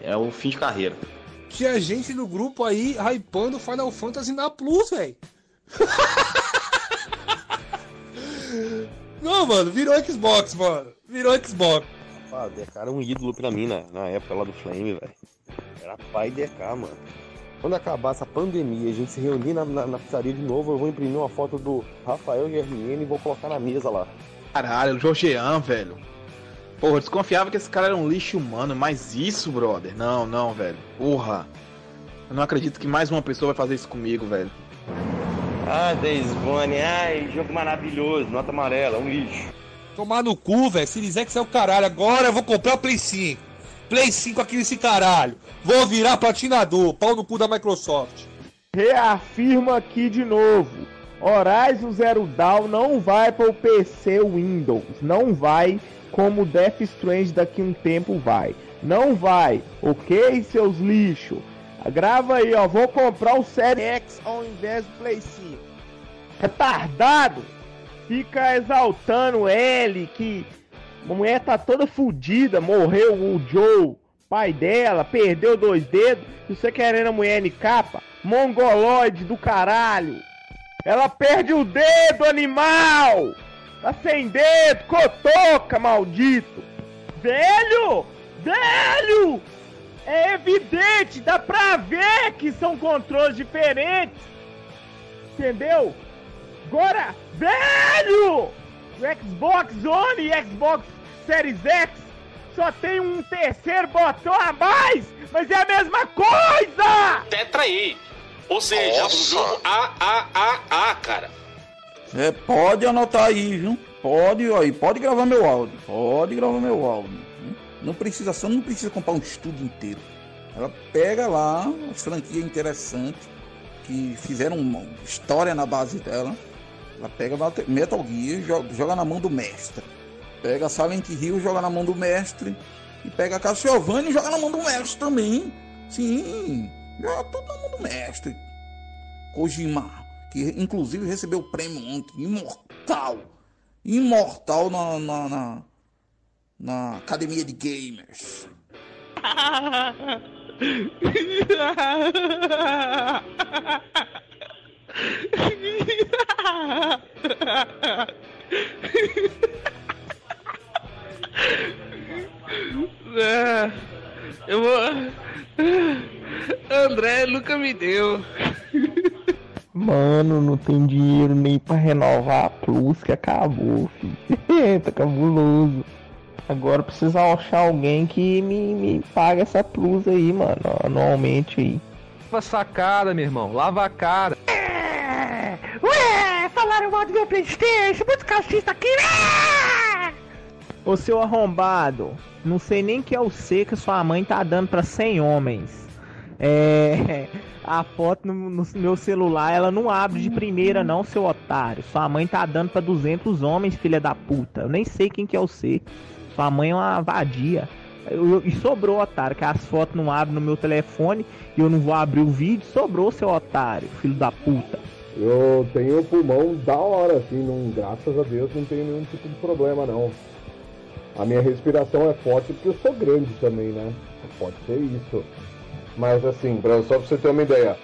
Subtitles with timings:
[0.00, 0.96] É o fim de carreira.
[1.48, 5.16] Tinha gente no grupo aí hypando Final Fantasy na Plus, velho.
[9.20, 10.92] Não, mano, virou Xbox, mano.
[11.08, 11.86] Virou Xbox.
[12.32, 15.12] Ah, DK era um ídolo pra mim na, na época lá do Flame, velho.
[15.82, 16.96] Era pai DK, mano.
[17.60, 20.78] Quando acabar essa pandemia, a gente se reunir na, na, na pizzaria de novo, eu
[20.78, 24.06] vou imprimir uma foto do Rafael GRN e vou colocar na mesa lá.
[24.52, 25.98] Caralho, o Jorgean, velho.
[26.80, 29.96] Porra, eu desconfiava que esse cara era um lixo humano, mas isso, brother.
[29.96, 30.76] Não, não, velho.
[30.96, 31.46] Porra.
[32.30, 34.50] Eu não acredito que mais uma pessoa vai fazer isso comigo, velho.
[35.66, 39.52] Ah, Days Gone, ai, jogo maravilhoso, nota amarela, um lixo.
[39.96, 40.86] Tomar no cu, velho.
[40.86, 41.86] Series X é o caralho.
[41.86, 43.42] Agora eu vou comprar o Play 5.
[43.88, 45.36] Play 5 aqui nesse caralho.
[45.64, 46.94] Vou virar platinador.
[46.94, 48.26] Pau no cu da Microsoft.
[48.76, 50.86] Reafirma aqui de novo.
[51.20, 54.84] Horizon Zero Dawn não vai para o PC Windows.
[55.02, 58.54] Não vai como Death Strange daqui um tempo vai.
[58.82, 61.38] Não vai, ok, seus lixos?
[61.92, 62.66] Grava aí, ó.
[62.68, 65.58] Vou comprar o Série X ao invés do Play 5.
[66.40, 67.42] Retardado!
[68.06, 70.46] Fica exaltando ele que
[71.08, 73.96] a mulher tá toda fodida, morreu o Joe,
[74.28, 78.02] pai dela, perdeu dois dedos, e você querendo a mulher em capa?
[78.24, 80.22] Mongoloide do caralho!
[80.84, 83.34] Ela perde o dedo, animal!
[83.80, 86.64] Tá sem dedo, cotoca, maldito!
[87.22, 88.04] Velho!
[88.42, 89.42] Velho!
[90.04, 94.18] É evidente, dá pra ver que são controles diferentes.
[95.34, 95.94] Entendeu?
[96.66, 98.50] Agora, velho!
[98.98, 100.84] O Xbox One e Xbox
[101.26, 101.90] Series X
[102.56, 107.22] só tem um terceiro botão a mais, mas é a mesma coisa!
[107.30, 107.96] Tetra aí.
[108.48, 111.37] Ou seja, um jogo AAAA, cara.
[112.14, 113.78] É, pode anotar aí, viu?
[114.02, 115.78] Pode, aí, pode gravar meu áudio.
[115.86, 117.18] Pode gravar meu áudio.
[117.82, 120.00] Não precisa, só não precisa comprar um estudo inteiro.
[120.56, 123.18] Ela pega lá uma franquia interessante
[123.84, 126.34] que fizeram uma história na base dela.
[126.98, 127.36] Ela pega
[127.68, 129.84] Metal Gear, joga, joga na mão do mestre.
[130.42, 132.56] Pega Silent Hill, joga na mão do mestre.
[133.04, 135.52] E pega Castlevania e joga na mão do mestre também.
[135.88, 136.70] Sim,
[137.00, 138.36] joga tudo na mão do mestre.
[139.32, 139.97] Kojima,
[140.32, 143.18] que inclusive recebeu o prêmio ontem, imortal.
[143.84, 145.62] Imortal na, na, na,
[146.58, 148.48] na academia de gamers.
[164.46, 164.78] Eu vou.
[166.70, 168.24] André nunca me deu.
[169.78, 174.16] Mano, não tem dinheiro nem pra renovar a Plus que acabou, filho.
[174.82, 175.84] tá cabuloso.
[176.48, 181.80] Agora precisa achar alguém que me, me pague essa Plus aí, mano, anualmente aí.
[182.24, 184.36] Lava sacada, meu irmão, lava a cara.
[184.48, 190.12] É, ué, falaram mal do meu Playstation, muito calcista aqui, né?
[190.84, 194.66] Ô seu arrombado, não sei nem que é o C que sua mãe tá dando
[194.66, 195.87] pra 100 homens.
[196.38, 197.26] É.
[197.70, 201.84] A foto no, no, meu celular, ela não abre de primeira, não, seu otário.
[201.92, 204.62] Sua mãe tá dando pra 200 homens, filha da puta.
[204.62, 205.82] Eu nem sei quem que é o C.
[206.34, 207.68] Sua mãe é uma vadia.
[208.10, 211.26] Eu, e sobrou, otário, que as fotos não abrem no meu telefone
[211.58, 212.66] e eu não vou abrir o vídeo.
[212.72, 214.78] Sobrou, seu otário, filho da puta.
[215.14, 219.34] Eu tenho pulmão da hora, assim, não, graças a Deus não tenho nenhum tipo de
[219.34, 220.10] problema, não.
[221.18, 223.92] A minha respiração é forte porque eu sou grande também, né?
[224.38, 225.22] Pode ser isso.
[225.98, 227.76] Mas assim, pra, só pra você ter uma ideia.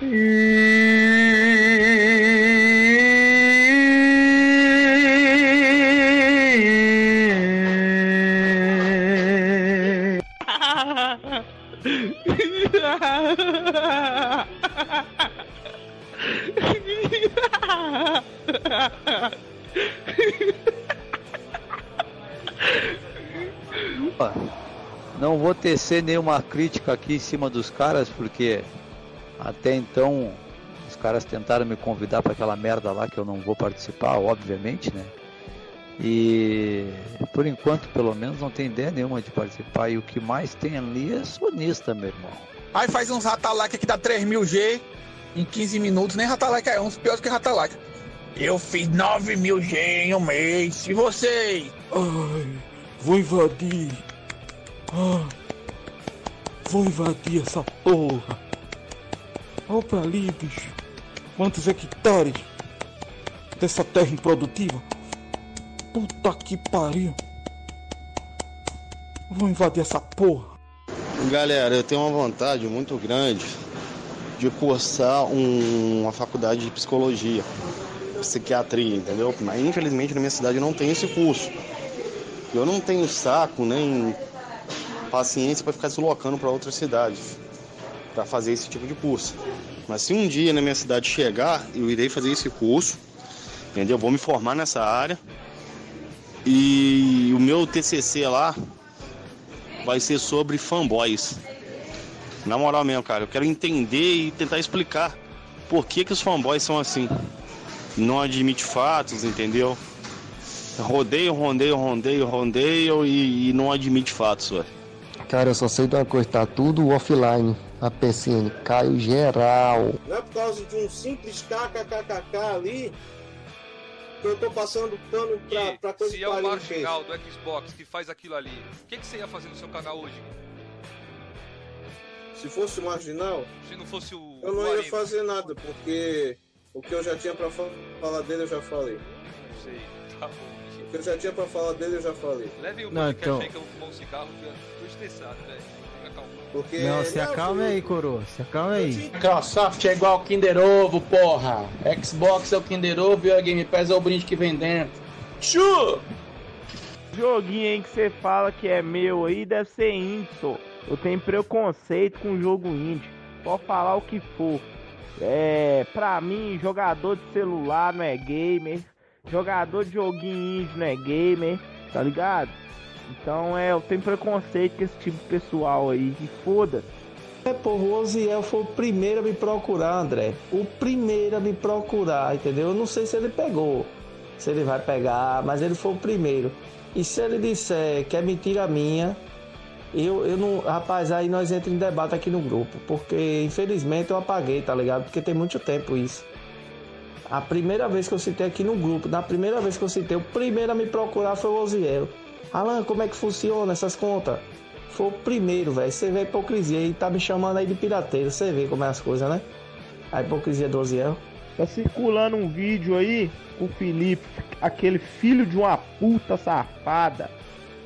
[25.38, 28.64] Não vou tecer nenhuma crítica aqui em cima dos caras, porque
[29.38, 30.32] até então
[30.88, 34.92] os caras tentaram me convidar para aquela merda lá que eu não vou participar, obviamente,
[34.92, 35.04] né?
[36.00, 36.92] E
[37.32, 39.88] por enquanto, pelo menos, não tem ideia nenhuma de participar.
[39.90, 42.32] E o que mais tem ali é sonista, meu irmão.
[42.74, 44.80] Aí faz uns Ratalac que dá 3000G
[45.36, 47.72] em 15 minutos, nem Ratalac é uns piores que Ratalac.
[48.36, 50.88] Eu fiz 9000G em um mês.
[50.88, 51.70] E vocês?
[51.92, 52.48] Ai,
[53.00, 54.07] vou invadir.
[54.92, 55.28] Ah,
[56.64, 58.38] vou invadir essa porra.
[59.68, 60.68] Olha pra ali, bicho.
[61.36, 62.34] Quantos hectares
[63.60, 64.82] dessa terra improdutiva?
[65.92, 67.14] Puta que pariu.
[69.30, 70.58] Vou invadir essa porra.
[71.30, 73.44] Galera, eu tenho uma vontade muito grande
[74.38, 77.44] de cursar um- uma faculdade de psicologia,
[78.20, 79.34] psiquiatria, entendeu?
[79.40, 81.50] Mas infelizmente na minha cidade não tem esse curso.
[82.54, 84.14] Eu não tenho saco nem
[85.08, 87.36] paciência para ficar deslocando para outras cidades
[88.18, 89.36] para fazer esse tipo de curso.
[89.86, 92.98] Mas se um dia na minha cidade chegar, eu irei fazer esse curso,
[93.70, 93.96] entendeu?
[93.96, 95.16] Vou me formar nessa área.
[96.44, 98.56] E o meu TCC lá
[99.86, 101.38] vai ser sobre fanboys.
[102.44, 105.16] Na moral mesmo, cara, eu quero entender e tentar explicar
[105.68, 107.08] por que, que os fanboys são assim.
[107.96, 109.78] Não admite fatos, entendeu?
[110.76, 114.77] Rodeio, rodeio, rodeio, rodeio e, e não admite fatos, velho.
[115.28, 117.54] Cara, eu só sei de uma coisa, tá tudo offline.
[117.80, 119.92] A PCN caiu geral.
[120.06, 122.92] Não é por causa de um simples kkkk ali
[124.20, 127.72] que eu tô passando pano pra, pra coisa Se que é o marginal do Xbox
[127.72, 128.50] que faz aquilo ali,
[128.82, 130.20] o que, que você ia fazer no seu canal hoje?
[132.34, 134.40] Se fosse o marginal, Se não fosse o.
[134.42, 136.36] eu não o ia fazer nada, porque
[136.74, 137.68] o que eu já tinha pra fa-
[138.00, 138.94] falar dele eu já falei.
[138.96, 139.80] Não sei,
[140.18, 140.57] tá bom.
[140.88, 142.48] O que eu já tinha pra falar dele eu já falei.
[142.62, 145.36] Leve o Não, então- aí que eu vou fumar um cigarro, que eu tô estressado,
[145.46, 145.78] velho.
[146.14, 146.28] Calmo.
[146.52, 148.22] Porque Não, se acalme aí, coroa.
[148.24, 148.94] Se acalme aí.
[149.12, 151.66] Microsoft é igual Kinder Ovo, porra.
[152.02, 154.92] Xbox é o Kinder Ovo e a Game Pass é o brinde que vem dentro.
[155.40, 156.00] Chu!
[157.14, 160.56] Joguinho aí que você fala que é meu aí deve ser indie, só.
[160.88, 163.10] Eu tenho preconceito com jogo indie.
[163.44, 164.58] Pode falar o que for.
[165.20, 168.80] É, pra mim, jogador de celular não é gamer.
[169.30, 171.58] Jogador de joguinho indie não é gamer,
[171.92, 172.50] tá ligado?
[173.10, 176.14] Então é, eu tenho preconceito com esse tipo de pessoal aí.
[176.20, 176.82] E foda.
[177.44, 180.34] É, pô, o Oziel foi o primeiro a me procurar, André.
[180.52, 182.68] O primeiro a me procurar, entendeu?
[182.68, 183.86] Eu não sei se ele pegou,
[184.36, 186.50] se ele vai pegar, mas ele foi o primeiro.
[186.94, 189.16] E se ele disser que é mentira minha,
[189.94, 190.58] eu, eu não.
[190.60, 192.76] Rapaz, aí nós entramos em debate aqui no grupo.
[192.86, 195.04] Porque infelizmente eu apaguei, tá ligado?
[195.04, 196.24] Porque tem muito tempo isso.
[197.30, 200.16] A primeira vez que eu citei aqui no grupo, na primeira vez que eu citei,
[200.16, 202.08] o primeiro a me procurar foi o Oziel.
[202.52, 204.38] Alan, como é que funciona essas contas?
[204.90, 205.92] Foi o primeiro, velho.
[205.92, 208.30] Você vê a hipocrisia e tá me chamando aí de pirateiro.
[208.30, 209.42] Você vê como é as coisas, né?
[210.10, 211.16] A hipocrisia do Oziel.
[211.58, 214.22] Tá circulando um vídeo aí com o Felipe,
[214.60, 217.28] aquele filho de uma puta safada,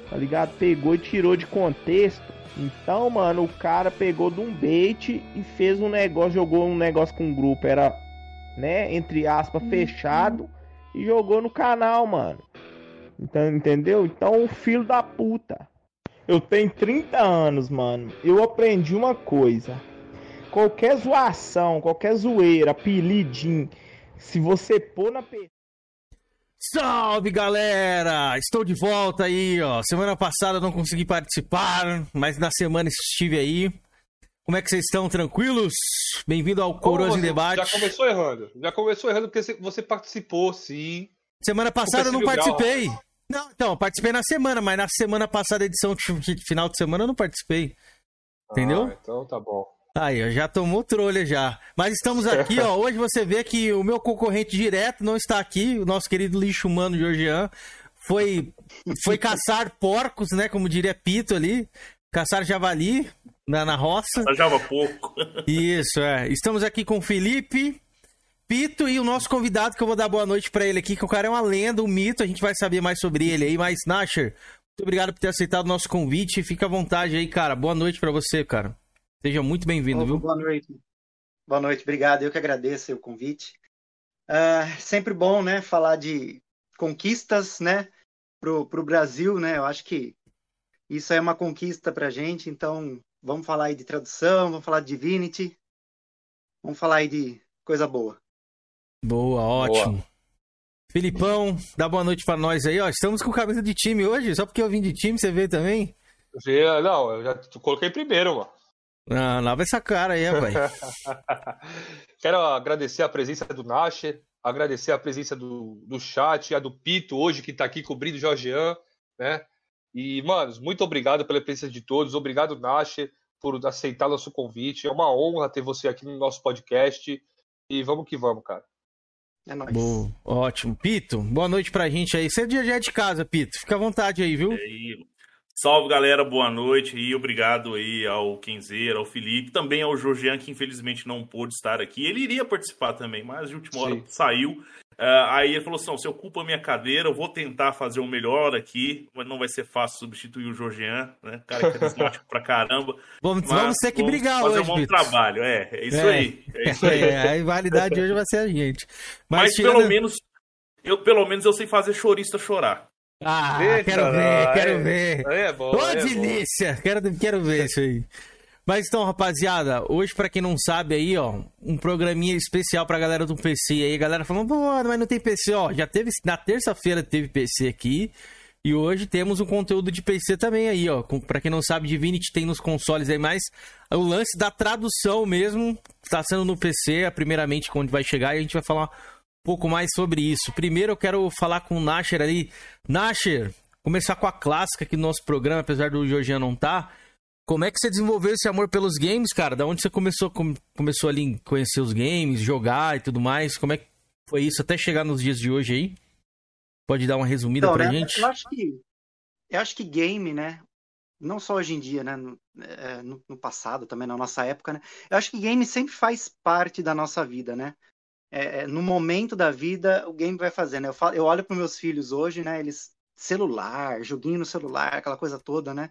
[0.08, 0.52] tá ligado?
[0.58, 2.22] Pegou e tirou de contexto.
[2.56, 7.14] Então, mano, o cara pegou de um bait e fez um negócio, jogou um negócio
[7.14, 7.98] com um grupo, era,
[8.56, 10.48] né, entre aspas, fechado,
[10.94, 12.42] e jogou no canal, mano.
[13.18, 14.04] Então, entendeu?
[14.04, 15.68] Então, o filho da puta.
[16.26, 18.12] Eu tenho 30 anos, mano.
[18.22, 19.80] Eu aprendi uma coisa.
[20.50, 23.68] Qualquer zoação, qualquer zoeira, apelidinho,
[24.18, 25.48] se você pôr na pessoa.
[26.58, 28.38] Salve galera!
[28.38, 29.82] Estou de volta aí, ó.
[29.82, 33.72] Semana passada eu não consegui participar, mas na semana estive aí.
[34.44, 35.08] Como é que vocês estão?
[35.08, 35.72] Tranquilos?
[36.26, 37.58] Bem-vindo ao Coroas em Debate.
[37.58, 38.50] Já começou errando.
[38.56, 41.08] Já começou errando porque você- participou, sim.
[41.44, 42.90] Semana passada eu não participei.
[43.30, 47.04] Não, então, participei na semana, mas na semana passada, edição de de final de semana,
[47.04, 47.74] eu não participei.
[48.50, 48.84] Entendeu?
[48.84, 49.64] Ah, então tá bom.
[49.96, 51.58] Aí, ó, já tomou trolha já.
[51.76, 52.76] Mas estamos aqui, ó.
[52.76, 56.66] Hoje você vê que o meu concorrente direto não está aqui, o nosso querido lixo
[56.68, 57.48] humano Georgian.
[58.06, 58.52] Foi,
[59.04, 60.48] foi caçar porcos, né?
[60.48, 61.68] Como diria Pito ali.
[62.12, 63.08] Caçar javali
[63.52, 64.24] na, na roça.
[64.34, 65.14] Java pouco.
[65.46, 66.26] Isso, é.
[66.28, 67.80] Estamos aqui com o Felipe,
[68.48, 71.04] Pito e o nosso convidado, que eu vou dar boa noite pra ele aqui, que
[71.04, 73.58] o cara é uma lenda, um mito, a gente vai saber mais sobre ele aí.
[73.58, 74.34] Mas, Nasher,
[74.70, 76.42] muito obrigado por ter aceitado o nosso convite.
[76.42, 77.54] Fica à vontade aí, cara.
[77.54, 78.74] Boa noite pra você, cara.
[79.20, 80.18] Seja muito bem-vindo, viu?
[80.18, 80.74] Boa noite.
[81.46, 82.22] Boa noite, obrigado.
[82.22, 83.52] Eu que agradeço o convite.
[84.26, 86.40] Ah, sempre bom, né, falar de
[86.78, 87.88] conquistas, né,
[88.40, 89.58] pro, pro Brasil, né?
[89.58, 90.14] Eu acho que
[90.88, 94.86] isso é uma conquista pra gente, então vamos falar aí de tradução, vamos falar de
[94.86, 95.56] Divinity,
[96.62, 98.18] vamos falar aí de coisa boa.
[99.04, 100.04] Boa, ótimo.
[100.90, 102.88] Filipão, dá boa noite pra nós aí, ó.
[102.88, 105.96] Estamos com camisa de time hoje, só porque eu vim de time, você veio também?
[106.82, 108.50] Não, eu já coloquei primeiro, mano.
[109.10, 110.54] Ah, lava essa cara aí, rapaz.
[112.20, 117.16] Quero agradecer a presença do Nasher, agradecer a presença do, do chat, a do Pito
[117.16, 118.76] hoje que tá aqui cobrindo o Jorgean,
[119.18, 119.44] né?
[119.94, 122.14] E, manos, muito obrigado pela presença de todos.
[122.14, 124.86] Obrigado, Nasher, por aceitar nosso convite.
[124.86, 127.22] É uma honra ter você aqui no nosso podcast.
[127.68, 128.64] E vamos que vamos, cara.
[129.46, 129.72] É nóis.
[129.72, 130.76] Boa, ótimo.
[130.76, 132.30] Pito, boa noite pra gente aí.
[132.30, 133.58] Você já é de casa, Pito.
[133.58, 134.52] Fica à vontade aí, viu?
[134.52, 135.06] aí.
[135.54, 140.50] Salve galera, boa noite e obrigado aí ao Kenzeira, ao Felipe, também ao Georgian, que
[140.50, 142.06] infelizmente não pôde estar aqui.
[142.06, 144.02] Ele iria participar também, mas de última hora Sim.
[144.06, 144.64] saiu.
[145.04, 147.98] Ah, aí ele falou assim: "Ó, você ocupa a minha cadeira, eu vou tentar fazer
[147.98, 151.42] o melhor aqui, mas não vai ser fácil substituir o Georgian, né?
[151.46, 152.94] Cara que é carismático pra caramba.
[153.20, 156.08] Vamos, vamos ter que brigar fazer hoje, um bom trabalho, é, é isso É.
[156.12, 156.44] aí.
[156.54, 157.02] É isso aí.
[157.02, 158.86] É, a rivalidade hoje vai ser a gente.
[159.28, 160.14] Mas, Mas, pelo tirando- menos,
[160.84, 162.86] eu pelo menos eu sei fazer chorista chorar.
[163.24, 165.28] Ah, Eita, quero ver, não, quero é- ver.
[165.28, 166.08] aí é bom, Ô, aí é bom.
[166.08, 166.78] delícia!
[166.82, 168.04] Quero, quero ver isso aí.
[168.64, 173.26] Mas então, rapaziada, hoje, pra quem não sabe aí, ó, um programinha especial pra galera
[173.26, 173.94] do PC aí.
[173.94, 175.72] A galera falando, pô, mas não tem PC, ó.
[175.72, 178.12] Já teve, na terça-feira teve PC aqui.
[178.64, 181.02] E hoje temos um conteúdo de PC também aí, ó.
[181.02, 183.42] Pra quem não sabe, Divinity tem nos consoles aí, mas
[183.92, 185.76] o lance da tradução mesmo
[186.08, 189.44] tá sendo no PC, é primeiramente quando vai chegar, e a gente vai falar um
[189.44, 190.52] pouco mais sobre isso.
[190.52, 192.52] Primeiro eu quero falar com o Nasher ali.
[192.88, 193.52] Nasher,
[193.82, 196.92] começar com a clássica aqui do nosso programa, apesar do Georgian não tá.
[197.46, 199.56] Como é que você desenvolveu esse amor pelos games, cara?
[199.56, 203.56] Da onde você começou, com- começou ali em conhecer os games, jogar e tudo mais?
[203.58, 203.86] Como é que
[204.28, 205.94] foi isso até chegar nos dias de hoje aí?
[206.88, 208.18] Pode dar uma resumida Então, pra né, gente?
[208.20, 208.80] Eu acho que
[209.50, 210.62] eu acho que game, né?
[211.20, 212.16] Não só hoje em dia, né?
[212.16, 214.80] No, é, no- no passado também, na nossa época, né?
[215.10, 217.74] Eu acho que game sempre faz parte da nossa vida, né?
[218.30, 220.86] É, é, no momento da vida, o game vai fazendo.
[220.86, 222.58] Eu, falo, eu olho para meus filhos hoje, né?
[222.60, 225.90] Eles celular, joguinho no celular, aquela coisa toda, né?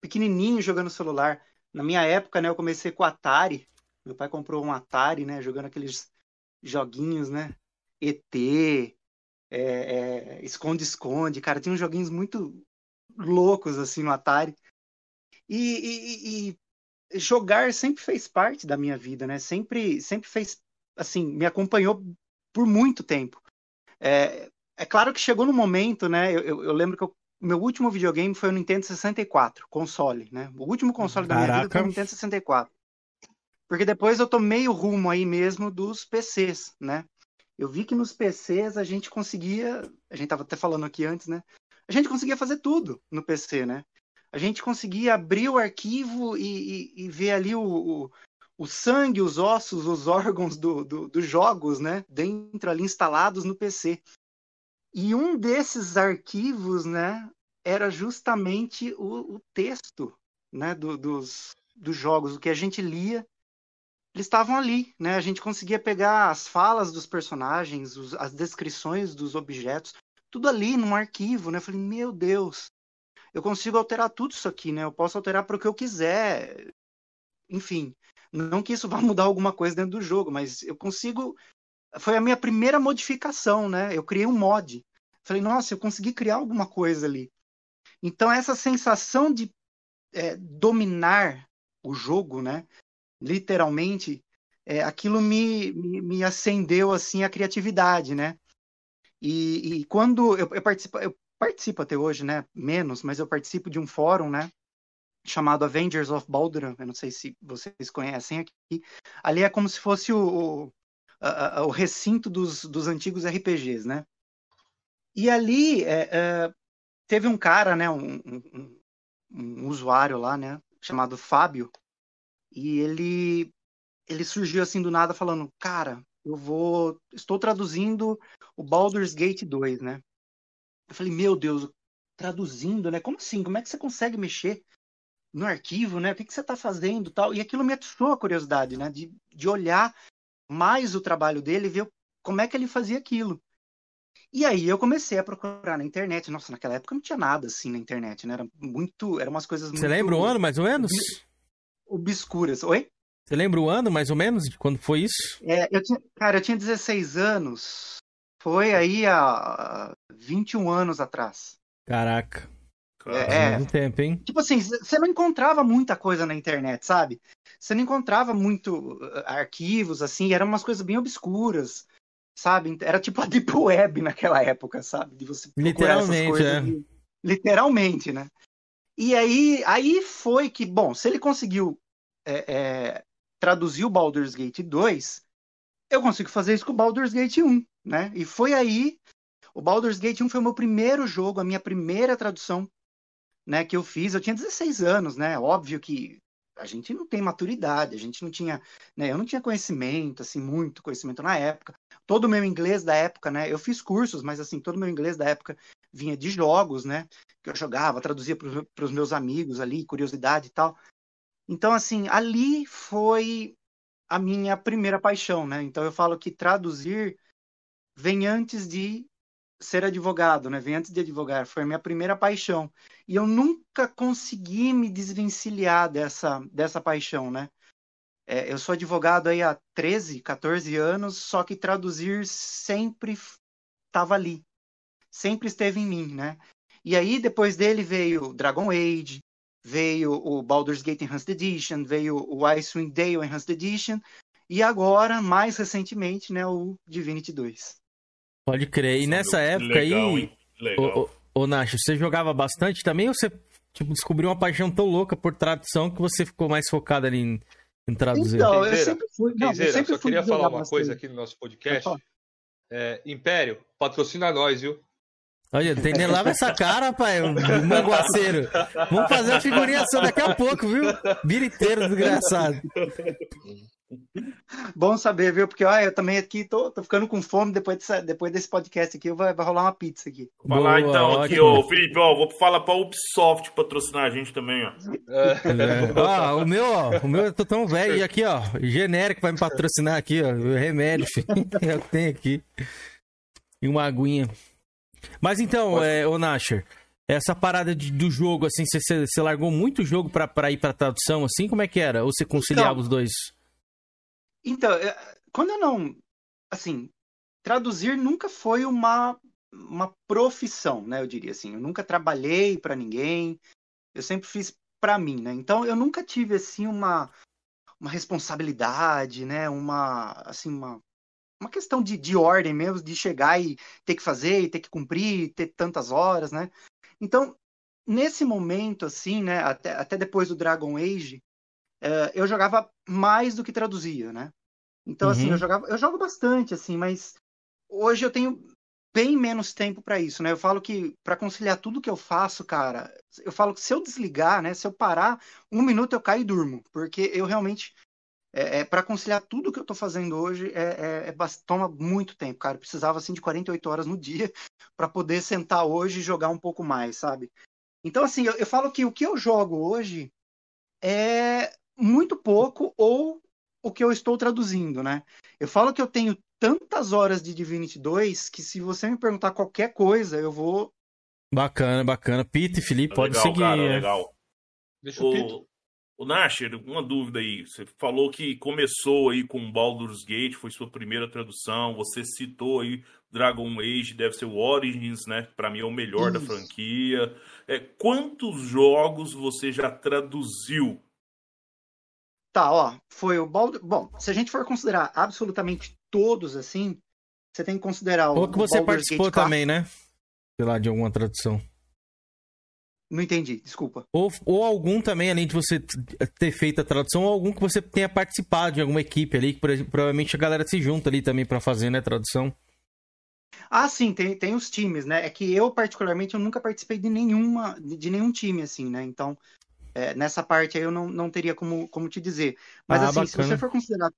[0.00, 1.42] Pequenininho jogando celular.
[1.72, 2.48] Na minha época, né?
[2.48, 3.68] Eu comecei com Atari.
[4.04, 5.42] Meu pai comprou um Atari, né?
[5.42, 6.10] Jogando aqueles
[6.62, 7.54] joguinhos, né?
[8.00, 8.96] ET,
[9.50, 12.54] é, é, esconde-esconde, cara, tinha uns joguinhos muito
[13.18, 14.54] loucos assim no Atari.
[15.48, 19.38] E, e- e- jogar sempre fez parte da minha vida, né?
[19.38, 20.60] Sempre, sempre fez,
[20.96, 22.04] assim, me acompanhou
[22.52, 23.42] por muito tempo.
[24.00, 26.32] É, é claro que chegou no momento, né?
[26.34, 30.50] Eu, eu- eu lembro que o meu último videogame foi o Nintendo 64, console, né?
[30.56, 31.82] O último console da minha vida foi Caraca.
[31.82, 32.72] o Nintendo 64.
[33.68, 37.04] Porque depois eu tomei o rumo aí mesmo dos PCs, né?
[37.58, 41.26] Eu vi que nos PCs a gente conseguia, a gente tava até falando aqui antes,
[41.26, 41.42] né?
[41.86, 43.84] A gente conseguia fazer tudo no PC, né?
[44.32, 46.42] A gente conseguia abrir o arquivo e,
[46.96, 48.10] e- e ver ali o, o,
[48.56, 52.04] o sangue, os ossos, os órgãos do, do- dos jogos, né?
[52.08, 54.00] Dentro ali instalados no PC.
[54.92, 57.30] E um desses arquivos, né?
[57.64, 60.12] Era justamente o, o texto,
[60.52, 60.74] né?
[60.74, 63.26] do- dos, dos jogos, o que a gente lia
[64.14, 65.14] eles estavam ali, né?
[65.14, 69.94] A gente conseguia pegar as falas dos personagens, os- as descrições dos objetos,
[70.30, 71.58] tudo ali num arquivo, né?
[71.58, 72.70] Eu falei, meu Deus,
[73.34, 74.84] eu consigo alterar tudo isso aqui, né?
[74.84, 76.72] Eu posso alterar para o que eu quiser.
[77.48, 77.94] Enfim,
[78.32, 81.36] não que isso vá mudar alguma coisa dentro do jogo, mas eu consigo.
[81.98, 83.96] Foi a minha primeira modificação, né?
[83.96, 84.84] Eu criei um mod.
[85.22, 87.30] Falei, nossa, eu consegui criar alguma coisa ali.
[88.02, 89.52] Então, essa sensação de
[90.12, 91.48] é, dominar
[91.82, 92.66] o jogo, né?
[93.20, 94.24] literalmente,
[94.64, 98.38] é, aquilo me, me, me acendeu assim a criatividade, né?
[99.20, 102.44] E, e quando eu, eu participo, eu participo até hoje, né?
[102.54, 104.50] Menos, mas eu participo de um fórum, né?
[105.26, 106.74] Chamado Avengers of Balduran.
[106.78, 108.82] Eu não sei se vocês conhecem aqui.
[109.22, 110.72] Ali é como se fosse o,
[111.20, 114.04] a- a- o recinto dos, dos antigos RPGs, né?
[115.14, 116.54] E ali é, é,
[117.08, 117.90] teve um cara, né?
[117.90, 118.80] Um, um,
[119.32, 120.60] um- usuário lá, né?
[120.80, 121.70] Chamado Fábio
[122.52, 123.52] e ele
[124.08, 128.18] ele surgiu assim do nada falando, cara, eu vou, estou traduzindo
[128.56, 130.02] o Baldur's Gate 2, né?
[130.88, 131.68] Eu falei, meu Deus,
[132.16, 133.00] traduzindo, né?
[133.00, 133.42] Como assim?
[133.42, 134.64] Como é que você consegue mexer
[135.32, 136.12] no arquivo, né?
[136.12, 137.34] O que que você está fazendo, tal?
[137.34, 138.90] E aquilo me atiçou a curiosidade, né?
[138.90, 139.94] De, de olhar
[140.48, 141.88] mais o trabalho dele e ver
[142.22, 143.40] como é que ele fazia aquilo.
[144.32, 146.30] E aí eu comecei a procurar na internet.
[146.30, 148.34] Nossa, naquela época não tinha nada assim na internet, né?
[148.34, 150.90] Era muito, eram umas coisas muito Você lembra o ano, mais ou menos?
[151.86, 152.62] obscuras.
[152.62, 152.88] Oi?
[153.26, 155.38] Você lembra o ano, mais ou menos, de quando foi isso?
[155.42, 157.96] É, eu tinha, cara, eu tinha 16 anos.
[158.42, 161.56] Foi aí há 21 anos atrás.
[161.86, 162.48] Caraca.
[163.06, 164.16] É, Faz um tempo, hein?
[164.24, 167.20] Tipo assim, você não encontrava muita coisa na internet, sabe?
[167.58, 171.86] Você não encontrava muito uh, arquivos, assim, eram umas coisas bem obscuras,
[172.38, 172.78] sabe?
[172.80, 175.16] Era tipo a Deep Web naquela época, sabe?
[175.16, 176.46] De você procurar essas Literalmente, coisas.
[176.46, 176.68] é.
[176.68, 178.28] e- Literalmente, né?
[178.96, 181.76] E aí, aí foi que, bom, se ele conseguiu
[182.24, 183.04] é, é,
[183.40, 185.24] traduzir o Baldur's Gate 2,
[185.90, 188.12] eu consigo fazer isso com o Baldur's Gate 1, né?
[188.14, 188.98] E foi aí,
[189.52, 192.68] o Baldur's Gate 1 foi o meu primeiro jogo, a minha primeira tradução,
[193.46, 194.14] né, que eu fiz.
[194.14, 195.38] Eu tinha 16 anos, né?
[195.38, 196.18] Óbvio que
[196.58, 198.60] a gente não tem maturidade, a gente não tinha,
[198.96, 201.74] né, eu não tinha conhecimento, assim, muito conhecimento na época.
[202.06, 204.88] Todo o meu inglês da época, né, eu fiz cursos, mas assim, todo o meu
[204.88, 205.56] inglês da época
[205.92, 207.08] vinha de jogos, né,
[207.42, 210.76] que eu jogava, traduzia para os meus amigos ali, curiosidade e tal.
[211.48, 213.56] Então, assim, ali foi
[214.08, 215.62] a minha primeira paixão, né?
[215.62, 217.18] Então eu falo que traduzir
[217.96, 219.06] vem antes de
[219.60, 220.60] ser advogado, né?
[220.60, 221.46] Vem antes de advogar.
[221.46, 222.72] Foi a minha primeira paixão.
[223.06, 227.48] E eu nunca consegui me desvencilhar dessa, dessa paixão, né?
[228.26, 233.18] É, eu sou advogado aí há 13, 14 anos, só que traduzir sempre
[233.86, 234.44] estava ali.
[235.10, 236.36] Sempre esteve em mim, né?
[236.84, 239.20] E aí, depois dele veio Dragon Age,
[239.64, 243.98] veio o Baldur's Gate Enhanced Edition, veio o Icewind Dale Enhanced Edition,
[244.48, 247.76] e agora, mais recentemente, né, o Divinity 2.
[248.50, 249.00] Pode crer.
[249.00, 250.32] E nessa época legal, aí, hein?
[250.60, 250.98] Legal.
[250.98, 253.30] ô, ô, ô, Nacho, você jogava bastante também ou você
[253.72, 257.40] tipo, descobriu uma paixão tão louca por tradução que você ficou mais focado ali em,
[257.88, 258.36] em traduzir?
[258.36, 259.34] Então, eu sempre fui.
[259.36, 260.70] Não, eu Kenzeira, sempre só fui queria falar uma bastante.
[260.70, 261.88] coisa aqui no nosso podcast.
[262.70, 264.78] É, Império, patrocina nós, viu?
[265.50, 268.50] Olha, tem nem lava essa cara, rapaz, o manguaceiro.
[268.90, 270.82] Vamos fazer a figurinha só daqui a pouco, viu?
[271.24, 272.60] Vira inteiro, desgraçado.
[274.76, 275.48] Bom saber, viu?
[275.48, 278.96] Porque ó, eu também aqui tô, tô ficando com fome depois, dessa, depois desse podcast
[278.96, 279.10] aqui.
[279.12, 280.28] Vai, vai rolar uma pizza aqui.
[280.46, 281.36] Falar então aqui,
[281.68, 284.72] Felipe, ó, vou falar pra Ubisoft patrocinar a gente também, ó.
[285.10, 285.92] É.
[285.96, 289.32] Ó, o meu, ó, o meu eu tô tão velho e aqui, ó, genérico vai
[289.32, 291.26] me patrocinar aqui, ó, remédio, filho,
[291.62, 292.42] é o que tem aqui.
[293.62, 294.28] E uma aguinha.
[295.20, 296.64] Mas então, é, ô Nasher,
[297.08, 301.24] essa parada de- do jogo, assim, você largou muito jogo pra, pra ir pra tradução,
[301.24, 302.04] assim, como é que era?
[302.04, 303.10] Ou você conciliava Então, os dois?
[304.44, 305.96] Então, é, quando eu não.
[306.50, 306.88] Assim,
[307.42, 309.18] traduzir nunca foi uma,
[309.52, 311.00] uma profissão, né?
[311.00, 311.54] Eu diria assim.
[311.54, 313.38] Eu nunca trabalhei para ninguém.
[313.94, 315.32] Eu sempre fiz para mim, né?
[315.32, 317.10] Então, eu nunca tive, assim, uma,
[317.80, 319.48] uma responsabilidade, né?
[319.48, 320.80] Uma, assim, uma,
[321.40, 324.70] uma questão de, de ordem mesmo, de chegar e ter que fazer, e ter que
[324.70, 326.50] cumprir, ter tantas horas, né?
[327.00, 327.36] Então,
[327.86, 329.38] nesse momento, assim, né?
[329.42, 331.22] Até, até depois do Dragon Age,
[331.80, 334.30] eh, eu jogava mais do que traduzia, né?
[334.86, 335.32] Então, assim, Uhum.
[335.32, 337.14] eu jogava, eu jogo bastante, assim, mas
[337.68, 338.42] hoje eu tenho
[338.94, 340.32] bem menos tempo para isso, né?
[340.32, 343.82] Eu falo que para conciliar tudo que eu faço, cara, eu falo que se eu
[343.82, 344.54] desligar, né?
[344.54, 345.20] Se eu parar
[345.52, 347.74] um minuto eu caio e durmo, porque eu realmente
[348.32, 351.14] é, para conciliar tudo que eu tô fazendo hoje é, é, é
[351.46, 352.56] toma muito tempo, cara.
[352.56, 354.32] Eu precisava assim de 48 horas no dia
[354.76, 357.30] para poder sentar hoje e jogar um pouco mais, sabe?
[357.84, 360.12] Então, assim, eu, eu falo que o que eu jogo hoje
[360.82, 363.22] é muito pouco ou
[363.62, 365.02] o que eu estou traduzindo, né?
[365.38, 369.32] Eu falo que eu tenho tantas horas de Divinity 2 que se você me perguntar
[369.32, 370.72] qualquer coisa, eu vou.
[371.32, 372.24] Bacana, bacana.
[372.24, 373.40] Pita e Felipe, pode legal, seguir.
[373.40, 373.68] cara, é.
[373.76, 374.14] legal.
[374.82, 375.34] Deixa o Pito.
[375.96, 377.42] O, o Nasher, uma dúvida aí.
[377.46, 381.74] Você falou que começou aí com Baldur's Gate, foi sua primeira tradução.
[381.74, 385.28] Você citou aí Dragon Age, deve ser o Origins, né?
[385.36, 386.26] Pra mim é o melhor da Isso.
[386.26, 387.14] franquia.
[387.46, 390.82] É, quantos jogos você já traduziu?
[392.32, 393.60] Tá, ó, foi o Baldur...
[393.62, 396.78] Bom, se a gente for considerar absolutamente todos assim,
[397.34, 398.18] você tem que considerar o.
[398.18, 399.22] Ou que você Baldur's participou Gate 4.
[399.24, 399.66] também, né?
[400.36, 401.40] Sei lá, de alguma tradução.
[402.90, 403.84] Não entendi, desculpa.
[403.92, 405.62] Ou, ou algum também, além de você
[406.18, 409.40] ter feito a tradução, ou algum que você tenha participado de alguma equipe ali, que
[409.40, 412.34] provavelmente a galera se junta ali também pra fazer, né, tradução.
[413.50, 415.04] Ah, sim, tem, tem os times, né?
[415.04, 418.82] É que eu, particularmente, eu nunca participei de nenhuma, de de nenhum time, assim, né?
[418.82, 419.16] Então,
[419.74, 422.38] é, nessa parte aí eu não, não teria como, como te dizer.
[422.66, 423.28] Mas, Ah, assim, se bacana.
[423.28, 423.90] você for considerar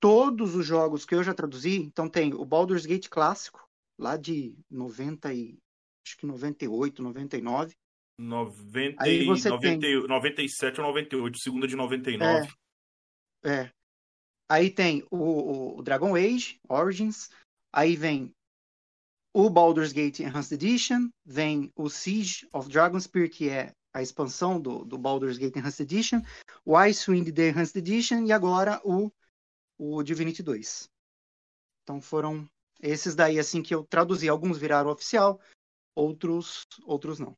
[0.00, 4.54] todos os jogos que eu já traduzi, então tem o Baldur's Gate clássico, lá de
[4.70, 5.58] 90 e...
[6.06, 7.74] acho que 98, 99.
[8.18, 12.52] 90, Aí e- você 90, tem- 97 ou 98, segunda de 99.
[13.44, 13.70] É.
[14.48, 17.30] Aí tem o, o- o Dragon Age, Origins.
[17.72, 18.34] Aí vem
[19.32, 21.08] o Baldur's Gate Enhanced Edition.
[21.24, 26.20] Vem o Siege of Dragonspear, que é a expansão do, do Baldur's Gate Enhanced Edition.
[26.64, 28.24] O Icewind Dale Enhanced Edition.
[28.24, 29.10] E agora o,
[29.78, 30.88] o Divinity 2.
[31.82, 32.48] Então foram
[32.80, 34.28] esses daí assim que eu traduzi.
[34.28, 35.40] Alguns viraram oficial,
[35.94, 37.36] outros, outros não.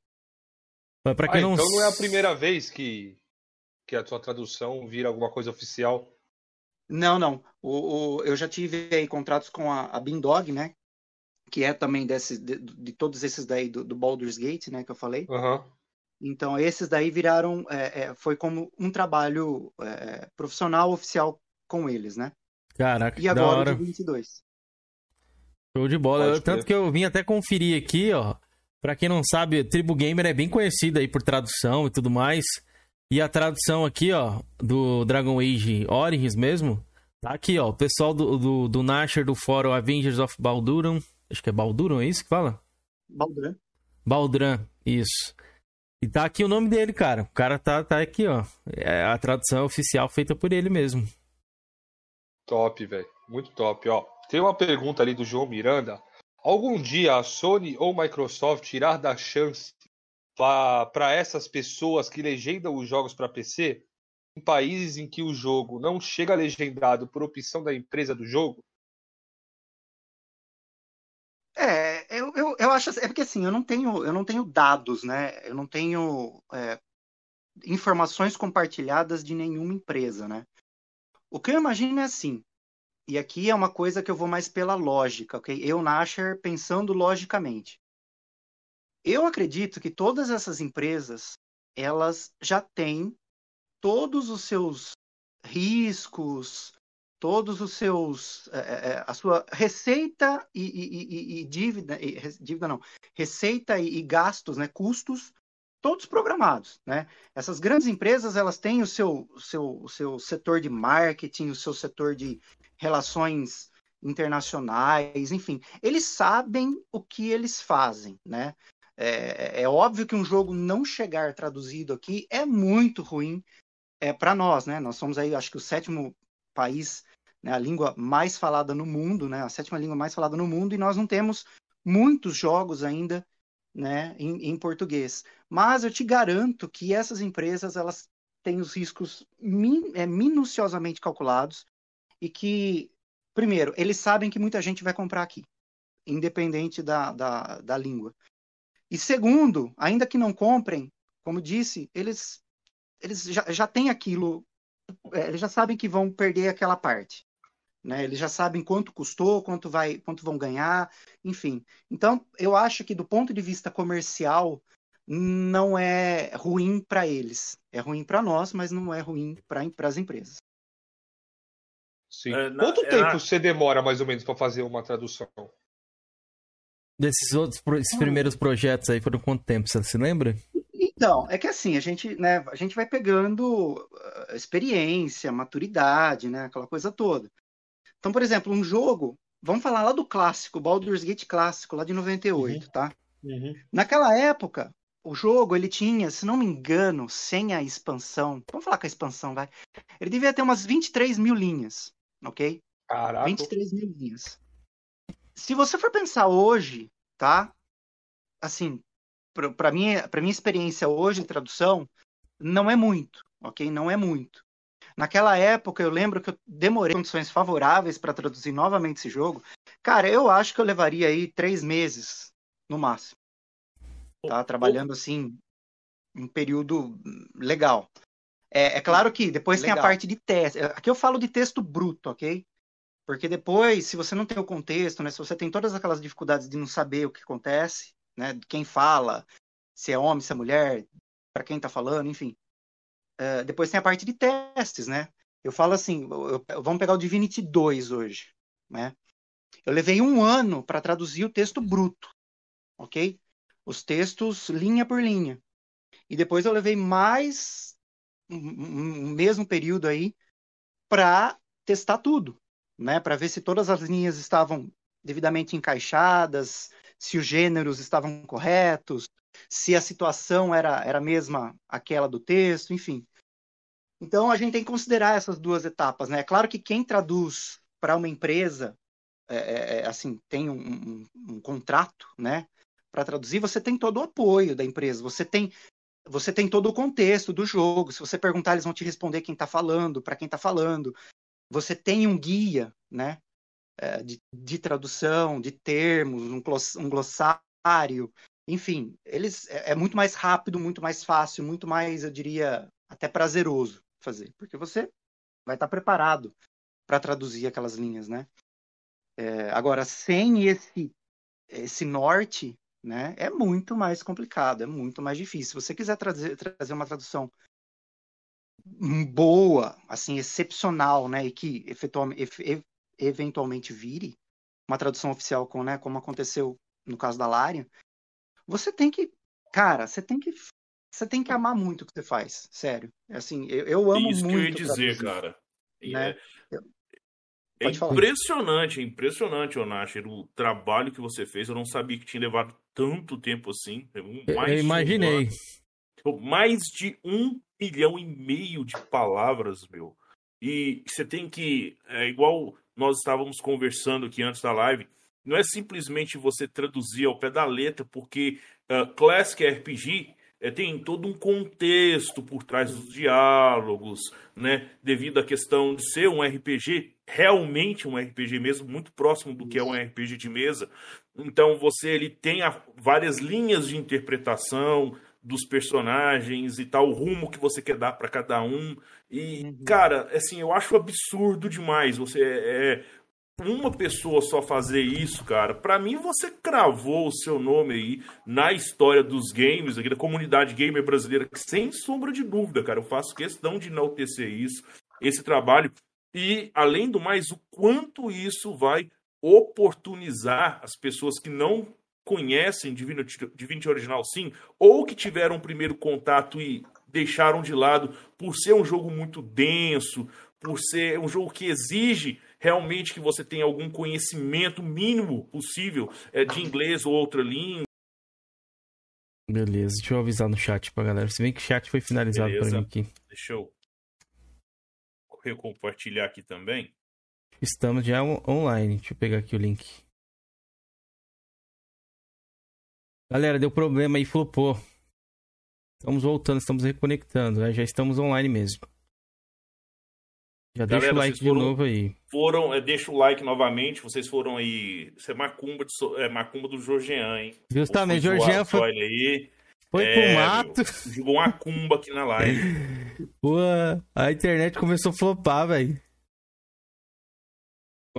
[1.02, 1.54] Pra Ah, quem não.
[1.54, 3.16] então não é a primeira vez que,
[3.86, 6.12] que a sua tradução vira alguma coisa oficial.
[6.88, 7.42] Não, não.
[7.60, 10.74] O, o- eu já tive aí contratos com a, a Bindog, né?
[11.50, 14.84] Que é também desse, de, de todos esses daí do, do Baldur's Gate, né?
[14.84, 15.26] Que eu falei.
[15.28, 15.64] Aham.
[16.22, 17.64] Então, esses daí viraram.
[17.68, 22.32] é, é, foi como um trabalho é, profissional oficial com eles, né?
[22.76, 23.74] Caraca, E que da agora o hora.
[23.74, 24.42] de 22.
[25.76, 26.24] Show de bola.
[26.26, 28.36] Eu- tanto que eu vim até conferir aqui, ó.
[28.80, 32.44] Pra quem não sabe, Tribu Gamer é bem conhecida aí por tradução e tudo mais.
[33.10, 36.84] E a tradução aqui, ó, do Dragon Age Origins mesmo,
[37.20, 37.68] tá aqui, ó.
[37.68, 40.98] O pessoal do, do, do Nasher do fórum Avengers of Balduran.
[41.30, 42.60] Acho que é Balduran, é isso que fala?
[43.08, 43.54] Baldran.
[44.04, 45.34] Baldran, isso.
[46.02, 47.22] E tá aqui o nome dele, cara.
[47.22, 48.44] O cara tá, tá aqui, ó.
[48.76, 51.06] É a tradução oficial feita por ele mesmo.
[52.44, 53.06] Top, velho.
[53.28, 54.04] Muito top, ó.
[54.28, 56.02] Tem uma pergunta ali do João Miranda.
[56.38, 59.72] Algum dia a Sony ou Microsoft irá dar chance
[60.36, 63.84] para essas pessoas que legendam os jogos para PC
[64.36, 68.64] em países em que o jogo não chega legendado por opção da empresa do jogo?
[71.56, 71.91] É,
[72.82, 75.46] acho assim, é porque assim, eu não tenho, eu não tenho dados, né?
[75.48, 76.80] Eu não tenho é,
[77.64, 80.44] informações compartilhadas de nenhuma empresa, né?
[81.30, 82.44] O que eu imagino é assim,
[83.08, 85.58] e aqui é uma coisa que eu vou mais pela lógica, ok?
[85.62, 87.80] Eu, Nasher, pensando logicamente.
[89.04, 91.36] Eu acredito que todas essas empresas,
[91.76, 93.16] elas já têm
[93.80, 94.92] todos os seus
[95.44, 96.72] riscos,
[97.22, 101.96] todos os seus é, a sua receita e, e, e, e dívida
[102.40, 102.80] dívida não
[103.14, 105.32] receita e, gastos né custos
[105.80, 107.06] todos programados né?
[107.32, 112.16] Essas grandes empresas elas têm o seu seu seu setor de marketing o seu setor
[112.16, 112.40] de
[112.76, 113.70] relações
[114.02, 115.60] internacionais enfim.
[115.80, 118.52] Eles sabem o que eles fazem né?
[118.96, 123.44] É, é óbvio que um jogo não chegar traduzido aqui é muito ruim
[124.00, 124.80] é, para nós, né?
[124.80, 126.12] Nós somos aí, acho que o sétimo
[126.52, 127.04] país,
[127.42, 130.74] né, a língua mais falada no mundo, né, a sétima língua mais falada no mundo,
[130.74, 131.44] e nós não temos
[131.84, 133.26] muitos jogos ainda
[133.74, 135.24] né, em, em português.
[135.48, 138.08] Mas eu te garanto que essas empresas elas
[138.42, 141.66] têm os riscos min, é, minuciosamente calculados
[142.20, 142.90] e que,
[143.34, 145.42] primeiro, eles sabem que muita gente vai comprar aqui,
[146.06, 148.14] independente da, da, da língua.
[148.90, 150.92] E segundo, ainda que não comprem,
[151.24, 152.42] como disse, eles,
[153.00, 154.44] eles já, já têm aquilo
[155.12, 157.26] é, eles já sabem que vão perder aquela parte.
[157.82, 158.04] Né?
[158.04, 160.90] Eles já sabem quanto custou, quanto vai, quanto vão ganhar,
[161.24, 161.64] enfim.
[161.90, 164.62] Então, eu acho que do ponto de vista comercial
[165.06, 167.58] não é ruim para eles.
[167.72, 170.36] É ruim para nós, mas não é ruim para as empresas.
[172.08, 172.34] Sim.
[172.34, 173.18] É, na, Quanto é tempo na...
[173.18, 175.28] você demora mais ou menos para fazer uma tradução?
[176.98, 179.68] Desses outros esses primeiros projetos aí foram quanto tempo?
[179.68, 180.36] Você se lembra?
[180.72, 186.44] Então, é que assim, a gente, né, a gente vai pegando uh, experiência, maturidade, né,
[186.44, 187.28] aquela coisa toda.
[188.02, 191.92] Então, por exemplo, um jogo, vamos falar lá do clássico, Baldur's Gate clássico, lá de
[191.92, 192.70] 98, uhum.
[192.72, 192.92] tá?
[193.22, 193.54] Uhum.
[193.70, 198.76] Naquela época, o jogo, ele tinha, se não me engano, sem a expansão, vamos falar
[198.76, 199.48] com a expansão, vai,
[200.00, 201.92] ele devia ter umas 23 mil linhas,
[202.24, 202.60] ok?
[202.88, 203.24] Caraca.
[203.26, 204.36] 23 mil linhas.
[205.36, 207.54] Se você for pensar hoje, tá?
[208.40, 208.82] Assim,
[209.56, 211.88] para minha, para minha experiência hoje em tradução,
[212.40, 213.70] não é muito, ok?
[213.70, 214.44] Não é muito.
[214.96, 219.42] Naquela época, eu lembro que eu demorei condições favoráveis para traduzir novamente esse jogo.
[219.82, 222.32] Cara, eu acho que eu levaria aí três meses,
[222.68, 223.16] no máximo.
[224.26, 224.44] Tá?
[224.44, 225.36] Trabalhando assim,
[226.14, 226.98] um período
[227.34, 227.88] legal.
[228.50, 229.76] É, é claro que depois legal.
[229.76, 230.58] tem a parte de teste.
[230.60, 232.44] Aqui eu falo de texto bruto, ok?
[233.06, 236.48] Porque depois, se você não tem o contexto, né, se você tem todas aquelas dificuldades
[236.48, 238.38] de não saber o que acontece, né?
[238.48, 239.26] Quem fala,
[239.74, 240.86] se é homem, se é mulher,
[241.34, 242.36] para quem está falando, enfim.
[243.22, 245.08] Uh, depois tem a parte de testes, né?
[245.44, 248.32] Eu falo assim, vamos pegar o Divinity 2 hoje,
[248.68, 248.94] né?
[249.64, 252.08] Eu levei um ano para traduzir o texto bruto,
[252.76, 253.20] ok?
[253.64, 255.40] Os textos linha por linha.
[256.10, 257.76] E depois eu levei mais
[258.30, 260.14] um, um mesmo período aí
[260.88, 262.40] para testar tudo,
[262.78, 263.00] né?
[263.00, 269.08] Para ver se todas as linhas estavam devidamente encaixadas, se os gêneros estavam corretos,
[269.48, 273.06] se a situação era, era a mesma aquela do texto, enfim.
[274.02, 276.18] Então a gente tem que considerar essas duas etapas, né?
[276.18, 278.76] É claro que quem traduz para uma empresa,
[279.28, 282.48] é, é, é, assim, tem um, um, um contrato, né?
[282.90, 285.52] Para traduzir, você tem todo o apoio da empresa, você tem
[286.08, 287.92] você tem todo o contexto do jogo.
[287.92, 290.92] Se você perguntar, eles vão te responder quem está falando, para quem está falando.
[291.48, 293.18] Você tem um guia, né?
[293.78, 296.42] É, de, de, tradução, de termos, um,
[296.84, 298.12] um glossário,
[298.48, 303.08] enfim, eles é, é, muito mais rápido, muito mais fácil, muito mais, eu diria, até
[303.08, 304.90] prazeroso fazer, porque você
[305.44, 306.34] vai estar preparado
[306.86, 308.26] para traduzir aquelas linhas, né?
[309.16, 310.90] É, agora, sem esse
[311.48, 315.60] esse norte, né, é muito mais complicado, é muito mais difícil.
[315.60, 317.30] Se você quiser trazer, trazer uma tradução
[319.12, 321.64] boa, assim, excepcional, né, e que
[322.98, 324.16] eventualmente vire
[324.66, 327.66] uma tradução oficial, com, né, como aconteceu no caso da Larian,
[328.46, 329.12] você tem que,
[329.52, 330.32] cara, você tem que
[330.92, 332.92] você tem que amar muito o que você faz, sério.
[333.08, 334.60] É assim, eu, eu amo Isso muito.
[334.62, 335.36] Isso que eu ia dizer, cara.
[335.82, 336.10] Né?
[337.60, 341.48] É, é impressionante, é impressionante, Onasher, o trabalho que você fez.
[341.48, 343.88] Eu não sabia que tinha levado tanto tempo assim.
[344.34, 345.28] Mais eu imaginei.
[346.04, 349.96] Um mais de um milhão e meio de palavras, meu.
[350.42, 354.86] E você tem que, é igual nós estávamos conversando aqui antes da live,
[355.24, 360.76] não é simplesmente você traduzir ao pé da letra, porque uh, Classic RPG é, tem
[360.76, 364.00] todo um contexto por trás dos diálogos,
[364.34, 364.68] né?
[364.82, 369.56] Devido à questão de ser um RPG, realmente um RPG mesmo, muito próximo do que
[369.56, 370.68] é um RPG de mesa.
[371.16, 377.30] Então você ele tem a, várias linhas de interpretação dos personagens e tal, o rumo
[377.30, 378.76] que você quer dar para cada um.
[379.08, 381.98] E, cara, assim, eu acho absurdo demais.
[381.98, 382.84] Você é, é
[383.40, 388.52] uma pessoa só fazer isso, cara, para mim você cravou o seu nome aí na
[388.52, 392.78] história dos games, aqui da comunidade gamer brasileira, sem sombra de dúvida, cara.
[392.78, 394.62] Eu faço questão de enaltecer isso,
[395.00, 395.72] esse trabalho.
[396.14, 398.90] E, além do mais, o quanto isso vai
[399.20, 405.74] oportunizar as pessoas que não conhecem Divinity, Divinity Original sim, ou que tiveram um primeiro
[405.74, 410.08] contato e deixaram de lado por ser um jogo muito denso,
[410.42, 416.24] por ser um jogo que exige realmente que você tenha algum conhecimento mínimo possível é,
[416.24, 417.64] de inglês ou outra língua.
[419.30, 421.08] Beleza, deixa eu avisar no chat pra galera.
[421.08, 422.50] Se bem que o chat foi finalizado Beleza.
[422.50, 422.82] pra mim aqui.
[423.08, 423.52] Deixa eu
[425.36, 426.74] compartilhar aqui também.
[427.40, 428.76] Estamos já on- online.
[428.78, 429.64] Deixa eu pegar aqui o link.
[433.10, 434.56] Galera, deu problema aí, flopou.
[435.80, 437.52] Estamos voltando, estamos reconectando, né?
[437.52, 438.66] Já estamos online mesmo.
[440.54, 441.94] Já deixa o Galera, like vocês de foram- novo aí.
[442.10, 443.80] Foram, é, deixa o like novamente.
[443.82, 444.92] Vocês foram aí.
[444.96, 447.34] Isso é macumba, de, é, macumba do Jorgean, hein?
[447.50, 449.30] Justamente, Jorgean foi- Olha aí.
[449.70, 450.62] Foi É, pro mato.
[450.94, 452.38] jogou uma cumba aqui na live.
[453.22, 453.36] Pô,
[453.94, 455.80] a internet começou a flopar, velho.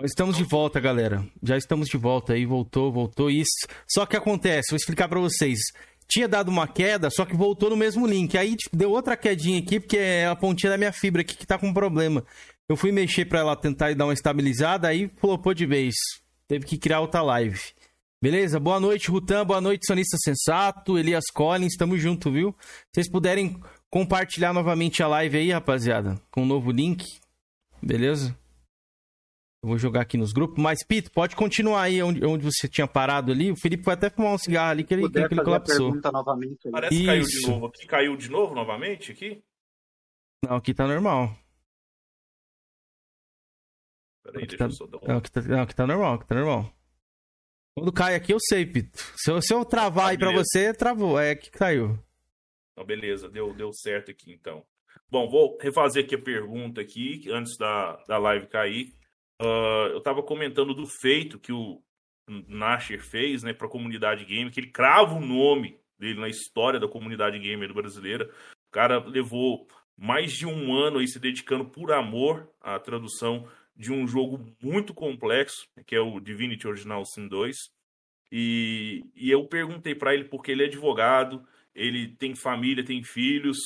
[0.03, 1.23] Estamos de volta, galera.
[1.41, 3.29] Já estamos de volta aí, voltou, voltou.
[3.29, 3.67] Isso.
[3.87, 5.59] Só que acontece, vou explicar pra vocês.
[6.07, 8.37] Tinha dado uma queda, só que voltou no mesmo link.
[8.37, 11.47] Aí tipo, deu outra quedinha aqui, porque é a pontinha da minha fibra aqui que
[11.47, 12.23] tá com problema.
[12.67, 15.95] Eu fui mexer pra ela tentar dar uma estabilizada, aí flopou de vez.
[16.47, 17.59] Teve que criar outra live.
[18.21, 18.59] Beleza?
[18.59, 19.45] Boa noite, Rutan.
[19.45, 20.97] Boa noite, Sonista Sensato.
[20.97, 22.55] Elias Collins, tamo junto, viu?
[22.59, 27.05] Se vocês puderem compartilhar novamente a live aí, rapaziada, com um novo link.
[27.81, 28.33] Beleza?
[29.63, 30.61] Eu vou jogar aqui nos grupos.
[30.61, 33.49] Mas, Pito, pode continuar aí onde, onde você tinha parado ali.
[33.49, 35.87] O Felipe foi até fumar um cigarro ali que ele, que ele colapsou.
[35.87, 36.67] pergunta novamente.
[36.67, 36.71] aí.
[36.71, 37.87] Parece que caiu de novo aqui.
[37.87, 39.41] Caiu de novo novamente aqui?
[40.45, 41.33] Não, aqui tá normal.
[44.21, 45.07] Peraí, Aqui deixa tá, eu só dar um.
[45.07, 46.73] não, aqui tá, não, aqui tá normal, aqui tá normal.
[47.75, 48.97] Quando cai aqui, eu sei, Pito.
[49.15, 50.43] Se eu, se eu travar aí pra beleza.
[50.45, 51.17] você, travou.
[51.19, 51.97] É que caiu.
[52.73, 54.65] Então, beleza, deu, deu certo aqui então.
[55.09, 58.93] Bom, vou refazer aqui a pergunta aqui, antes da, da live cair.
[59.43, 61.81] Ah, eu estava comentando do feito que o
[62.47, 66.79] Nasher fez né, para a comunidade gamer, que ele crava o nome dele na história
[66.79, 68.29] da comunidade gamer brasileira.
[68.69, 73.91] O cara levou mais de um ano aí se dedicando por amor à tradução de
[73.91, 77.55] um jogo muito complexo, que é o Divinity Original Sin 2.
[78.31, 83.57] E, e eu perguntei para ele porque ele é advogado, ele tem família, tem filhos.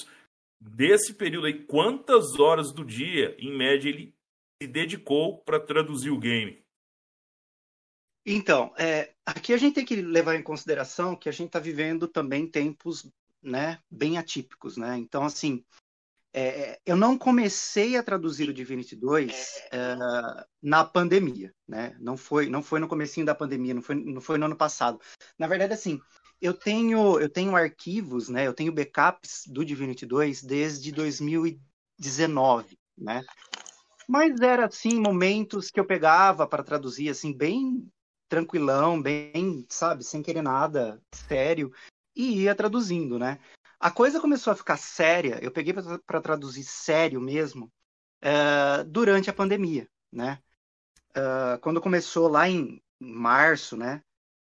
[0.60, 4.17] Desse período aí, quantas horas do dia, em média, ele
[4.62, 6.64] se dedicou para traduzir o game?
[8.26, 12.08] Então, é, aqui a gente tem que levar em consideração que a gente está vivendo
[12.08, 13.10] também tempos
[13.42, 14.76] né, bem atípicos.
[14.76, 14.98] Né?
[14.98, 15.64] Então, assim,
[16.34, 19.96] é, eu não comecei a traduzir o Divinity 2 é,
[20.62, 21.54] na pandemia.
[21.66, 21.96] Né?
[22.00, 25.00] Não, foi, não foi no comecinho da pandemia, não foi, não foi no ano passado.
[25.40, 26.02] Na verdade, assim,
[26.42, 32.78] eu tenho, eu tenho arquivos, né, eu tenho backups do Divinity 2 desde 2019.
[32.98, 33.24] Né?
[34.08, 37.92] Mas era assim momentos que eu pegava para traduzir assim bem
[38.30, 41.72] tranquilão, bem, sabe, sem querer nada, sério,
[42.16, 43.40] e ia traduzindo, né?
[43.80, 45.74] A coisa começou a ficar séria, eu peguei
[46.06, 47.72] para traduzir sério mesmo
[48.24, 50.42] uh, durante a pandemia, né?
[51.12, 54.02] Uh, quando começou lá em março, né?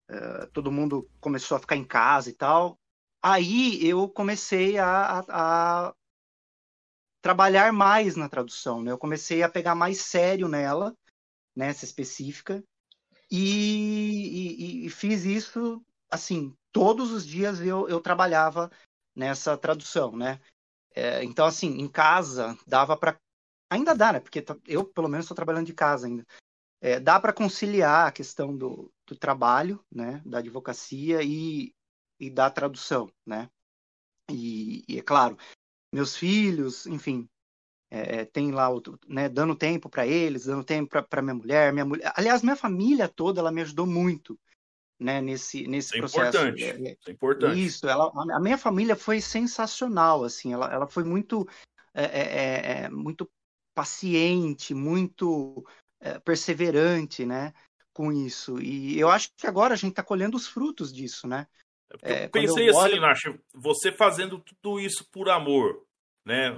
[0.10, 2.78] Uh, todo mundo começou a ficar em casa e tal.
[3.22, 5.96] Aí eu comecei a, a, a
[7.24, 8.92] trabalhar mais na tradução, né?
[8.92, 10.94] Eu comecei a pegar mais sério nela,
[11.56, 12.62] nessa específica,
[13.32, 15.82] e, e, e fiz isso,
[16.12, 18.70] assim, todos os dias eu, eu trabalhava
[19.16, 20.42] nessa tradução, né?
[20.94, 23.18] É, então, assim, em casa dava para,
[23.70, 24.20] ainda dá, né?
[24.20, 26.28] Porque eu, pelo menos, estou trabalhando de casa ainda.
[26.82, 30.22] É, dá para conciliar a questão do, do trabalho, né?
[30.26, 31.74] Da advocacia e,
[32.20, 33.50] e da tradução, né?
[34.30, 35.38] E, e é claro,
[35.94, 37.30] meus filhos, enfim,
[37.90, 38.68] é, tem lá,
[39.08, 42.12] né, dando tempo para eles, dando tempo para minha mulher, minha mulher.
[42.16, 44.40] Aliás, minha família toda, ela me ajudou muito,
[45.00, 46.38] né, nesse nesse Isso é processo.
[46.38, 46.64] importante.
[46.64, 47.66] É, Isso é importante.
[47.66, 51.48] Isso, ela, a minha família foi sensacional, assim, ela, ela foi muito,
[51.94, 53.30] é, é, muito
[53.76, 55.64] paciente, muito
[56.00, 57.54] é, perseverante, né?
[57.94, 58.60] Com isso.
[58.60, 61.48] E eu acho que agora a gente está colhendo os frutos disso, né?
[62.02, 62.94] É, eu pensei eu olho...
[62.94, 65.84] assim, Nath, você fazendo tudo isso por amor,
[66.26, 66.58] né?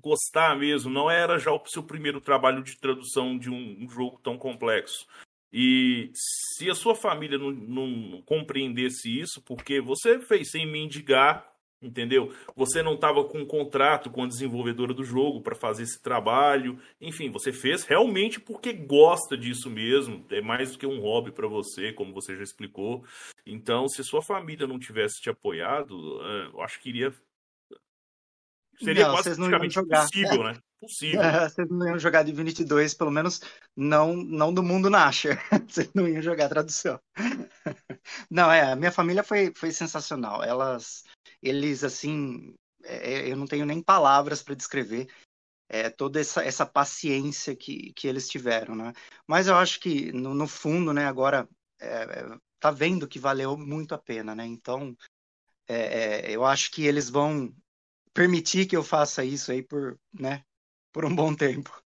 [0.00, 4.18] Gostar mesmo, não era já o seu primeiro trabalho de tradução de um, um jogo
[4.22, 5.06] tão complexo.
[5.52, 11.46] E se a sua família não, não, compreendesse isso, porque você fez sem mendigar,
[11.80, 12.32] entendeu?
[12.54, 16.78] Você não estava com um contrato com a desenvolvedora do jogo para fazer esse trabalho,
[17.00, 21.48] enfim, você fez realmente porque gosta disso mesmo, é mais do que um hobby para
[21.48, 23.04] você, como você já explicou.
[23.44, 27.12] Então, se a sua família não tivesse te apoiado, eh, eu acho que iria
[28.82, 30.56] seria não, quase praticamente impossível, né?
[30.80, 31.20] Possível.
[31.48, 33.40] vocês não iam jogar Divinity 2, pelo menos
[33.76, 35.40] não, não do mundo Nasher.
[35.68, 37.00] Vocês não iam jogar tradução.
[38.30, 40.42] Não, é, a minha família foi, foi sensacional.
[40.42, 41.04] Elas,
[41.48, 42.54] eles, assim,
[42.84, 45.08] é, eu não tenho nem palavras para descrever
[45.68, 48.92] é, toda essa, essa paciência que, que eles tiveram, né?
[49.26, 51.48] Mas eu acho que, no, no fundo, né, agora,
[51.80, 52.06] é,
[52.60, 54.46] tá vendo que valeu muito a pena, né?
[54.46, 54.96] Então,
[55.68, 57.52] é, eu acho que eles vão
[58.14, 60.42] permitir que eu faça isso aí por, né,
[60.92, 61.82] por um bom tempo.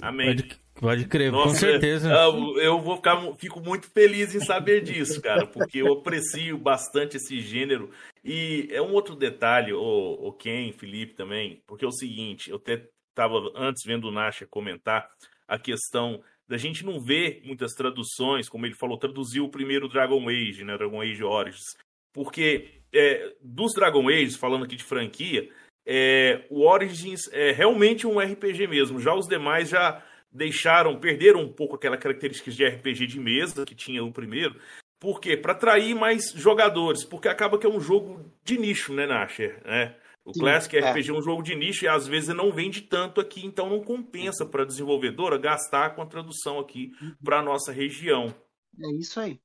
[0.00, 0.36] Amém.
[0.36, 2.10] Pode, pode crer, Nossa, com certeza.
[2.12, 7.16] Eu, eu vou ficar, fico muito feliz em saber disso, cara, porque eu aprecio bastante
[7.16, 7.90] esse gênero.
[8.24, 12.56] E é um outro detalhe, o, o Ken, Felipe também, porque é o seguinte, eu
[12.56, 15.08] até estava antes vendo o Nasha comentar
[15.46, 20.28] a questão da gente não ver muitas traduções, como ele falou, traduziu o primeiro Dragon
[20.28, 21.76] Age, né, Dragon Age Origins,
[22.12, 25.48] porque é, dos Dragon Age, falando aqui de franquia,
[25.86, 29.00] é, o Origins é realmente um RPG mesmo.
[29.00, 33.74] Já os demais já deixaram, perderam um pouco aquela característica de RPG de mesa que
[33.74, 34.58] tinha o primeiro.
[34.98, 35.36] Por quê?
[35.36, 39.60] Para atrair mais jogadores, porque acaba que é um jogo de nicho, né, Nasher?
[39.64, 39.96] Né?
[40.24, 41.14] O Sim, Classic RPG é.
[41.14, 44.46] é um jogo de nicho e às vezes não vende tanto aqui, então não compensa
[44.46, 46.92] para a desenvolvedora gastar com a tradução aqui
[47.22, 48.32] para a nossa região.
[48.80, 49.40] É isso aí.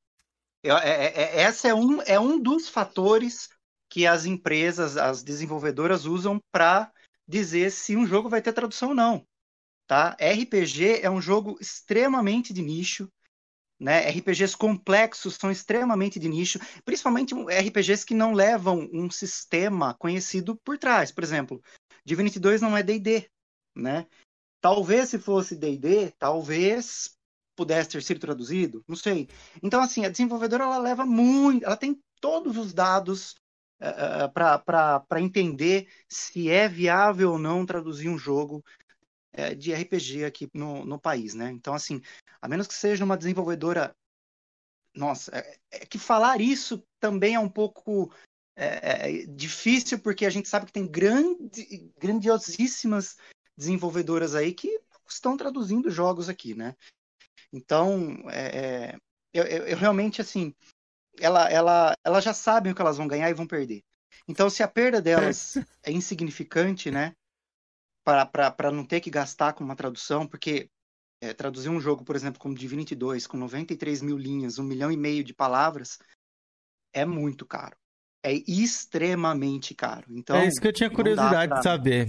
[0.63, 3.49] É, é, é, essa é um, é um dos fatores
[3.89, 6.91] que as empresas, as desenvolvedoras usam para
[7.27, 9.25] dizer se um jogo vai ter tradução ou não.
[9.87, 10.17] Tá?
[10.19, 13.09] RPG é um jogo extremamente de nicho,
[13.79, 14.09] né?
[14.09, 20.77] RPGs complexos são extremamente de nicho, principalmente RPGs que não levam um sistema conhecido por
[20.77, 21.09] trás.
[21.11, 21.61] Por exemplo,
[22.03, 23.29] Divinity 2 não é D&D,
[23.75, 24.07] né?
[24.59, 27.15] Talvez se fosse D&D, talvez
[27.55, 29.29] pudesse ter sido traduzido, não sei.
[29.63, 33.31] Então assim, a desenvolvedora ela leva muito, ela tem todos os dados
[33.81, 38.63] uh, eh, para entender se é viável ou não traduzir um jogo
[39.37, 41.51] uh, de RPG aqui no, no país, né?
[41.51, 42.01] Então, assim,
[42.41, 43.95] a menos que seja uma desenvolvedora.
[44.95, 48.11] Nossa, é, é que falar isso também é um pouco
[48.55, 53.17] é, é, difícil, porque a gente sabe que tem grande, grandiosíssimas
[53.55, 56.75] desenvolvedoras aí que estão traduzindo jogos aqui, né?
[57.53, 58.97] Então, é, é
[59.33, 60.55] eu, eu, eu, realmente, assim,
[61.19, 63.83] ela, ela, elas já sabem o que elas vão ganhar e vão perder.
[64.27, 67.13] Então, se a perda delas é insignificante, né?
[68.07, 70.69] Para não ter que gastar com uma tradução, porque
[71.21, 74.89] é, traduzir um jogo, por exemplo, como Divinity 2, com 93 mil linhas, um milhão
[74.89, 75.99] e meio de palavras,
[76.93, 77.75] é muito caro.
[78.23, 80.05] É extremamente caro.
[80.09, 81.57] Então, é isso que eu tinha curiosidade pra...
[81.57, 82.07] de saber.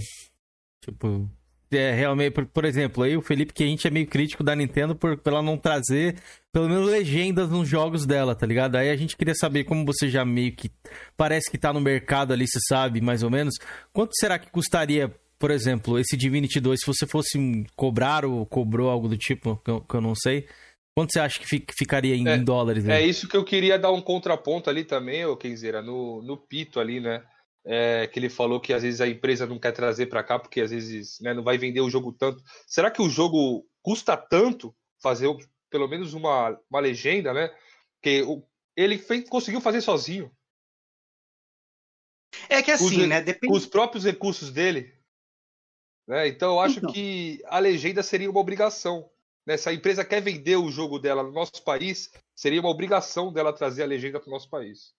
[0.85, 1.29] Tipo,
[1.69, 4.55] é, realmente, por, por, exemplo, aí o Felipe que a gente é meio crítico da
[4.55, 6.17] Nintendo por, por ela não trazer
[6.53, 8.77] pelo menos legendas nos jogos dela, tá ligado?
[8.77, 10.71] Aí a gente queria saber como você já meio que
[11.17, 13.55] parece que tá no mercado ali, se sabe, mais ou menos.
[13.93, 17.39] Quanto será que custaria, por exemplo, esse Divinity 2 se você fosse
[17.77, 20.49] cobrar ou cobrou algo do tipo, que eu, que eu não sei?
[20.97, 22.89] Quanto você acha que ficaria em, é, em dólares?
[22.89, 23.05] Aí?
[23.05, 26.81] É isso que eu queria dar um contraponto ali também, ô Kenzeira, no, no Pito
[26.81, 27.23] ali, né?
[27.71, 30.63] é, que ele falou que às vezes a empresa não quer trazer para cá porque
[30.63, 32.43] às vezes né, não vai vender o jogo tanto.
[32.67, 35.29] Será que o jogo custa tanto fazer
[35.71, 37.55] pelo menos uma, uma legenda, né?
[38.03, 38.43] Que o,
[38.75, 40.33] ele fez, conseguiu fazer sozinho.
[42.49, 43.21] É que assim, os, né?
[43.21, 43.53] Depende...
[43.53, 44.95] Com os próprios recursos dele.
[46.09, 46.27] Né?
[46.27, 46.91] Então eu acho então.
[46.91, 49.09] que a legenda seria uma obrigação.
[49.47, 49.59] Né?
[49.59, 53.53] Se a empresa quer vender o jogo dela no nosso país, seria uma obrigação dela
[53.53, 54.95] trazer a legenda para o nosso país.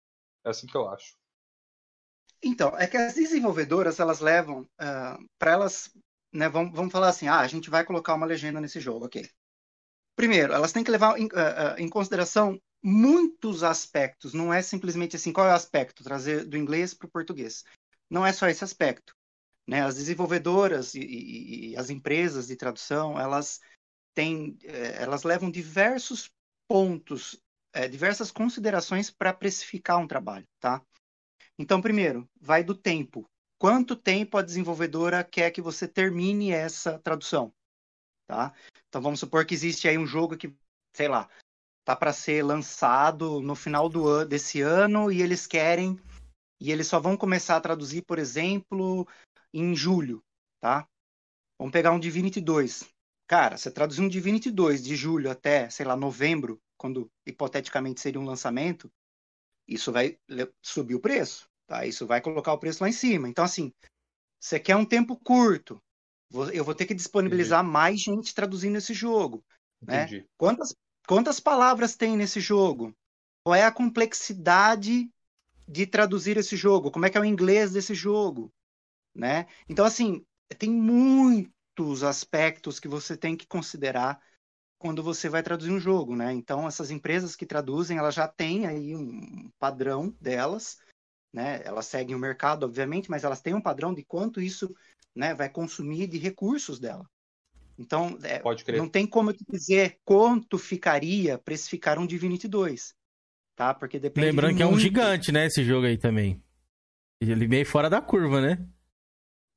[0.46, 1.18] É assim que eu acho.
[2.42, 5.92] Então, é que as desenvolvedoras, elas levam, uh, ah, para elas,
[6.32, 9.30] né, vamos, falar assim, ah, a gente vai colocar uma legenda nesse jogo, ok.
[10.16, 15.34] Primeiro, elas têm que levar em, uh, em consideração muitos aspectos, não é simplesmente assim,
[15.34, 16.02] qual é o aspecto?
[16.02, 17.66] Trazer do inglês para o português.
[18.10, 19.14] Não é só esse aspecto.
[19.70, 19.84] Né?
[19.84, 23.62] As desenvolvedoras e, e, e as empresas de tradução, elas
[24.16, 26.32] têm, eh, elas levam diversos
[26.68, 27.40] pontos,
[27.72, 30.82] eh, diversas considerações para precificar um trabalho, tá?
[31.56, 33.30] Então, primeiro, vai do tempo.
[33.60, 37.54] quanto tempo a desenvolvedora quer que você termine essa tradução,
[38.26, 38.52] tá?
[38.88, 40.52] Então vamos supor que existe aí um jogo que,
[40.96, 41.30] sei lá,
[41.86, 46.00] tá para ser lançado no final do ano, desse ano e eles querem
[46.60, 49.08] e eles só vão começar a traduzir, por exemplo,
[49.54, 50.24] em julho,
[50.60, 50.88] tá?
[51.58, 52.88] Vamos pegar um Divinity 2.
[53.28, 58.20] Cara, você traduzir um Divinity 2 de julho até, sei lá, novembro, quando hipoteticamente seria
[58.20, 58.92] um lançamento,
[59.68, 60.18] isso vai
[60.62, 61.86] subir o preço, tá?
[61.86, 63.30] Isso vai colocar o preço lá em cima.
[63.30, 63.72] Então, assim,
[64.40, 65.80] você quer um tempo curto,
[66.54, 69.44] eu vou ter que disponibilizar mais gente traduzindo esse jogo,
[69.82, 70.04] né?
[70.04, 70.26] Entendi.
[70.38, 70.76] Quantas,
[71.08, 72.96] quantas palavras tem nesse jogo?
[73.44, 75.10] Qual é a complexidade
[75.68, 76.90] de traduzir esse jogo?
[76.90, 78.52] Como é que é o inglês desse jogo?
[79.14, 79.48] Né?
[79.68, 80.24] Então, assim,
[80.58, 84.20] tem muitos aspectos que você tem que considerar
[84.78, 86.32] quando você vai traduzir um jogo, né?
[86.32, 90.78] Então, essas empresas que traduzem, elas já têm aí um padrão delas,
[91.34, 91.62] né?
[91.66, 94.74] Elas seguem o mercado, obviamente, mas elas têm um padrão de quanto isso,
[95.14, 97.06] né, vai consumir de recursos dela.
[97.78, 98.78] Então, é, Pode crer.
[98.78, 102.96] não tem como eu te dizer quanto ficaria precificar um Divinity 2,
[103.56, 103.74] tá?
[103.74, 106.42] Porque depende Lembrando de que é um muito- gigante, né, esse jogo aí também.
[107.22, 108.66] Ele meio fora da curva, né?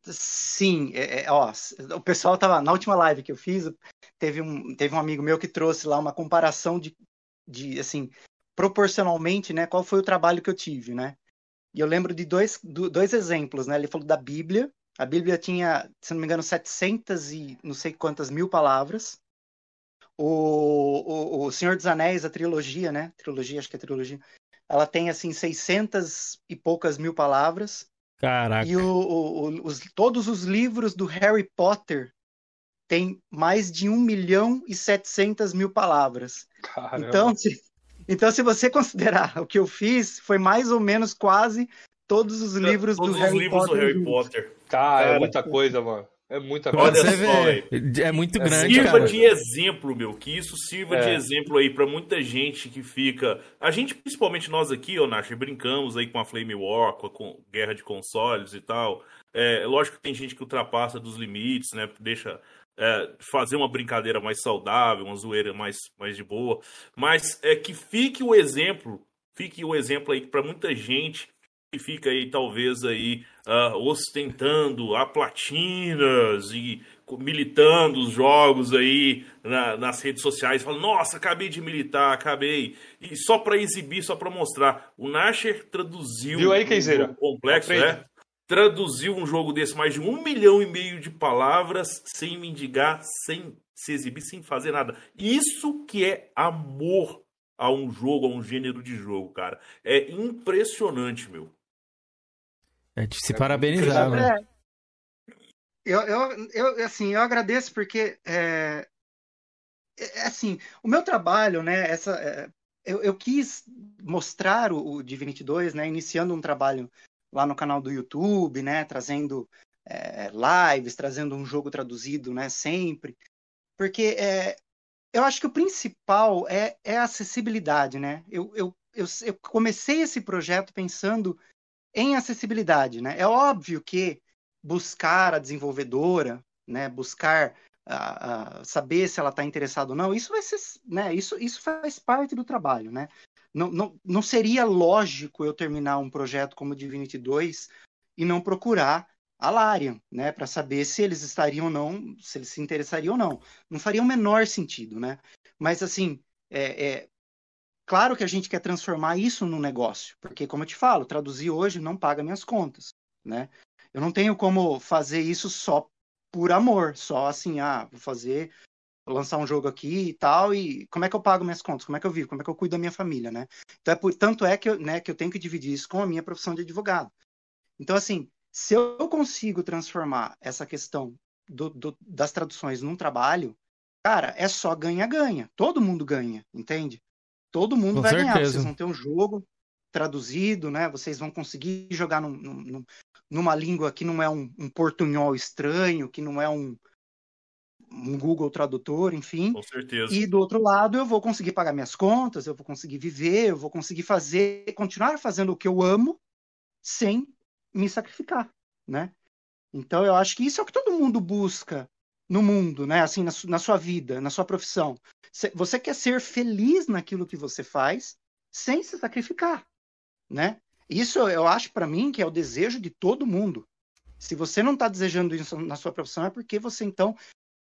[0.05, 1.53] Sim, é, é, ó,
[1.97, 3.71] o pessoal tava na última live que eu fiz,
[4.19, 6.97] teve um, teve um amigo meu que trouxe lá uma comparação de,
[7.47, 8.11] de assim,
[8.57, 11.17] proporcionalmente, né, qual foi o trabalho que eu tive, né?
[11.75, 13.77] E eu lembro de dois, do- dois exemplos, né?
[13.77, 14.73] Ele falou da Bíblia.
[14.99, 19.21] A Bíblia tinha, se não me engano, 700 e não sei quantas mil palavras.
[20.17, 23.13] O, o, o Senhor dos Anéis, a trilogia, né?
[23.17, 24.21] Trilogia, acho que é trilogia.
[24.69, 27.91] Ela tem, assim, 600 e poucas mil palavras.
[28.23, 28.71] Caraca.
[28.71, 32.13] E o, o- os, todos os livros do Harry Potter
[32.89, 36.47] têm mais de 1 milhão e 700 mil palavras.
[36.63, 37.09] Caramba.
[37.09, 37.61] Então se,
[38.09, 41.69] então, se você considerar o que eu fiz, foi mais ou menos quase
[42.07, 43.77] todos os livros Todos do os Harry livros Potter.
[43.81, 44.05] do Harry.
[44.05, 44.53] Potter.
[44.69, 46.07] Cara, é muita coisa, mano.
[46.33, 47.03] É muita coisa.
[47.03, 49.05] você só, é muito grande, Sirva cara.
[49.05, 50.15] de exemplo, meu.
[50.15, 51.15] Que isso sirva de É.
[51.15, 53.39] exemplo aí pra muita gente que fica.
[53.61, 57.53] A gente, principalmente nós aqui, ô Nath, brincamos aí com a Flame War, com a
[57.53, 59.05] guerra de consoles e tal.
[59.35, 61.89] É, lógico que tem gente que ultrapassa dos limites, né?
[62.01, 62.41] Deixa
[62.79, 66.61] é, fazer uma brincadeira mais saudável, uma zoeira mais, mais de boa.
[66.97, 69.03] Mas é que fique o exemplo,
[69.37, 71.29] fique o exemplo aí pra muita gente
[71.79, 76.83] fica aí, talvez, aí, ah, ostentando a platinas e
[77.19, 82.75] militando os jogos aí na- nas redes sociais, falando, nossa, acabei de militar, acabei.
[83.01, 84.93] E só pra exibir, só pra mostrar.
[84.97, 87.09] O Nasher traduziu Viu aí, Keizeira?
[87.19, 88.05] complexo, né?
[88.47, 93.57] Traduziu um jogo desse mais de um milhão e meio de palavras, sem mendigar, sem
[93.75, 94.97] se exibir, sem fazer nada.
[95.19, 97.23] Isso que é amor
[97.59, 99.59] a um jogo, a um gênero de jogo, cara.
[99.85, 101.51] É impressionante, meu.
[102.97, 104.29] É de se parabenizar, né?
[104.29, 104.53] É.
[105.85, 108.89] Eu, eu, eu, assim, eu agradeço porque, é,
[109.99, 112.49] é, assim, o meu trabalho, né, essa, é,
[112.85, 113.65] eu, eu quis
[114.01, 116.91] mostrar o, o Divinity 2, né, iniciando um trabalho
[117.33, 119.49] lá no canal do YouTube, né, trazendo
[119.85, 123.17] é, lives, trazendo um jogo traduzido, né, sempre,
[123.77, 124.57] porque é,
[125.13, 130.03] eu acho que o principal é, é a acessibilidade, né, eu, eu, eu, eu comecei
[130.03, 131.37] esse projeto pensando
[131.95, 134.21] em acessibilidade, né, é óbvio que
[134.63, 137.55] buscar a desenvolvedora, né, buscar
[138.65, 142.35] saber se ela está interessada ou não, isso vai ser, né, isso, isso faz parte
[142.35, 143.09] do trabalho, né?
[143.53, 147.69] Não, não, não seria lógico eu terminar um projeto como Divinity 2
[148.17, 152.49] e não procurar a Larian, né, para saber se eles estariam ou não, se eles
[152.49, 153.41] se interessariam ou não.
[153.69, 155.19] Não faria o menor sentido, né?
[155.59, 157.09] Mas assim, é, é
[157.93, 161.51] claro que a gente quer transformar isso num negócio, porque como eu te falo, traduzir
[161.51, 163.51] hoje não paga minhas contas, né?
[163.93, 165.87] Eu não tenho como fazer isso só
[166.31, 168.51] por amor, só assim, ah, vou fazer,
[169.05, 171.85] vou lançar um jogo aqui e tal, e como é que eu pago minhas contas?
[171.85, 172.31] Como é que eu vivo?
[172.31, 173.47] Como é que eu cuido da minha família, né?
[173.83, 176.01] Então é por, tanto é que eu, né, que eu tenho que dividir isso com
[176.01, 177.13] a minha profissão de advogado.
[177.79, 181.15] Então, assim, se eu consigo transformar essa questão
[181.47, 183.55] do, do, das traduções num trabalho,
[184.03, 185.51] cara, é só ganha-ganha.
[185.55, 187.03] Todo mundo ganha, entende?
[187.53, 188.33] Todo mundo Com vai ganhar.
[188.33, 188.53] certeza.
[188.53, 189.47] Vocês vão ter um jogo
[189.93, 190.89] traduzido, né?
[190.89, 192.85] Vocês vão conseguir jogar num, num,
[193.31, 196.75] numa língua que não é um, um portunhol estranho, que não é um,
[197.93, 199.53] um Google Tradutor, enfim.
[199.53, 200.15] Com certeza.
[200.15, 203.57] E do outro lado, eu vou conseguir pagar minhas contas, eu vou conseguir viver, eu
[203.57, 206.19] vou conseguir fazer, continuar fazendo o que eu amo
[206.81, 207.29] sem
[207.73, 208.51] me sacrificar,
[208.89, 209.13] né?
[209.73, 211.89] Então eu acho que isso é o que todo mundo busca
[212.33, 213.03] no mundo, né?
[213.03, 214.97] Assim, na, su na sua vida, na sua profissão.
[215.55, 218.17] Você quer ser feliz naquilo que você faz
[218.51, 219.67] sem se sacrificar,
[220.31, 220.59] né?
[220.89, 223.69] Isso eu acho para mim que é o desejo de todo mundo,
[224.19, 227.15] Se você não está desejando isso na sua profissão, é porque você então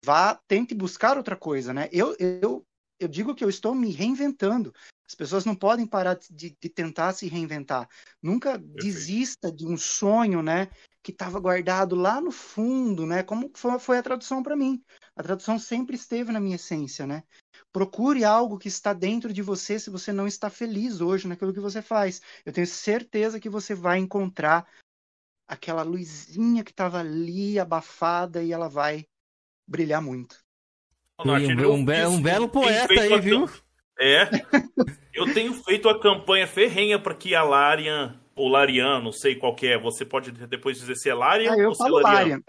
[0.04, 1.88] vá, tente buscar outra coisa, né?
[1.92, 2.64] Eu, eu,
[3.04, 4.74] eu digo que eu estou me reinventando.
[5.06, 7.88] As pessoas não podem parar de, de tentar se reinventar.
[8.22, 10.70] Nunca desista de um sonho, né?
[11.02, 13.22] Que estava guardado lá no fundo, né?
[13.22, 14.82] Como foi, foi a tradução para mim.
[15.14, 17.22] A tradução sempre esteve na minha essência, né?
[17.70, 21.60] Procure algo que está dentro de você se você não está feliz hoje naquilo que
[21.60, 22.22] você faz.
[22.44, 24.66] Eu tenho certeza que você vai encontrar
[25.46, 29.06] aquela luzinha que estava ali abafada e ela vai
[29.66, 30.43] brilhar muito.
[31.24, 33.48] Um, um, be- um belo poeta aí, viu?
[33.98, 34.24] É.
[35.14, 39.54] Eu tenho feito a campanha ferrenha para que a Larian, ou Larian, não sei qual
[39.54, 41.88] que é, você pode depois dizer se é Larian Ah, eu ou se é.
[41.88, 42.42] Larian.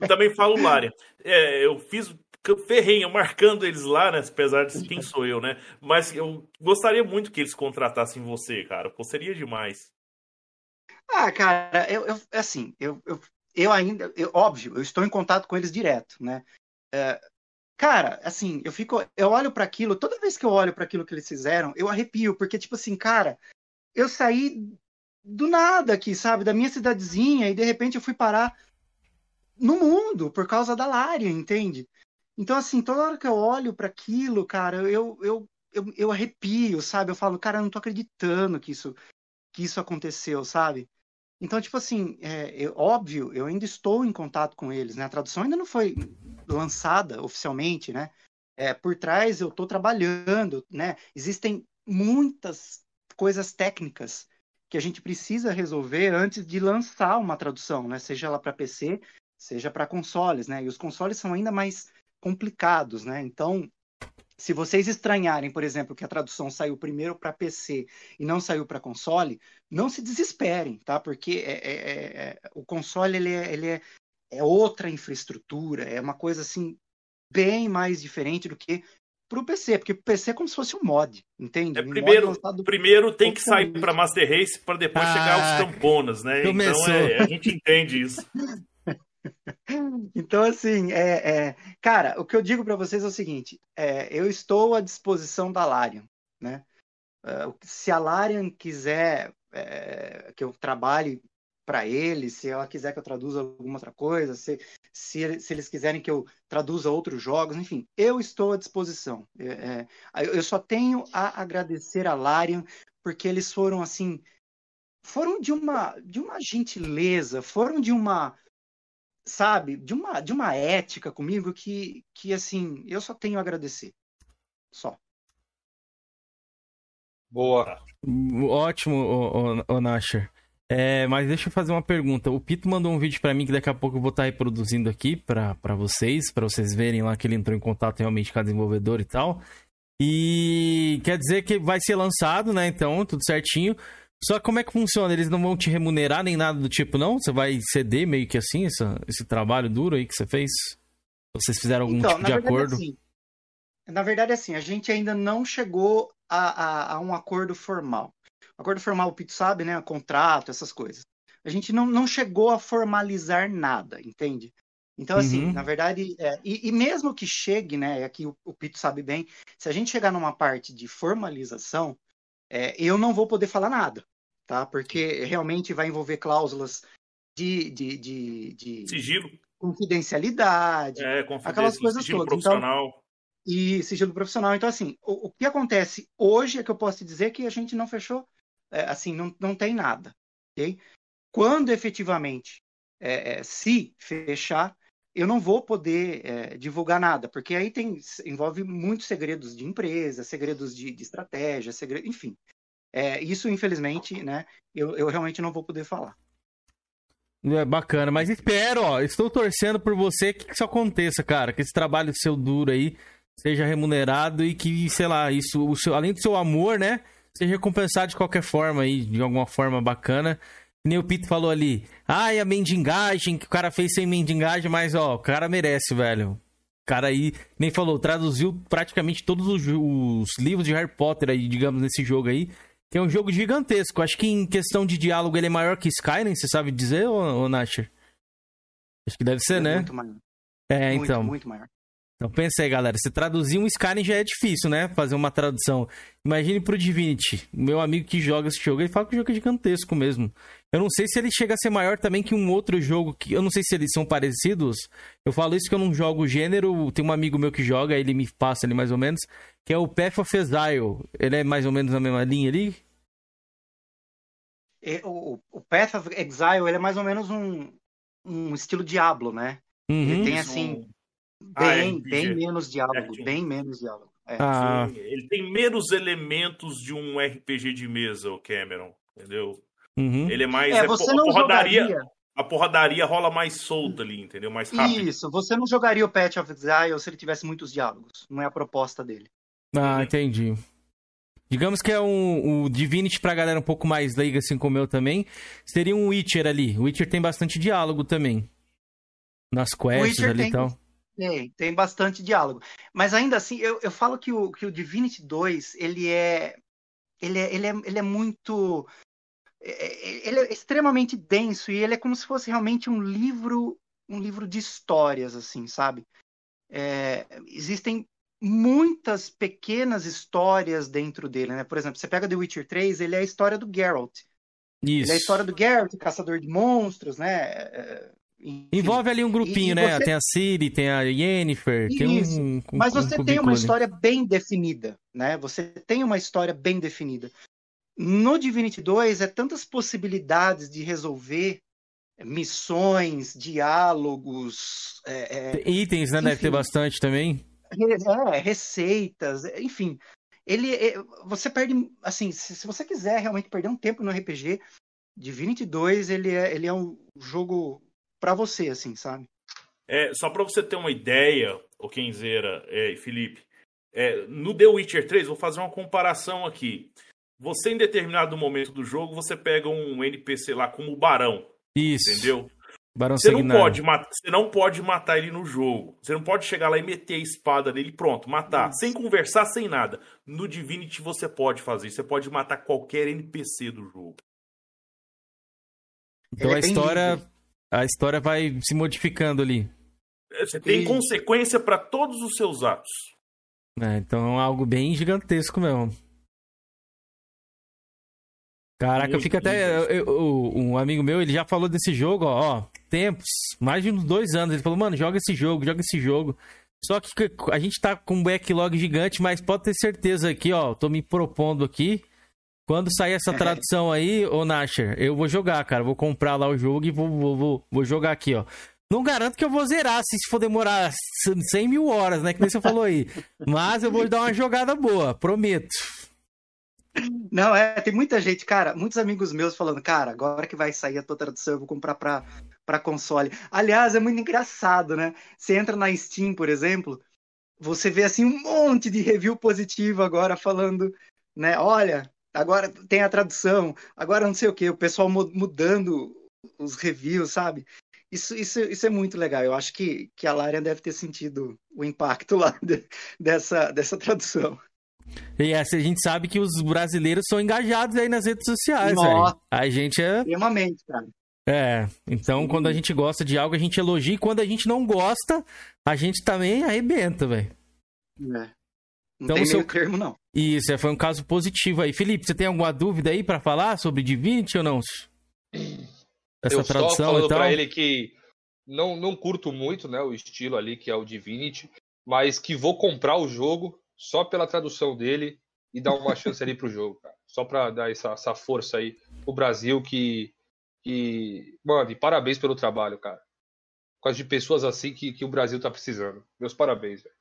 [0.00, 0.90] Eu também falo Larian.
[1.22, 2.14] É, eu fiz
[2.66, 4.22] ferrenha, marcando eles lá, né?
[4.26, 5.60] Apesar de quem sou eu, né?
[5.82, 8.88] Mas eu gostaria muito que eles contratassem você, cara.
[8.88, 9.92] Pô, seria demais.
[11.10, 13.20] Ah, cara, eu, eu assim, eu, eu,
[13.54, 16.42] eu ainda, eu- óbvio, eu estou em contato com eles direto, né?
[16.94, 17.20] É,
[17.78, 21.06] cara, assim, eu fico, eu olho para aquilo, toda vez que eu olho para aquilo
[21.06, 23.38] que eles fizeram, eu arrepio, porque tipo assim, cara,
[23.94, 24.68] eu saí
[25.24, 28.52] do nada aqui, sabe, da minha cidadezinha e de repente eu fui parar
[29.56, 31.88] no mundo por causa da Larian, entende?
[32.36, 36.82] Então assim, toda hora que eu olho para aquilo, cara, eu, eu, eu, eu arrepio,
[36.82, 37.12] sabe?
[37.12, 38.94] Eu falo, cara, eu não tô acreditando que isso
[39.52, 40.88] que isso aconteceu, sabe?
[41.40, 45.04] Então, tipo assim, é, eu- óbvio, eu ainda estou em contato com eles, né?
[45.04, 45.94] A tradução ainda não foi
[46.48, 48.10] lançada oficialmente, né?
[48.56, 50.96] É, por trás eu estou trabalhando, né?
[51.14, 52.84] Existem muitas
[53.16, 54.26] coisas técnicas
[54.68, 57.98] que a gente precisa resolver antes de lançar uma tradução, né?
[57.98, 59.00] Seja ela para PC,
[59.36, 60.62] seja para consoles, né?
[60.64, 63.22] E os consoles são ainda mais complicados, né?
[63.22, 63.70] Então,
[64.38, 67.86] se vocês estranharem, por exemplo, que a tradução saiu primeiro para PC
[68.18, 71.00] e não saiu para console, não se desesperem, tá?
[71.00, 73.80] Porque é- é- é- é- o console ele é, ele é,
[74.30, 76.78] é outra infraestrutura, é uma coisa assim
[77.30, 78.82] bem mais diferente do que
[79.28, 81.80] para o PC, porque o PC é como se fosse um mod, entende?
[81.80, 85.34] Um mod Primeiro, lançado primeiro tem que sair para Master Race para depois Ah, chegar
[85.34, 86.42] aos camponas, né?
[86.44, 86.84] começou.
[86.84, 88.24] Então é, a gente entende isso.
[90.14, 94.08] Então, assim, é, é, cara, o que eu digo para vocês é o seguinte: é,
[94.16, 96.04] eu estou à disposição da Larian,
[96.40, 96.64] né?
[97.24, 101.22] É, se a Larian quiser é, que eu trabalhe
[101.66, 104.58] para eles, se ela quiser que eu traduza alguma outra coisa, se,
[104.90, 109.28] se, se eles quiserem que eu traduza outros jogos, enfim, eu estou à disposição.
[109.38, 109.86] É, é,
[110.34, 112.64] eu só tenho a agradecer a Larian
[113.02, 114.22] porque eles foram assim,
[115.04, 118.34] foram de uma de uma gentileza, foram de uma
[119.28, 123.92] sabe, de uma, de uma ética comigo que, que, assim, eu só tenho a agradecer.
[124.72, 124.96] Só.
[127.30, 127.78] Boa.
[128.48, 130.30] Ótimo, ô, ô, ô Nasher.
[130.70, 132.30] É, mas deixa eu fazer uma pergunta.
[132.30, 134.90] O Pito mandou um vídeo pra mim que daqui a pouco eu vou estar reproduzindo
[134.90, 138.42] aqui pra vocês, pra vocês verem lá que ele entrou em contato realmente com a
[138.42, 139.40] desenvolvedora e tal.
[140.00, 142.66] E quer dizer que vai ser lançado, né?
[142.66, 143.74] Então, tudo certinho.
[144.24, 145.12] Só que como é que funciona?
[145.12, 147.18] Eles não vão te remunerar nem nada do tipo, não?
[147.18, 150.50] Você vai ceder meio que assim, essa, esse trabalho duro aí que você fez?
[151.34, 152.74] Vocês fizeram algum Então, tipo na de verdade, acordo?
[152.74, 152.96] assim,
[153.86, 158.14] na verdade, assim, a gente ainda não chegou a, a, a um acordo formal.
[158.58, 159.80] Acordo formal, o Pito sabe, né?
[159.82, 161.04] Contrato, essas coisas.
[161.44, 164.52] A gente não, não chegou a formalizar nada, entende?
[164.98, 165.52] Então, assim, Uhum.
[165.52, 168.04] na verdade, é, e, e mesmo que chegue, né?
[168.04, 171.96] Aqui o, o Pito sabe bem, se a gente chegar numa parte de formalização,
[172.50, 174.04] é, eu não vou poder falar nada,
[174.46, 174.64] tá?
[174.64, 176.84] Porque realmente vai envolver cláusulas
[177.36, 179.30] de, de, de, de Sigilo.
[179.58, 182.40] confidencialidade, É, confidência, aquelas coisas sigilo todas.
[182.40, 183.04] Então, profissional.
[183.46, 184.54] e sigilo profissional.
[184.54, 187.50] Então, assim, o, o que acontece hoje é que eu posso te dizer que a
[187.50, 188.26] gente não fechou,
[188.70, 190.14] é, assim, não, não tem nada,
[190.52, 190.78] ok?
[191.30, 192.62] Quando efetivamente,
[192.98, 194.76] é, é, se fechar,
[195.18, 200.22] eu não vou poder é, divulgar nada, porque aí tem, envolve muitos segredos de empresa,
[200.22, 202.36] segredos de, de estratégia, segredo, enfim.
[202.92, 206.16] É, isso, infelizmente, né, eu, eu realmente não vou poder falar.
[207.44, 211.72] É bacana, mas espero, ó, estou torcendo por você que isso aconteça, cara, que esse
[211.72, 212.96] trabalho seu duro aí
[213.40, 217.00] seja remunerado e que, sei lá, isso, o seu, além do seu amor, né,
[217.36, 220.38] seja recompensado de qualquer forma aí, de alguma forma bacana.
[220.88, 224.94] Nem o Pito falou ali, ai, a mendigagem que o cara fez sem mendigagem, mas
[224.94, 226.32] ó, o cara merece, velho.
[226.32, 231.46] O cara aí, nem falou, traduziu praticamente todos os, os livros de Harry Potter aí,
[231.46, 232.48] digamos, nesse jogo aí.
[232.90, 234.00] Que é um jogo gigantesco.
[234.00, 237.44] Acho que em questão de diálogo ele é maior que Skyrim, você sabe dizer, ô,
[237.44, 237.90] ô Nasher?
[239.06, 239.74] Acho que deve ser, né?
[239.74, 240.16] Muito maior.
[240.70, 241.22] É, Muito, então.
[241.22, 241.68] muito maior.
[242.20, 242.96] Então pensa aí, galera.
[242.98, 244.88] Se traduzir um Skyrim já é difícil, né?
[244.88, 245.88] Fazer uma tradução.
[246.24, 247.48] Imagine pro Divinity.
[247.52, 250.32] Meu amigo que joga esse jogo, ele fala que o jogo é gigantesco mesmo.
[250.72, 253.32] Eu não sei se ele chega a ser maior também que um outro jogo que.
[253.32, 254.76] Eu não sei se eles são parecidos.
[255.24, 256.90] Eu falo isso que eu não jogo o gênero.
[256.90, 259.20] Tem um amigo meu que joga, ele me passa ali mais ou menos.
[259.64, 260.98] Que é o Path of Exile.
[261.20, 262.74] Ele é mais ou menos na mesma linha ali?
[265.04, 267.72] O, o Path of Exile ele é mais ou menos um,
[268.24, 269.58] um estilo Diablo, né?
[269.88, 270.02] Uhum.
[270.02, 270.88] Ele tem assim.
[271.54, 272.10] Ah, Bem, RPG.
[272.10, 274.10] bem menos diálogo, bem menos diálogo.
[274.26, 274.36] É.
[274.40, 274.88] Ah.
[274.94, 279.62] Ele tem menos elementos de um RPG de mesa, o Cameron, entendeu?
[279.96, 280.30] Uhum.
[280.30, 280.74] Ele é mais.
[280.74, 281.82] É, é você a não porradaria.
[281.82, 284.50] jogaria- A porradaria rola mais solta ali, entendeu?
[284.50, 285.08] Mais rápido.
[285.08, 288.26] Isso, você não jogaria o Path of Exile se ele tivesse muitos diálogos.
[288.30, 289.28] Não é a proposta dele.
[289.76, 290.54] Ah, entendi.
[291.50, 294.86] Digamos que é um, o Divinity pra galera um pouco mais leiga, assim como eu
[294.86, 295.24] também.
[295.66, 296.78] Seria um Witcher ali.
[296.78, 298.48] O Witcher tem bastante diálogo também.
[299.52, 300.78] Nas quests Witcher ali e tem- tal.
[301.18, 302.60] Tem, tem bastante diálogo.
[302.94, 306.56] Mas ainda assim, eu, eu falo que o, que o Divinity 2, ele é.
[307.20, 308.86] Ele é, ele é, ele é muito.
[309.62, 309.72] é-
[310.26, 314.20] é- Ele é extremamente denso e ele é como se fosse realmente um livro, um
[314.20, 316.06] livro de histórias, assim, sabe?
[316.70, 318.08] É, existem
[318.42, 321.64] muitas pequenas histórias dentro dele, né?
[321.64, 324.20] Por exemplo, você pega The Witcher 3, ele é a história do Geralt.
[325.00, 325.12] Ele Isso.
[325.12, 328.10] é a história do Geralt, caçador de monstros, né?
[328.40, 328.68] Enfim.
[328.72, 329.98] Envolve ali um grupinho, E- e né?
[329.98, 332.40] você- Tem a Ciri, tem a Yennefer, tem Isso.
[332.40, 335.36] um, um Mas um você tem cubículo uma história bem definida, né?
[335.38, 337.30] Você tem uma história bem definida.
[337.96, 341.58] No Divinity 2 é tantas possibilidades de resolver
[342.24, 346.20] missões, diálogos, é, é, Itens, né?
[346.20, 346.42] Deve enfim.
[346.42, 347.44] ter bastante também.
[348.32, 349.98] é, receitas, enfim.
[350.46, 350.94] Ele, é-
[351.26, 354.60] você perde, assim, se, se você quiser realmente perder um tempo no RPG,
[355.16, 357.82] Divinity 2 ele é, ele é um jogo
[358.20, 359.24] pra você, assim, sabe?
[359.86, 363.42] É, só pra você ter uma ideia, o Kenzeira é, e Felipe,
[363.92, 366.90] é, no The Witcher 3, vou fazer uma comparação aqui.
[367.40, 371.46] Você, em determinado momento do jogo, você pega um NPC lá como o Barão.
[371.76, 372.10] Isso.
[372.10, 372.50] Entendeu?
[372.98, 375.96] Barão Você não, pode matar, você não pode matar ele no jogo.
[376.02, 378.72] Você não pode chegar lá e meter a espada nele e pronto, matar.
[378.72, 380.00] Sem conversar, sem nada.
[380.26, 381.96] No Divinity você pode fazer isso.
[381.96, 384.16] Você pode matar qualquer NPC do jogo.
[386.34, 387.30] Então Ele a é bem história,
[387.70, 389.68] a história vai se modificando ali.
[390.32, 392.90] É, Você tem E- consequência para todos os seus atos.
[393.80, 395.90] É, então é algo bem gigantesco mesmo.
[398.80, 399.76] Caraca, Muito fica até.
[399.78, 403.26] eu- eu- um amigo meu, ele já falou desse jogo, ó, ó, tempos,
[403.58, 404.54] mais de uns dois anos.
[404.54, 406.36] Ele falou, mano, joga esse jogo, joga esse jogo.
[406.84, 407.10] Só que
[407.50, 411.02] a gente tá com um backlog gigante, mas pode ter certeza aqui, ó, tô me
[411.02, 412.04] propondo aqui.
[412.68, 415.82] Quando sair essa tradução aí, ô Nasher, eu vou jogar, cara.
[415.82, 418.44] Vou comprar lá o jogo e vou, vou, vou, vou jogar aqui, ó.
[418.92, 420.92] Não garanto que eu vou zerar se for demorar
[421.50, 422.34] 100 mil horas, né?
[422.34, 423.06] Que nem você falou aí.
[423.48, 425.66] Mas eu vou dar uma jogada boa, prometo.
[427.32, 430.98] Não, é, tem muita gente, cara, muitos amigos meus falando, cara, agora que vai sair
[430.98, 432.22] a tua tradução, eu vou comprar pra,
[432.66, 433.32] pra console.
[433.50, 435.14] Aliás, é muito engraçado, né?
[435.38, 437.00] Você entra na Steam, por exemplo,
[437.58, 440.92] você vê assim um monte de review positivo agora falando,
[441.34, 441.58] né?
[441.58, 442.10] Olha,
[442.40, 446.14] agora tem a tradução, agora não sei o que, o pessoal mu- mudando
[446.58, 447.66] os reviews, sabe?
[448.10, 449.42] Isso, isso, isso é muito legal.
[449.44, 452.84] Eu acho que, que a Larian deve ter sentido o impacto lá de-
[453.20, 454.58] dessa, dessa tradução.
[455.38, 458.94] E essa, a gente sabe que os brasileiros são engajados aí nas redes sociais.
[459.50, 460.18] A gente é.
[460.18, 461.06] Extremamente, cara.
[461.48, 461.88] É.
[462.06, 464.14] Então, quando a gente gosta de algo, a gente elogia.
[464.14, 465.42] E quando a gente não gosta,
[465.86, 467.50] a gente também arrebenta, velho.
[468.20, 468.24] É.
[468.24, 468.50] Não
[469.22, 470.14] Então, tem o seu- meio termo, não.
[470.38, 471.92] Isso, é, foi um caso positivo aí.
[471.92, 474.78] Felipe, você tem alguma dúvida aí pra falar sobre Divinity ou não?
[476.42, 477.38] Essa eu só tradução falando e tal?
[477.38, 478.12] pra ele que
[478.64, 481.68] não, não curto muito né, o estilo ali, que é o Divinity,
[482.06, 485.40] mas que vou comprar o jogo só pela tradução dele
[485.74, 487.14] e dar uma chance ali pro jogo, cara.
[487.26, 490.32] Só pra dar essa, essa força aí pro Brasil que,
[490.84, 491.58] que.
[491.64, 493.20] Mano, e parabéns pelo trabalho, cara.
[493.96, 496.24] Por causa de pessoas assim que, que o Brasil tá precisando.
[496.38, 497.16] Meus parabéns, velho.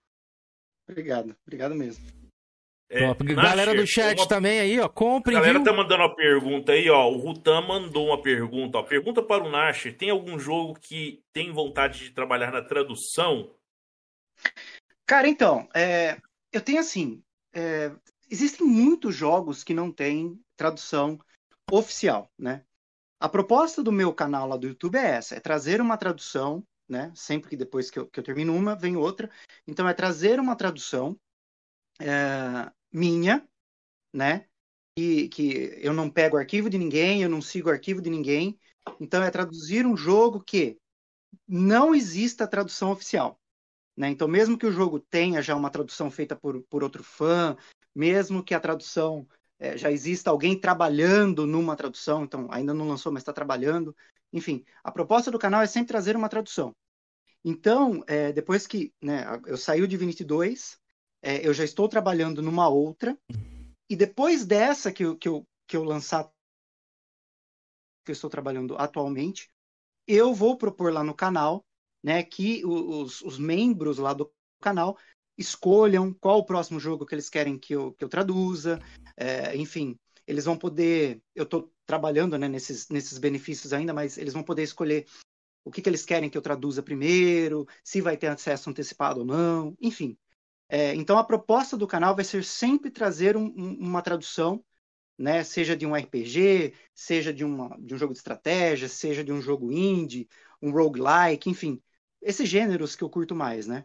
[0.88, 2.06] Obrigado, obrigado mesmo.
[2.90, 3.24] É, Top.
[3.36, 4.86] Galera do chat uma- também aí, ó.
[4.86, 5.64] A Comprem, galera viu?
[5.66, 7.10] tá mandando uma pergunta aí, ó.
[7.10, 8.84] O Rutan mandou uma pergunta, ó.
[8.84, 13.54] Pergunta para o Nasher: tem algum jogo que tem vontade de trabalhar na tradução?
[15.06, 16.18] Cara, então, é,
[16.52, 17.22] eu tenho assim,
[17.54, 17.92] é,
[18.30, 21.20] existem muitos jogos que não têm tradução
[21.70, 22.64] oficial, né?
[23.20, 27.12] A proposta do meu canal lá do YouTube é essa, é trazer uma tradução, né?
[27.16, 29.30] Sempre que depois que eu, que eu termino uma, vem outra.
[29.68, 31.18] Então, é trazer uma tradução
[32.00, 33.48] é, minha,
[34.14, 34.48] né?
[34.96, 38.60] Que, que eu não pego arquivo de ninguém, eu não sigo arquivo de ninguém.
[39.00, 40.78] Então, é traduzir um jogo que
[41.48, 43.40] não exista tradução oficial.
[43.96, 44.10] Né?
[44.10, 47.58] Então, mesmo que o jogo tenha já uma tradução feita por, por outro fã,
[47.96, 49.28] mesmo que a tradução
[49.60, 53.96] é, já exista alguém trabalhando numa tradução, então ainda não lançou, mas está trabalhando.
[54.32, 56.76] Enfim, a proposta do canal é sempre trazer uma tradução.
[57.44, 60.78] Então, é, depois que né, eu saí o Divinity 2,
[61.28, 63.20] é, eu já estou trabalhando numa outra,
[63.90, 66.24] e depois dessa que eu, que eu, que eu lançar,
[68.06, 69.50] que eu estou trabalhando atualmente,
[70.08, 71.66] eu vou propor lá no canal
[72.02, 74.98] né, que os, os membros lá do canal
[75.38, 78.80] escolham qual o próximo jogo que eles querem que eu, que eu traduza,
[79.18, 84.34] é, enfim, eles vão poder, eu estou trabalhando né, nesses, nesses benefícios ainda, mas eles
[84.34, 85.06] vão poder escolher
[85.66, 89.26] o que, que eles querem que eu traduza primeiro, se vai ter acesso antecipado ou
[89.26, 90.18] não, enfim.
[90.70, 94.64] É, então a proposta do canal vai ser sempre trazer um, um, uma tradução,
[95.18, 99.32] né, seja de um RPG, seja de, uma, de um jogo de estratégia, seja de
[99.32, 100.28] um jogo indie,
[100.62, 101.82] um roguelike, enfim,
[102.22, 103.84] esses gêneros que eu curto mais, né?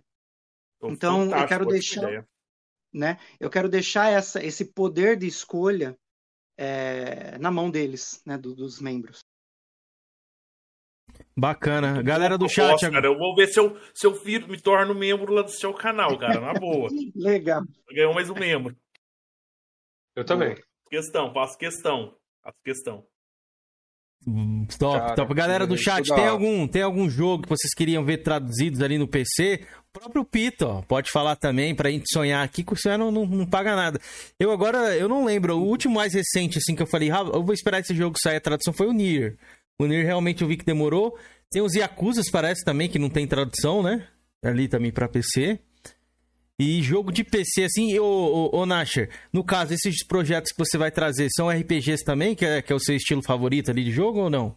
[0.82, 2.26] Então, eu quero deixar,
[2.92, 3.18] né?
[3.38, 5.96] Eu quero deixar essa, esse poder de escolha
[6.56, 8.36] é, na mão deles, né?
[8.36, 9.24] Do, dos membros.
[11.36, 12.02] Bacana.
[12.02, 12.78] Galera do chat.
[12.90, 15.72] Cara, eu vou ver se eu, se eu viro, me torno membro lá do seu
[15.72, 16.88] canal, cara, na boa.
[17.16, 17.62] Legal.
[17.90, 18.76] Ganhou mais um membro.
[20.14, 20.56] Eu também.
[20.90, 22.14] Questão, faço questão.
[22.42, 23.04] Faço questão.
[24.78, 25.34] Top, Cara, top.
[25.34, 29.08] Galera do chat, tem algum, tem algum jogo que vocês queriam ver traduzidos ali no
[29.08, 29.66] PC?
[29.88, 33.10] O próprio Pito, ó, pode falar também pra gente sonhar aqui, que o sonhar não,
[33.10, 34.00] não, não paga nada.
[34.38, 37.42] Eu agora, eu não lembro, o último mais recente, assim, que eu falei, ah, eu
[37.42, 39.36] vou esperar esse jogo sair a tradução, foi o Nier.
[39.86, 41.16] Nier realmente eu vi que demorou.
[41.50, 44.08] Tem os Yakuzas, parece também, que não tem tradução, né?
[44.42, 45.58] Ali também pra PC.
[46.58, 50.78] E jogo de PC, assim, ô, ô, ô Nasher, no caso, esses projetos que você
[50.78, 53.90] vai trazer são RPGs também, que é, que é o seu estilo favorito ali de
[53.90, 54.56] jogo ou não?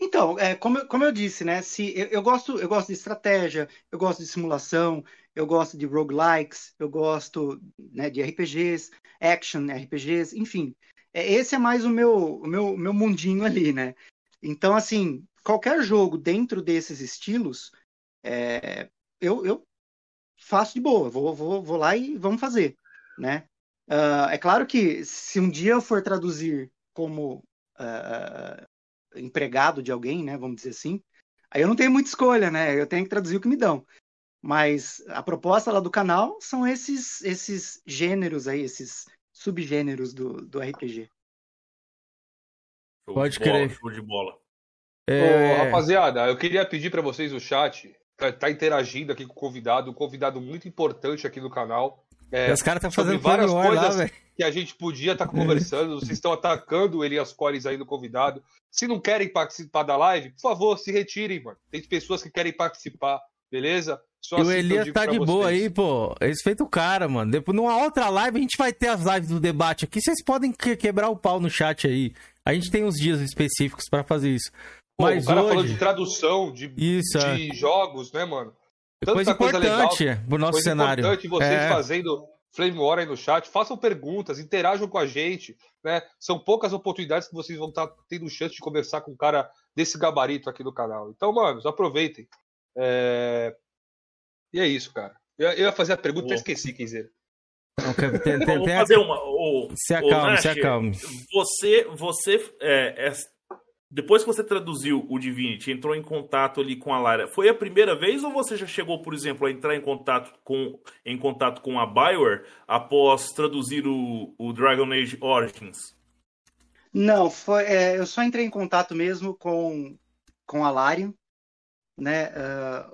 [0.00, 1.62] Então, é, como, eu- como eu disse, né?
[1.62, 5.86] Se, eu, eu gosto, eu gosto de estratégia, eu gosto de simulação, eu gosto de
[5.86, 8.90] roguelikes, eu gosto né, de RPGs,
[9.20, 10.74] action RPGs, enfim.
[11.18, 13.96] É, esse é mais o meu, o meu, meu mundinho ali, né?
[14.40, 17.72] Então, assim, qualquer jogo dentro desses estilos,
[18.22, 18.88] é,
[19.20, 19.66] eu, eu
[20.36, 22.76] faço de boa, vou, vou, vou lá e vamos fazer,
[23.18, 23.48] né?
[23.88, 27.42] Ah, é claro que se um dia eu for traduzir como
[27.76, 28.64] ah,
[29.16, 31.02] empregado de alguém, né, vamos dizer assim,
[31.50, 32.80] aí eu não tenho muita escolha, né?
[32.80, 33.84] Eu tenho que traduzir o que me dão.
[34.40, 39.06] Mas a proposta lá do canal são esses esses gêneros aí, esses
[39.38, 41.08] subgêneros do, do RPG.
[43.06, 43.70] Pode bola, crer.
[43.70, 44.38] Show de bola.
[45.08, 45.54] É.
[45.54, 49.36] Ô, rapaziada, eu queria pedir pra vocês o chat, pra tá interagindo aqui com o
[49.36, 52.04] convidado, um convidado muito importante aqui no canal.
[52.30, 54.12] É, Os caras tá sobre fazendo várias lá, coisas velho.
[54.36, 55.94] que a gente podia estar conversando.
[56.00, 58.42] Vocês estão atacando ele e as cores aí do convidado.
[58.70, 61.56] Se não querem participar da live, por favor, se retirem, mano.
[61.70, 64.02] Tem pessoas que querem participar, beleza?
[64.20, 65.62] Só E o assim Elias tá de boa vocês.
[65.62, 66.14] aí, pô.
[66.20, 67.30] Respeita o cara, mano.
[67.30, 70.00] Depois, numa outra live, a gente vai ter as lives do debate aqui.
[70.00, 72.12] Vocês podem que- quebrar o pau no chat aí.
[72.44, 74.50] A gente tem uns dias específicos pra fazer isso.
[74.96, 75.72] Pô, Mas o cara falou hoje...
[75.74, 77.36] de tradução, de, Isso, é.
[77.36, 78.52] de jogos, né, mano?
[79.04, 79.88] Coisa importante legal,
[80.28, 81.00] pro nosso coisa cenário.
[81.02, 81.68] importante vocês É.
[81.68, 83.48] fazendo Flame War aí no chat.
[83.48, 86.02] Façam perguntas, interajam com a gente, né?
[86.18, 89.96] São poucas oportunidades que vocês vão estar tendo chance de conversar com um cara desse
[89.96, 91.10] gabarito aqui do canal.
[91.10, 92.26] Então, manos, aproveitem.
[92.76, 93.54] É...
[94.52, 95.14] E é isso, cara.
[95.38, 97.10] Eu eu ia fazer a pergunta, até esqueci, quem dizer.
[97.80, 99.16] Não, quer- tem- tem- Vou fazer uma.
[99.22, 100.92] Ô, Se acalme, Nash, se acalme.
[101.32, 103.12] Você, você é, é,
[103.90, 107.54] depois que você traduziu o Divinity, entrou em contato ali com a Lara, foi a
[107.54, 111.62] primeira vez ou você já chegou, por exemplo, a entrar em contato com, em contato
[111.62, 115.96] com a Bioware após traduzir o, o Dragon Age Origins?
[116.92, 119.96] Não, foi, é, eu só entrei em contato mesmo com,
[120.46, 121.14] com a Larian,
[121.96, 122.32] né?
[122.34, 122.90] ah,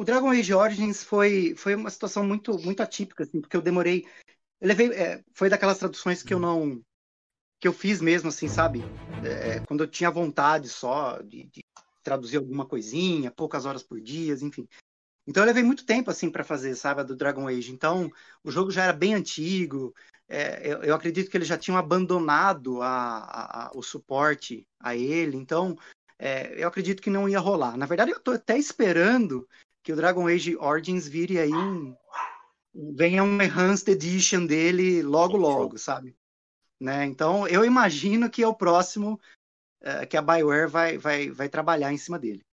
[0.00, 4.06] o, Dragon Age Origins foi, foi uma situação muito, muito atípica, assim, porque eu demorei.
[4.60, 6.82] Eu levei, é, foi daquelas traduções que eu não.
[7.60, 8.84] que eu fiz mesmo, assim, sabe?
[9.22, 11.60] É, quando eu tinha vontade só de, de
[12.02, 14.66] traduzir alguma coisinha, poucas horas por dia, enfim.
[15.26, 17.70] Então eu levei muito tempo assim para fazer, sabe, a do Dragon Age.
[17.72, 18.10] Então
[18.42, 19.94] o jogo já era bem antigo.
[20.28, 24.96] é, eu, eu acredito que eles já tinham abandonado a, a- a- o suporte a
[24.96, 25.36] ele.
[25.36, 25.76] Então
[26.18, 27.76] é, eu acredito que não ia rolar.
[27.76, 29.46] Na verdade, eu tô até esperando
[29.88, 31.96] que o Dragon Age Origins vire aí um
[32.94, 36.14] venha um Enhanced Edition dele logo logo, sabe?
[36.78, 37.06] Né?
[37.06, 39.18] Então eu imagino que é o próximo
[39.80, 42.44] eh, que a BioWare vai, vai, vai trabalhar em cima dele.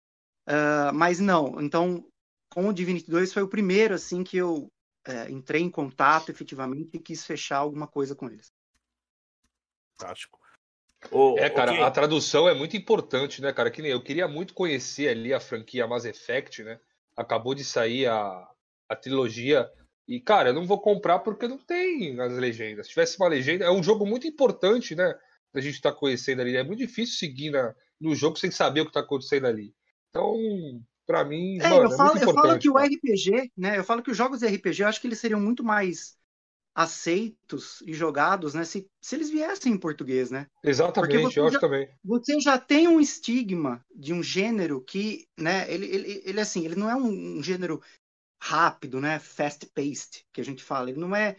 [0.47, 2.09] Ah, mas não, então
[2.53, 4.71] com o Divinity 2 foi o primeiro assim que eu
[5.05, 8.53] eh, entrei em contato efetivamente e quis fechar alguma coisa com eles.
[10.01, 10.39] Fantástico.
[11.37, 11.83] É, cara, ok.
[11.83, 13.73] a tradução é muito importante, né, cara?
[13.73, 16.79] Que nem eu queria muito conhecer ali a franquia Mass Effect, né?
[17.17, 18.49] Acabou de sair a,
[18.89, 19.69] a trilogia.
[20.07, 22.87] E, cara, eu não vou comprar porque não tem as legendas.
[22.87, 25.15] Se tivesse uma legenda, é um jogo muito importante, né?
[25.55, 26.57] A gente tá conhecendo ali.
[26.57, 29.75] É muito difícil seguir na, no jogo sem saber o que tá acontecendo ali.
[30.11, 30.35] Então,
[31.07, 33.79] pra mim, É, mano, eu, é falo, muito eu falo que o RPG, né?
[33.79, 36.17] Eu falo que os jogos de RPG, eu acho que eles seriam muito mais
[36.75, 38.65] aceitos e jogados, né?
[38.65, 40.47] Se, se eles viessem em português, né?
[40.63, 41.89] Exatamente, Porque você eu acho já- também.
[42.05, 45.73] Você já tem um estigma de um gênero que, né?
[45.73, 47.81] Ele, ele, ele assim, ele não é um, um gênero
[48.43, 49.19] rápido, né?
[49.19, 50.91] Fast-paced, que a gente fala.
[50.91, 51.37] Ele não é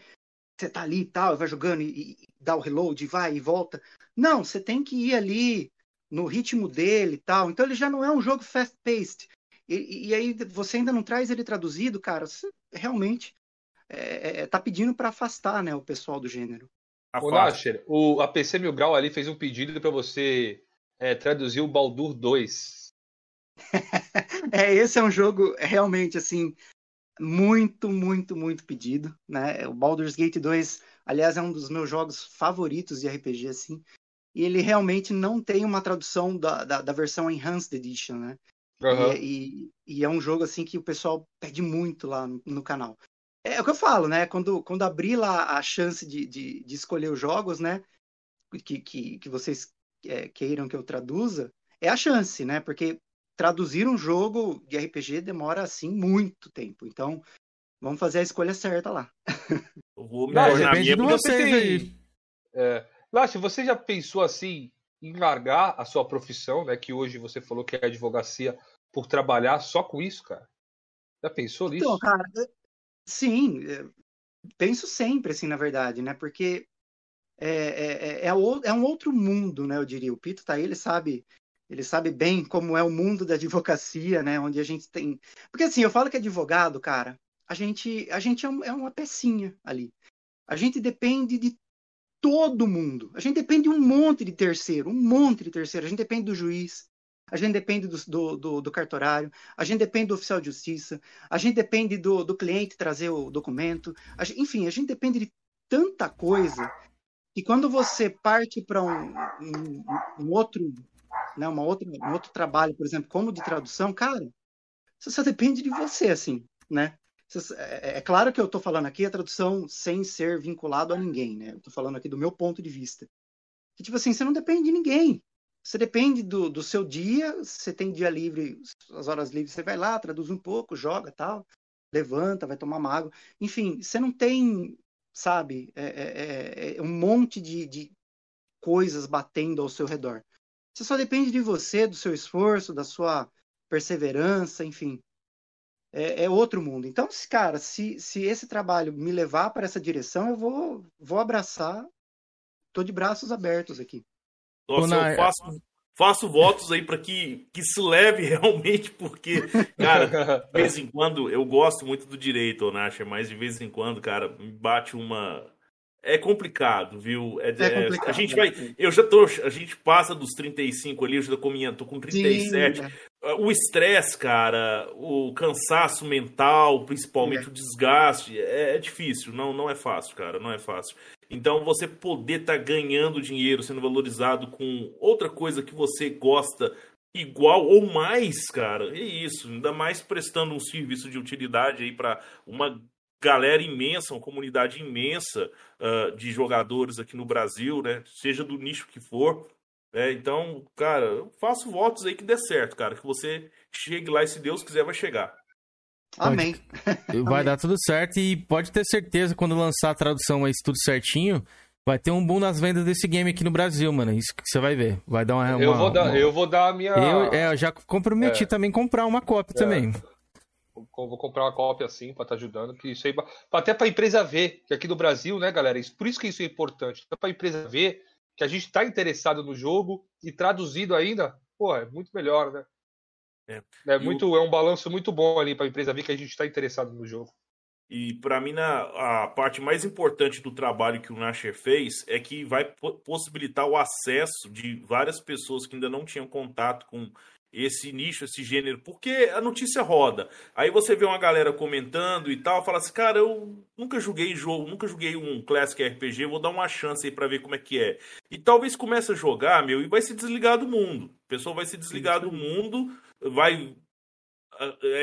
[0.58, 3.40] você tá ali e tal, vai jogando e, e dá o reload, e vai e
[3.40, 3.80] volta.
[4.16, 5.70] Não, você tem que ir ali
[6.10, 7.50] no ritmo dele e tal.
[7.50, 9.28] Então ele já não é um jogo fast-paced.
[9.68, 12.26] E, e aí você ainda não traz ele traduzido, cara.
[12.26, 13.36] Você realmente
[13.88, 16.68] é, é, tá pedindo para afastar, né, o pessoal do gênero.
[17.22, 20.62] O Nasher, o, a PC Mil Grau ali fez um pedido pra você
[20.98, 22.92] é, traduzir o Baldur 2.
[24.52, 26.54] É, esse é um jogo realmente assim
[27.18, 29.66] muito, muito, muito pedido, né?
[29.66, 33.82] O Baldur's Gate 2, aliás, é um dos meus jogos favoritos de RPG assim.
[34.34, 38.38] E ele realmente não tem uma tradução da, da, da versão Enhanced Edition, né?
[38.82, 39.14] Aham.
[39.14, 42.62] E, e, e é um jogo assim que o pessoal pede muito lá no, no
[42.62, 42.98] canal.
[43.46, 44.26] É o que eu falo, né?
[44.26, 47.82] Quando, quando abrir lá a chance de, de, de escolher os jogos, né?
[48.64, 49.72] Que, que, que vocês
[50.04, 52.58] é, queiram que eu traduza, é a chance, né?
[52.58, 53.00] Porque
[53.36, 56.86] traduzir um jogo de RPG demora assim muito tempo.
[56.86, 57.22] Então,
[57.80, 59.10] vamos fazer a escolha certa lá.
[59.96, 61.96] Eu vou me tornar depende de vocês aí.
[62.52, 66.76] É, Nash, você já pensou assim em largar a sua profissão, né?
[66.76, 68.58] Que hoje você falou que é advocacia,
[68.90, 70.48] por trabalhar só com isso, cara?
[71.22, 71.84] Já pensou nisso?
[71.84, 72.24] Então, cara,
[73.06, 73.86] sim, é,
[74.58, 76.14] penso sempre assim, na verdade, né?
[76.14, 76.68] Porque
[77.38, 79.76] é, é, é, é é um outro mundo, né?
[79.78, 80.12] Eu diria.
[80.12, 81.26] O Pito tá aí, ele sabe,
[81.70, 84.40] ele sabe bem como é o mundo da advocacia, né?
[84.40, 85.20] Onde a gente tem.
[85.50, 88.90] Porque assim, eu falo que advogado, cara, a gente, a gente é, um- é uma
[88.90, 89.92] pecinha ali.
[90.48, 91.58] A gente depende de
[92.20, 93.10] todo mundo.
[93.14, 95.86] A gente depende de um monte de terceiro, um monte de terceiro.
[95.86, 96.88] A gente depende do juiz,
[97.30, 101.00] a gente depende do, do, do- do cartorário, a gente depende do oficial de justiça,
[101.28, 103.94] a gente depende do, do cliente trazer o documento.
[104.16, 105.32] a gen- enfim, a gente depende de
[105.68, 106.70] tanta coisa
[107.34, 109.84] que quando você parte para um, um-
[110.20, 110.72] um outro,
[111.36, 114.26] né, uma outra, um outro trabalho, por exemplo, como de tradução, cara,
[114.98, 116.96] você só depende de você, assim, né?
[117.28, 120.96] Você- É, é claro que eu estou falando aqui a tradução sem ser vinculado a
[120.98, 121.48] ninguém, né?
[121.56, 123.06] Estou falando aqui do meu ponto de vista.
[123.76, 125.22] Que, tipo assim, você não depende de ninguém.
[125.66, 128.62] Você depende do, do seu dia, você tem dia livre,
[128.92, 131.44] as horas livres, você vai lá, traduz um pouco, joga tal,
[131.92, 133.10] levanta, vai tomar uma água.
[133.40, 134.78] Enfim, você não tem,
[135.12, 137.92] sabe, é, é- é- é um monte de, de
[138.60, 140.24] coisas batendo ao seu redor.
[140.74, 143.28] Você só depende de você, do seu esforço, da sua
[143.68, 145.00] perseverança, enfim.
[145.92, 146.86] É, é outro mundo.
[146.86, 151.86] Então, cara, se, se esse trabalho me levar para essa direção, eu vou, vou abraçar.
[152.72, 154.04] Tô de braços abertos aqui.
[154.68, 155.60] Nossa, Na- eu faço,
[155.96, 159.42] faço votos aí para que, que se leve realmente, porque,
[159.78, 160.06] cara,
[160.52, 164.00] de vez em quando eu gosto muito do direito, Nacha, mas de vez em quando,
[164.00, 165.44] cara, me bate uma.
[166.02, 167.40] É complicado, viu?
[167.40, 168.50] É, é- complicado, a gente né?
[168.50, 168.74] vai.
[168.78, 169.24] Eu já tô.
[169.24, 172.78] A gente passa dos 35 ali, eu já tô com, minha, tô com 37.
[172.80, 172.88] Sim,
[173.40, 177.48] O estresse, cara, o cansaço mental, principalmente É.
[177.48, 180.94] o desgaste, é, é difícil, não, não é fácil, cara, não é fácil.
[181.28, 186.74] Então você poder estar ganhando dinheiro, sendo valorizado com outra coisa que você gosta
[187.14, 189.48] igual ou mais, cara, é isso.
[189.48, 192.80] Ainda mais prestando um serviço de utilidade aí para uma
[193.22, 195.50] galera imensa, uma comunidade imensa
[195.80, 198.02] ah, de jogadores aqui no Brasil, né?
[198.06, 199.48] Seja do nicho que for.
[199.92, 202.94] É, então, cara, faço votos aí que dê certo, cara.
[202.94, 205.34] Que você chegue lá e, se Deus quiser, vai chegar.
[206.18, 206.54] Amém.
[207.24, 211.44] Vai dar tudo certo e pode ter certeza, quando lançar a tradução aí, tudo certinho,
[211.86, 214.12] vai ter um boom nas vendas desse game aqui no Brasil, mano.
[214.12, 215.00] Isso que você vai ver.
[215.06, 215.50] Vai dar uma.
[215.62, 216.92] eu, uma- vou dar, uma- eu vou dar a minha.
[216.92, 218.46] Eu, é, eu já comprometi É.
[218.46, 219.58] também comprar uma cópia É.
[219.58, 219.92] também.
[220.76, 223.14] Eu Vou comprar uma cópia assim pra estar ajudando, que isso aí,
[223.50, 226.42] até pra empresa ver, que aqui no Brasil, né, galera, isso, por isso que isso
[226.42, 228.02] é importante, até pra empresa ver
[228.36, 232.62] que a gente tá interessado no jogo e traduzido ainda, pô, é muito melhor, né?
[233.48, 236.12] É, É E o- muito, é um balanço muito bom ali pra empresa ver que
[236.12, 237.32] a gente tá interessado no jogo.
[237.88, 238.80] E para mim, na,
[239.24, 243.64] a parte mais importante do trabalho que o Nasher fez é que vai po- possibilitar
[243.66, 247.08] o acesso de várias pessoas que ainda não tinham contato com
[247.52, 250.28] esse nicho, esse gênero, porque a notícia roda.
[250.54, 254.68] Aí você vê uma galera comentando e tal, fala assim, cara, eu nunca joguei jogo,
[254.68, 257.80] nunca joguei um Classic RPG, vou dar uma chance aí pra ver como é que
[257.80, 257.98] é.
[258.30, 261.06] E talvez comece a jogar, meu, e vai se desligar do mundo.
[261.26, 263.76] A pessoa vai se desligar do mundo, vai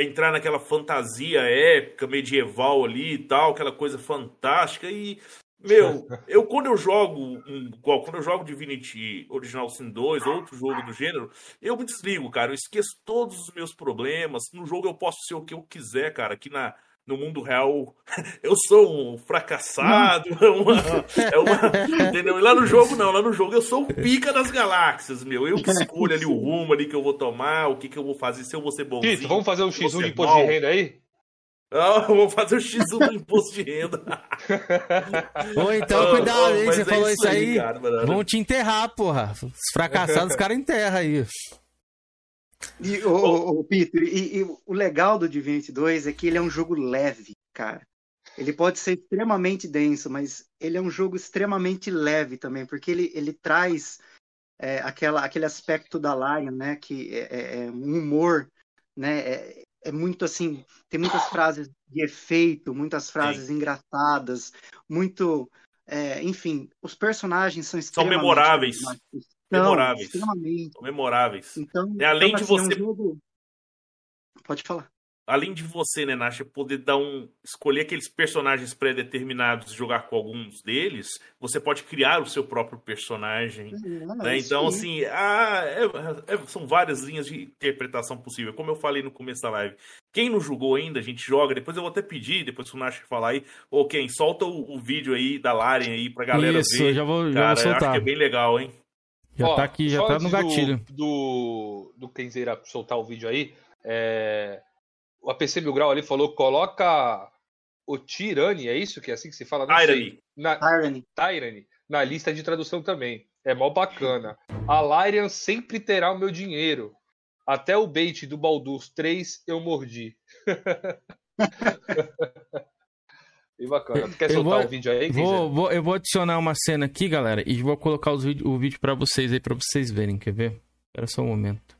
[0.01, 4.89] entrar naquela fantasia épica, medieval ali e tal, aquela coisa fantástica.
[4.89, 5.21] E,
[5.59, 7.41] meu, eu quando eu jogo,
[7.81, 12.51] quando eu jogo Divinity Original Sin 2, outro jogo do gênero, eu me desligo, cara.
[12.51, 14.43] Eu esqueço todos os meus problemas.
[14.53, 16.33] No jogo eu posso ser o que eu quiser, cara.
[16.33, 16.75] Aqui na,
[17.05, 17.93] no mundo real,
[18.41, 20.29] eu sou um fracassado.
[20.41, 20.73] É uma,
[21.33, 22.37] é uma- entendeu?
[22.37, 23.11] E lá no jogo, não.
[23.11, 25.47] Lá no jogo eu sou o pica das galáxias, meu.
[25.47, 28.03] Eu que escolho ali o rumo ali que eu vou tomar, o que, que eu
[28.03, 29.15] vou fazer, se eu vou ser bonzinho.
[29.17, 30.47] Tito, vamos fazer um se eu vou X1 de imposto de mal.
[30.47, 30.95] renda aí?
[31.71, 34.03] Ah, vamos fazer o X1 do imposto de renda.
[35.57, 36.65] Ou então, Ô, cuidado, hein?
[36.65, 37.55] Você é falou isso aí, aí.
[37.57, 39.33] cara, vão te enterrar, porra.
[39.41, 41.25] Os fracassados, os caras enterram aí.
[42.79, 46.37] E, o, o, o Peter, e, e o legal do Divinity 2 é que ele
[46.37, 47.85] é um jogo leve, cara.
[48.37, 53.11] Ele pode ser extremamente denso, mas ele é um jogo extremamente leve também, porque ele,
[53.13, 53.99] ele traz
[54.59, 56.75] é, aquela, aquele aspecto da Lion, né?
[56.75, 58.49] Que é, é- é um humor,
[58.95, 59.19] né?
[59.19, 64.51] É, é muito assim, tem muitas frases de efeito, muitas frases engraçadas,
[64.89, 65.49] muito,
[65.85, 68.81] é, enfim, os personagens são São extremamente memoráveis.
[68.81, 69.32] carismáticos.
[69.51, 70.05] São, Memoráveis.
[70.05, 70.71] extremamente.
[70.73, 71.57] São memoráveis.
[71.57, 73.17] Então, É além então, de assim, é um você jogo-
[74.45, 74.91] Pode falar.
[75.25, 77.29] além de você, né, Nasha, poder dar um.
[77.43, 81.07] escolher aqueles personagens pré-determinados e jogar com alguns deles,
[81.39, 83.71] você pode criar o seu próprio personagem.
[83.71, 84.37] né?
[84.37, 84.67] isso Então, aí.
[84.67, 88.53] assim, ah, é- é- são várias linhas de interpretação possível.
[88.53, 89.75] Como eu falei no começo da live.
[90.11, 91.55] Quem não jogou ainda, a gente joga.
[91.55, 94.75] Depois eu vou até pedir, depois que o Nasha falar aí, ô, quem, solta o,
[94.75, 96.89] o vídeo aí da Laren aí pra galera Isso, ver.
[96.89, 97.91] eu já vou- já Cara, vou eu acho soltar.
[97.91, 98.71] que é bem legal, hein?
[99.35, 100.77] Já Ó, tá aqui, já tá no gatilho.
[100.89, 104.61] Do, do, do Kenzeira soltar o vídeo aí, é,
[105.21, 107.29] o APC Mil Grau ali falou: coloca
[107.85, 109.65] o Tirani, é isso que é assim que se fala?
[109.65, 110.03] Não Tyranny.
[110.03, 110.19] sei.
[110.37, 111.05] Na, Tyranny.
[111.15, 111.67] Tyranny.
[111.89, 113.27] Na lista de tradução também.
[113.43, 114.37] É mó bacana.
[114.67, 116.95] A Lyrian sempre terá o meu dinheiro.
[117.45, 120.15] Até o bait do Baldur's 3 eu mordi.
[123.63, 124.09] Bem bacana.
[124.09, 126.85] Tu quer Eu soltar vou- o vídeo aí, Vou, vou, eu vou adicionar uma cena
[126.85, 130.33] aqui, galera, e vou colocar os o vídeo pra vocês aí, pra vocês verem, quer
[130.33, 130.61] ver?
[130.87, 131.77] Espera só um momento.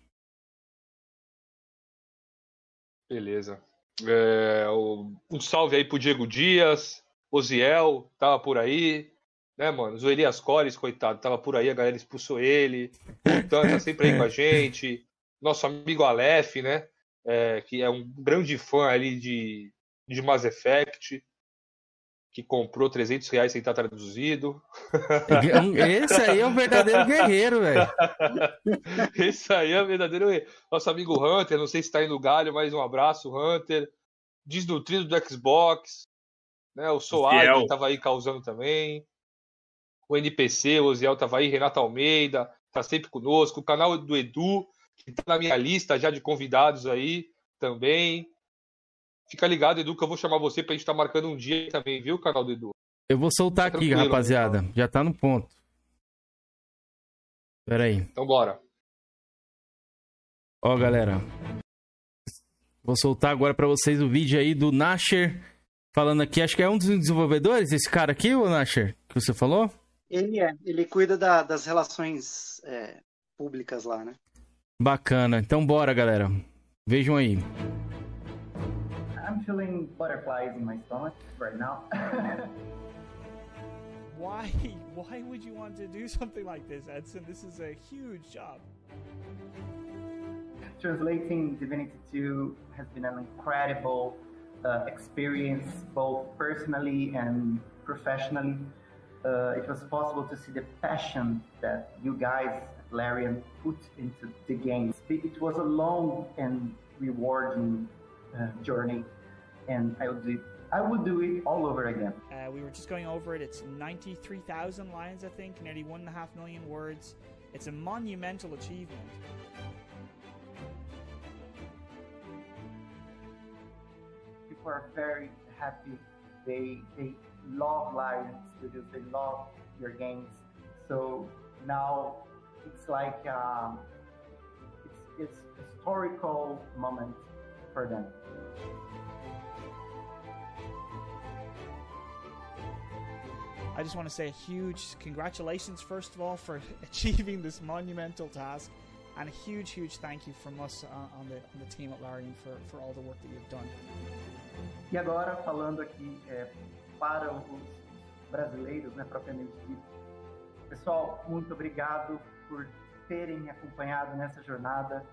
[3.09, 3.61] Beleza.
[4.07, 4.65] É,
[5.29, 9.11] um salve aí pro Diego Dias, Oziel, tava por aí.
[9.57, 9.97] Né, mano?
[10.01, 12.91] O Elias Cores, coitado, tava por aí, a galera expulsou ele.
[13.27, 15.05] O Tan tá sempre aí com a gente.
[15.41, 16.87] Nosso amigo Aleph, né?
[17.25, 19.71] é, que é um grande fã ali de,
[20.07, 21.23] de Mass Effect,
[22.33, 24.59] que comprou 300 reais sem estar traduzido.
[26.03, 27.87] Esse aí é o verdadeiro guerreiro, velho.
[29.15, 30.27] Esse aí é o verdadeiro.
[30.71, 33.87] Nosso amigo Hunter, não sei se está aí no galho, mas um abraço, Hunter.
[34.43, 36.07] Desnutrido do Xbox.
[36.75, 36.89] Né?
[36.89, 37.61] O Soad Fiel.
[37.61, 39.05] estava aí causando também.
[40.09, 43.59] O NPC, o Oziel estava aí, Renato Almeida, tá sempre conosco.
[43.59, 44.67] O canal do Edu,
[44.97, 47.27] que tá na minha lista já de convidados aí
[47.59, 48.27] também.
[49.29, 52.01] Fica ligado, Edu, que eu vou chamar você pra gente estar marcando um dia também,
[52.01, 52.69] viu, canal do Edu?
[53.09, 54.63] Eu vou soltar aqui, rapaziada.
[54.75, 55.47] Já tá no ponto.
[57.65, 57.97] Pera aí.
[57.97, 58.59] Então bora.
[60.63, 61.17] Ó, galera.
[62.83, 65.41] Vou soltar agora pra vocês o vídeo aí do Nasher
[65.93, 66.41] falando aqui.
[66.41, 69.71] Acho que é um dos desenvolvedores, esse cara aqui, o Nasher, que você falou?
[70.09, 73.01] Ele é, ele cuida da- das relações é,
[73.37, 74.15] públicas lá, né?
[74.81, 75.39] Bacana.
[75.39, 76.29] Então bora, galera.
[76.87, 77.37] Vejam aí.
[79.43, 81.83] I'm feeling butterflies in my stomach right now.
[84.17, 84.45] Why?
[84.95, 87.25] Why would you want to do something like this, Edson?
[87.27, 88.61] This is a huge job.
[90.79, 94.15] Translating Divinity 2 has been an incredible
[94.63, 98.55] uh, experience, both personally and professionally.
[99.25, 104.31] Uh, it was possible to see the passion that you guys at Larian put into
[104.47, 104.93] the game.
[105.09, 107.89] It was a long and rewarding
[108.39, 109.03] uh, journey,
[109.67, 110.39] and I would do,
[110.71, 112.13] I would do it all over again.
[112.31, 113.41] Uh, we were just going over it.
[113.41, 117.15] It's 93,000 lines, I think, nearly one and a half million words.
[117.53, 119.09] It's a monumental achievement.
[124.63, 125.97] people are very happy.
[126.45, 127.13] They they
[127.51, 128.85] love Lion Studios.
[128.93, 129.47] They love
[129.79, 130.29] your games.
[130.87, 131.27] So
[131.67, 132.15] now
[132.65, 133.79] it's like um,
[135.19, 137.13] it's it's historical moment
[137.73, 138.05] for them.
[143.75, 148.27] I just want to say a huge congratulations, first of all, for achieving this monumental
[148.27, 148.69] task,
[149.17, 152.01] and a huge, huge thank you from us uh, on the on the team at
[152.01, 153.67] Larian for, for all the work that you've done.
[154.91, 156.47] E agora falando aqui é,
[156.99, 157.43] para os
[158.29, 159.81] brasileiros, né, propriamente dito.
[160.69, 162.67] Pessoal, muito obrigado por
[163.07, 165.03] terem me acompanhado nessa jornada.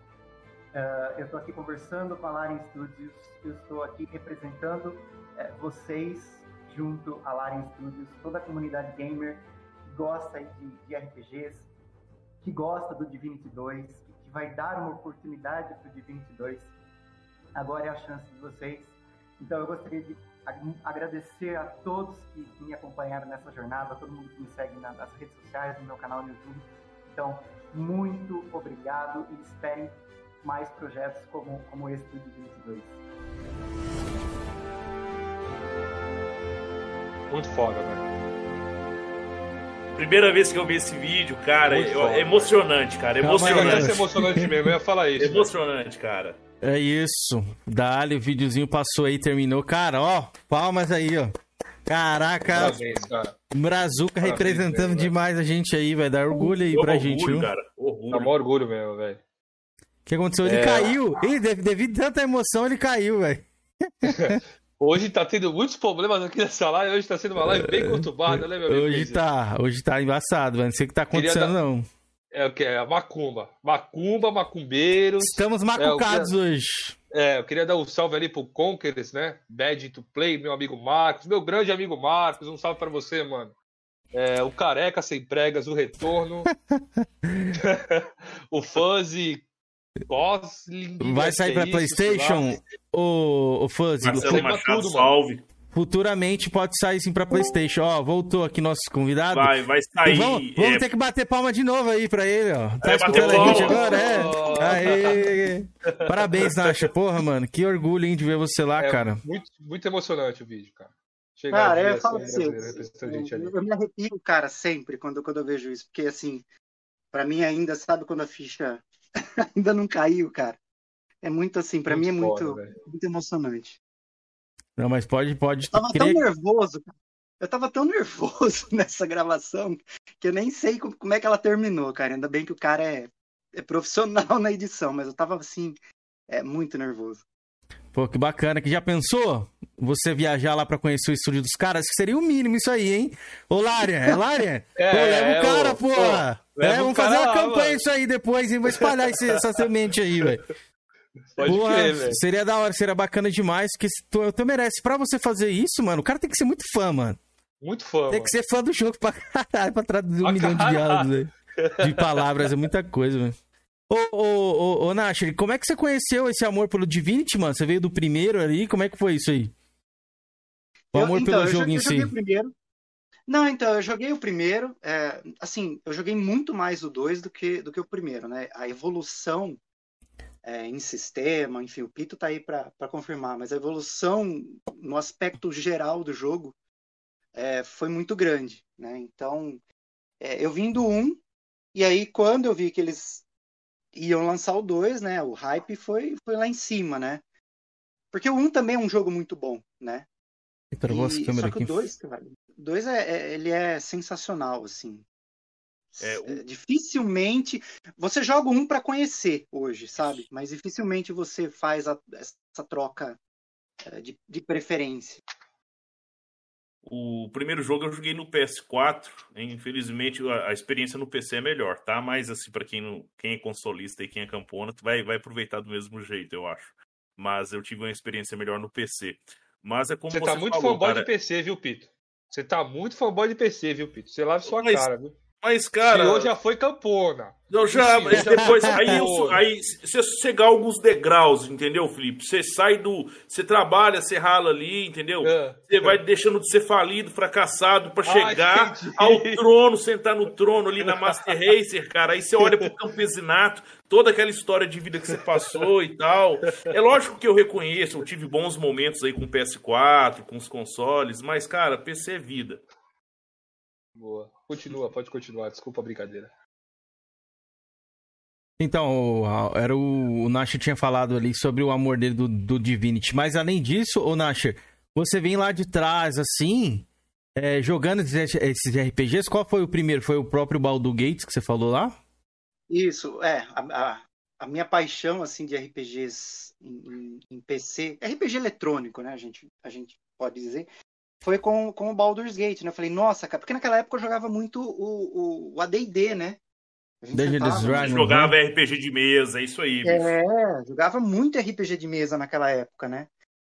[0.75, 3.13] Uh, eu estou aqui conversando com a Larian Studios,
[3.45, 6.40] eu estou aqui representando uh, vocês
[6.81, 9.37] junto à Larian Studios, toda a comunidade gamer
[9.85, 11.55] que gosta de, de RPGs,
[12.43, 16.59] que gosta do Divinity 2, que, que vai dar uma oportunidade para o Divinity 2.
[17.55, 18.81] Agora é a chance de vocês.
[19.43, 20.17] Então eu gostaria de
[20.83, 24.97] agradecer a todos que, me acompanharam nessa jornada, a todo mundo que me segue nas
[25.19, 26.63] redes sociais, no meu canal no YouTube.
[27.13, 27.39] Então,
[27.75, 29.91] muito obrigado e esperem
[30.45, 33.10] mais projetos como, como esse do Divinity 2.
[37.31, 38.11] Muito foda, velho.
[39.97, 42.15] Primeira vez que eu vi esse vídeo, cara, Muito eu- foda.
[42.15, 43.19] é emocionante, cara.
[43.19, 43.91] Aí, Emocionante.
[43.91, 45.25] é emocionante mesmo, eu ia falar isso.
[45.27, 46.35] Emocionante, cara.
[46.63, 47.45] É isso.
[47.67, 49.63] Dali, o videozinho passou aí, terminou.
[49.63, 51.29] Cara, ó, palmas aí, ó.
[51.85, 53.35] Caraca, Parabéns, cara.
[53.55, 57.41] Brazuca Parabéns representando mesmo, demais a gente aí, vai dar orgulho aí pra gente, viu?
[57.41, 57.55] Dá
[58.21, 59.17] maior orgulho mesmo, velho.
[59.17, 60.47] O que aconteceu?
[60.47, 60.65] Ele É.
[60.65, 61.15] caiu.
[61.25, 63.45] Ih, dev- devido a tanta emoção, ele caiu, velho.
[64.83, 68.49] Hoje tá tendo muitos problemas aqui nessa live, hoje tá sendo uma live bem conturbada,
[68.49, 68.87] né, meu amigo?
[68.87, 69.11] Hoje Luiz?
[69.11, 70.69] tá, hoje tá embaçado, mano.
[70.71, 71.85] Não sei o que tá acontecendo, dar- não.
[72.33, 72.65] É o que?
[72.65, 73.51] É a macumba.
[73.63, 75.23] Macumba, macumbeiros.
[75.25, 76.67] Estamos É, macucados queria- hoje.
[77.13, 79.37] É, eu queria dar um salve ali pro Conquerors, né?
[79.49, 83.51] Bad to Play, meu amigo Marcos, meu grande amigo Marcos, um salve pra você, mano.
[84.15, 86.43] É, o Careca Sem Pregas, o Retorno.
[88.51, 89.43] o Fuzzy
[90.07, 90.99] Gosling.
[91.15, 91.71] Vai sair é pra lá.
[91.71, 92.59] PlayStation,
[92.95, 94.07] o, o Fuzzy.
[94.07, 95.43] Marcelo Machado, salve.
[95.73, 97.83] Futuramente pode sair sim pra PlayStation.
[97.83, 99.37] Ó, voltou aqui nosso convidado.
[99.37, 102.27] Vai, vai sair, E Vamos, vamos é- ter que bater palma de novo aí pra
[102.27, 102.77] ele, ó.
[102.79, 103.97] Tá É, escutando a gente agora?
[103.97, 104.21] É.
[104.61, 105.65] Aê.
[106.09, 106.89] Parabéns, Nasha.
[106.89, 107.47] Porra, mano.
[107.47, 109.17] Que orgulho, hein, de ver você lá, É cara.
[109.25, 110.91] Muito, muito emocionante o vídeo, cara.
[111.51, 113.45] Cara, a eu falo assim, pra você, brasileiro representando a gente ali.
[113.45, 116.43] eu, eu me arrepio, cara, sempre quando, quando eu vejo isso, porque assim,
[117.11, 118.79] pra mim ainda, sabe quando a ficha
[119.57, 120.59] ainda não caiu, cara?
[121.23, 123.81] É muito assim, pra Muito mim é muito, foda, muito emocionante.
[124.77, 125.67] Não, mas pode, pode.
[125.67, 126.99] Eu tava tão crer- nervoso, cara.
[127.39, 129.77] Eu tava tão nervoso nessa gravação
[130.19, 132.15] que eu nem sei como, como é que ela terminou, cara.
[132.15, 133.09] Ainda bem que o cara é,
[133.55, 135.75] é profissional na edição, mas eu tava assim,
[136.29, 137.23] é muito nervoso.
[137.93, 138.61] Pô, que bacana.
[138.61, 139.51] Que já pensou?
[139.81, 141.87] Você viajar lá pra conhecer o estúdio dos caras?
[141.87, 143.11] Que seria o mínimo isso aí, hein?
[143.49, 144.63] Ô, Larian, é Larian?
[144.77, 146.41] É, Pô, leva é, o cara, ô, porra.
[146.57, 147.77] ô, leva é, vamos fazer uma lá, campanha mano.
[147.77, 148.59] isso aí depois, hein?
[148.59, 150.45] Vou espalhar esse- essa semente aí, velho.
[151.35, 152.11] Pode crer, velho.
[152.21, 153.71] seria da hora, seria bacana demais.
[153.79, 154.81] Que tu, tu merece.
[154.83, 157.19] Pra você fazer isso, mano, o cara tem que ser muito fã, mano.
[157.63, 158.23] Muito fã, Tem mano.
[158.25, 160.77] que ser fã do jogo pra caralho, pra traduzir um Pra milhão de caralho.
[160.77, 161.33] diálogos, velho.
[161.85, 163.35] De palavras, é muita coisa, velho.
[163.93, 167.55] Ô, ô, ô, ô, Nasher, como é que você conheceu esse amor pelo Divinity, mano?
[167.55, 169.51] Você veio do primeiro ali, como é que foi isso aí?
[170.93, 172.05] O Eu- amor então, pelo eu jogo joguei- em eu si.
[172.05, 172.55] o primeiro.
[173.27, 174.77] Não, então, eu joguei o primeiro.
[174.83, 178.49] é, assim, eu joguei muito mais o 2 do que, do que o primeiro, né?
[178.55, 179.57] A evolução
[180.43, 184.43] é, em sistema, enfim, o Pito tá aí para confirmar, mas a evolução
[184.77, 186.57] no aspecto geral do jogo
[187.35, 188.99] é, foi muito grande, né?
[188.99, 189.61] Então,
[190.19, 191.15] é, eu vim do 1,
[191.75, 193.23] e aí quando eu vi que eles
[193.93, 195.23] iam lançar o 2, né?
[195.23, 197.21] O hype foi, foi lá em cima, né?
[198.11, 200.07] Porque o 1 também é um jogo muito bom, né?
[200.79, 201.73] Travou essa E- câmera só que aqui.
[201.73, 205.05] o 2, cara, 2 é, é- ele é sensacional, assim.
[206.01, 207.61] É, dificilmente.
[207.99, 210.29] Você joga um para conhecer hoje, sabe?
[210.31, 213.19] Mas dificilmente você faz a- essa troca
[213.87, 215.21] é, de, de preferência.
[216.83, 219.11] O primeiro jogo eu joguei no PS4.
[219.37, 222.01] Infelizmente, a, a experiência no PC é melhor, tá?
[222.01, 225.17] Mas, assim, pra quem, não, quem é consolista e quem é campona, tu vai, vai
[225.17, 226.73] aproveitar do mesmo jeito, eu acho.
[227.17, 229.19] Mas eu tive uma experiência melhor no PC.
[229.63, 231.01] Mas é como Você você, tá muito falou, fanboy cara.
[231.01, 231.87] de PC, viu, Pito?
[232.31, 234.09] Você tá muito fanboy de PC, viu, Pito?
[234.11, 235.13] Você lava sua Mas- cara, viu?
[235.43, 236.03] Mas, cara.
[236.03, 237.33] O senhor já foi campona.
[237.51, 242.23] Eu já, mas depois, aí, eu- aí você chegar alguns degraus, entendeu, Felipe?
[242.25, 243.11] Você sai do.
[243.27, 245.23] Você trabalha, você rala ali, entendeu?
[245.67, 248.95] Você vai deixando de ser falido, fracassado, pra Ah, chegar entendi.
[248.99, 252.13] ao trono, sentar no trono ali na Master Racer, cara.
[252.13, 256.39] Aí você olha pro campesinato, toda aquela história de vida que você passou e tal.
[256.65, 260.49] É lógico que eu reconheço, eu tive bons momentos aí com o PS4, com os
[260.49, 262.63] consoles, mas, cara, PC é vida.
[263.95, 264.31] Boa.
[264.49, 265.51] Continua, pode continuar.
[265.51, 266.31] Desculpa a brincadeira.
[268.63, 272.59] Então, o- era o, o Nasher tinha falado ali sobre o amor dele do, do
[272.59, 273.15] Divinity.
[273.15, 274.57] Mas além disso, o Nasher,
[274.95, 276.87] você vem lá de trás, assim,
[277.37, 279.29] é, jogando esses, esses RPGs.
[279.31, 280.03] Qual foi o primeiro?
[280.03, 282.00] Foi o próprio Baldur Gates que você falou lá?
[282.71, 283.47] Isso, é.
[283.55, 283.61] A,
[283.95, 284.03] a-
[284.39, 289.47] a minha paixão, assim, de RPGs em, em- em PC, RPG eletrônico, né, a gente,
[289.63, 290.67] a gente pode dizer,
[291.23, 292.71] foi com, com o Baldur's Gate, né?
[292.71, 296.37] Eu falei, nossa, cara, porque naquela época eu jogava muito o, o, o AD&D, né?
[297.03, 299.83] A gente Dungeons sentava, Dragons, Jogava RPG de mesa, é isso aí.
[299.83, 299.91] bicho.
[299.91, 303.09] É, jogava muito RPG de mesa naquela época, né?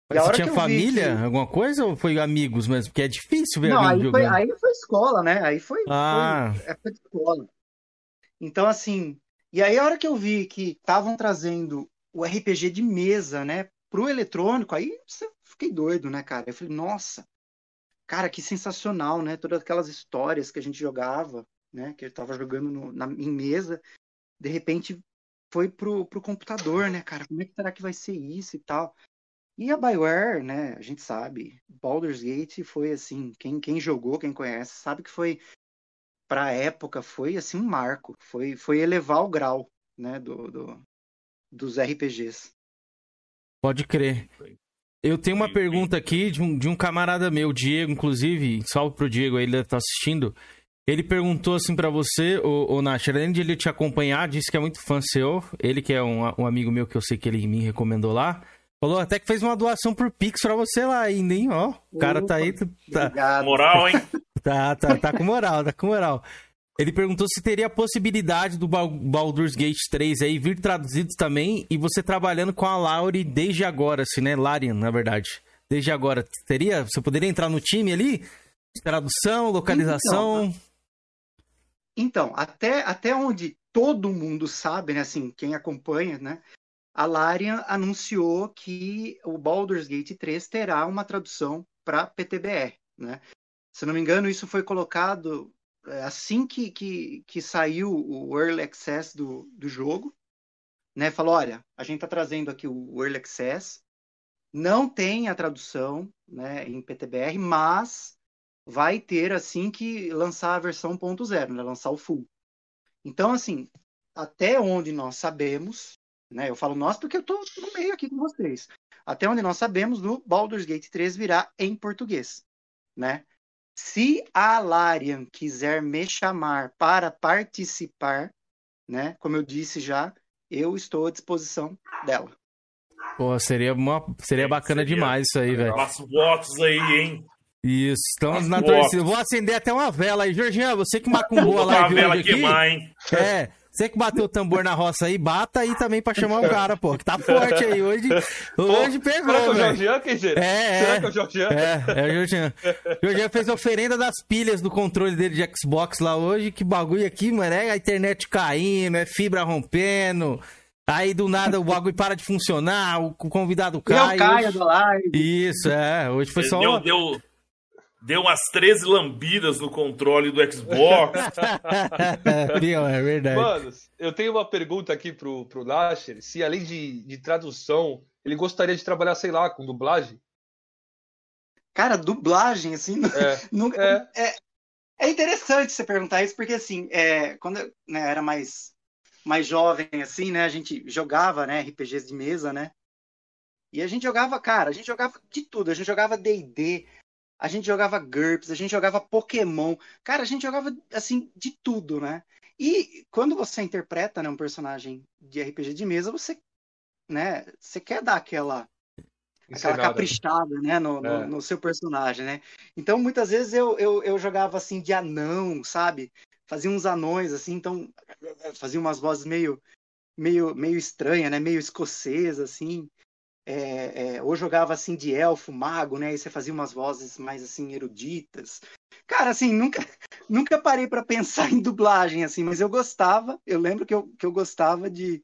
[0.10, 2.92] E Mas a você tinha família, que- alguma coisa, ou foi amigos mesmo?
[2.92, 4.34] Porque é difícil ver Não, aí foi, jogando.
[4.34, 5.42] aí foi escola, né?
[5.42, 6.54] Aí foi, Ah.
[6.56, 7.48] foi época de escola.
[8.40, 9.20] Então, assim,
[9.52, 13.70] e aí a hora que eu vi que estavam trazendo o RPG de mesa, né,
[13.90, 14.90] pro eletrônico, aí
[15.22, 16.46] eu fiquei doido, né, cara?
[16.48, 17.28] Eu falei, nossa,
[18.06, 19.38] cara, que sensacional, né?
[19.38, 23.32] Todas aquelas histórias que a gente jogava, né, que eu tava jogando no- na, em
[23.32, 23.82] mesa,
[24.40, 25.00] de repente
[25.52, 27.28] foi pro, pro computador, né, cara?
[27.28, 28.96] Como é que será que vai ser isso e tal?
[29.58, 34.32] E a BioWare, né, a gente sabe, Baldur's Gate foi assim, quem, quem jogou, quem
[34.32, 35.40] conhece, sabe que foi,
[36.28, 40.82] pra época, foi assim um marco, foi, foi elevar o grau, né, do, do-
[41.52, 42.52] dos RPGs.
[43.62, 44.30] Pode crer.
[45.04, 49.10] Eu tenho uma pergunta aqui de um, de um camarada meu, Diego, inclusive, salve pro
[49.10, 50.36] Diego aí, ele tá assistindo.
[50.88, 54.58] Ele perguntou assim pra você, ô, ô Nath, além de ele te acompanhar, disse que
[54.58, 57.28] é muito fã seu, ele que é um, um amigo meu que eu sei que
[57.28, 58.42] ele me recomendou lá,
[58.80, 61.74] falou até que fez uma doação por Pix pra você lá ainda, hein, ó.
[61.92, 62.54] O cara tá aí,
[62.92, 63.44] tá...
[63.44, 63.96] Moral, hein?
[64.44, 66.24] tá, tá, tá com moral, tá com moral.
[66.80, 71.66] Ele perguntou se teria a possibilidade do Bal- Baldur's Gate 3 aí vir traduzido também
[71.72, 74.36] e você trabalhando com a Lauri desde agora, assim, né?
[74.36, 75.42] Larian, na verdade.
[75.68, 76.24] Desde agora.
[76.46, 76.84] Teria?
[76.84, 78.24] Você poderia entrar no time ali?
[78.84, 80.54] Tradução, localização.
[81.98, 86.40] Então, até, até onde todo mundo sabe, né, assim, quem acompanha, né,
[86.98, 93.22] a Larian anunciou que o Baldur's Gate 3 terá uma tradução para PTBR, né?
[93.72, 95.54] Se não me engano, isso foi colocado
[95.86, 100.12] é, assim que, que, que saiu o Early Access do, do jogo,
[100.96, 101.12] né?
[101.12, 103.80] Falou, olha, a gente está trazendo aqui o Early Access,
[104.52, 108.18] não tem a tradução, né, em PTBR, mas
[108.66, 111.62] vai ter assim que lançar a versão 1.0, né?
[111.62, 112.28] Lançar o full.
[113.06, 113.70] Então, assim,
[114.16, 116.00] até onde nós sabemos,
[116.32, 116.50] né?
[116.50, 118.68] Eu falo nós porque eu tô no meio aqui com vocês.
[119.06, 122.44] Até onde nós sabemos, o Baldur's Gate 3 virá em português,
[122.96, 123.24] né?
[123.78, 128.32] Se a Larian quiser me chamar para participar,
[128.88, 129.16] né?
[129.20, 130.14] Como eu disse já,
[130.50, 132.32] eu estou à disposição dela.
[133.16, 135.74] Pô, seria, uma, seria bacana demais isso aí, velho.
[135.74, 137.26] Faço votos aí, hein?
[137.64, 138.74] Isso, estamos na Nossa.
[138.74, 139.04] torcida.
[139.04, 140.34] Vou acender até uma vela aí.
[140.34, 142.24] Jorginho, você que macumbou a Vou live a vela aqui.
[142.24, 142.94] queimar, hein?
[143.14, 146.50] É, você que bateu o tambor na roça aí, bata aí também pra chamar o
[146.50, 146.98] cara, pô.
[146.98, 147.82] Que tá forte aí.
[147.82, 148.10] Hoje,
[148.58, 149.76] hoje pegou, será que é o velho.
[149.76, 150.40] Jorginho, Kenzeiro?
[150.40, 151.00] É, Será é.
[151.00, 151.48] que é o Jorginho?
[151.52, 152.54] É, é o Jorginho.
[153.26, 156.52] O fez oferenda das pilhas do controle dele de Xbox lá hoje.
[156.52, 157.54] Que bagulho aqui, mano.
[157.54, 160.42] É a internet caindo, é fibra rompendo.
[160.90, 164.18] Aí do nada o bagulho para de funcionar, o convidado Eu cai.
[164.18, 165.12] caio hoje- da live.
[165.14, 166.10] Isso, é.
[166.10, 167.22] Hoje foi só deu, deu,
[168.08, 171.20] deu umas 13 lambidas no controle do Xbox.
[172.58, 173.36] Pior, é verdade.
[173.36, 173.70] Mano,
[174.00, 178.78] eu tenho uma pergunta aqui pro, pro Nasher, se além de, de tradução, ele gostaria
[178.78, 180.22] de trabalhar, sei lá, com dublagem?
[181.74, 182.96] Cara, dublagem, assim,
[183.52, 184.10] nunca.
[184.16, 184.36] É.
[185.02, 188.74] é interessante você perguntar isso, porque assim, é, quando eu né, era mais,
[189.26, 192.72] mais jovem, assim, né, a gente jogava, né, RPGs de mesa, né?
[193.74, 196.88] E a gente jogava, cara, a gente jogava de tudo, a gente jogava D&D,
[197.40, 202.00] a gente jogava GURPS, a gente jogava Pokémon, cara, a gente jogava, assim, de tudo,
[202.02, 202.24] né?
[202.60, 206.40] E quando você interpreta, né, um personagem de RPG de mesa, você,
[207.08, 208.68] né, você quer dar aquela
[209.50, 209.82] aquela Encenada.
[209.82, 211.26] caprichada, né, no, no, É.
[211.26, 212.42] no seu personagem, né?
[212.76, 216.12] Então, muitas vezes eu, eu, eu jogava assim de anão, sabe?
[216.46, 217.94] Fazia uns anões assim, então
[218.56, 219.62] fazia umas vozes meio
[220.18, 221.40] meio meio estranha, né?
[221.40, 222.90] Meio escocesa assim.
[223.50, 226.14] É, é, ou jogava assim de elfo, mago, né?
[226.14, 228.60] E você fazia umas vozes mais assim eruditas.
[229.08, 229.80] Cara, assim, nunca
[230.30, 233.40] nunca parei para pensar em dublagem assim, mas eu gostava.
[233.46, 235.24] Eu lembro que eu, que eu gostava de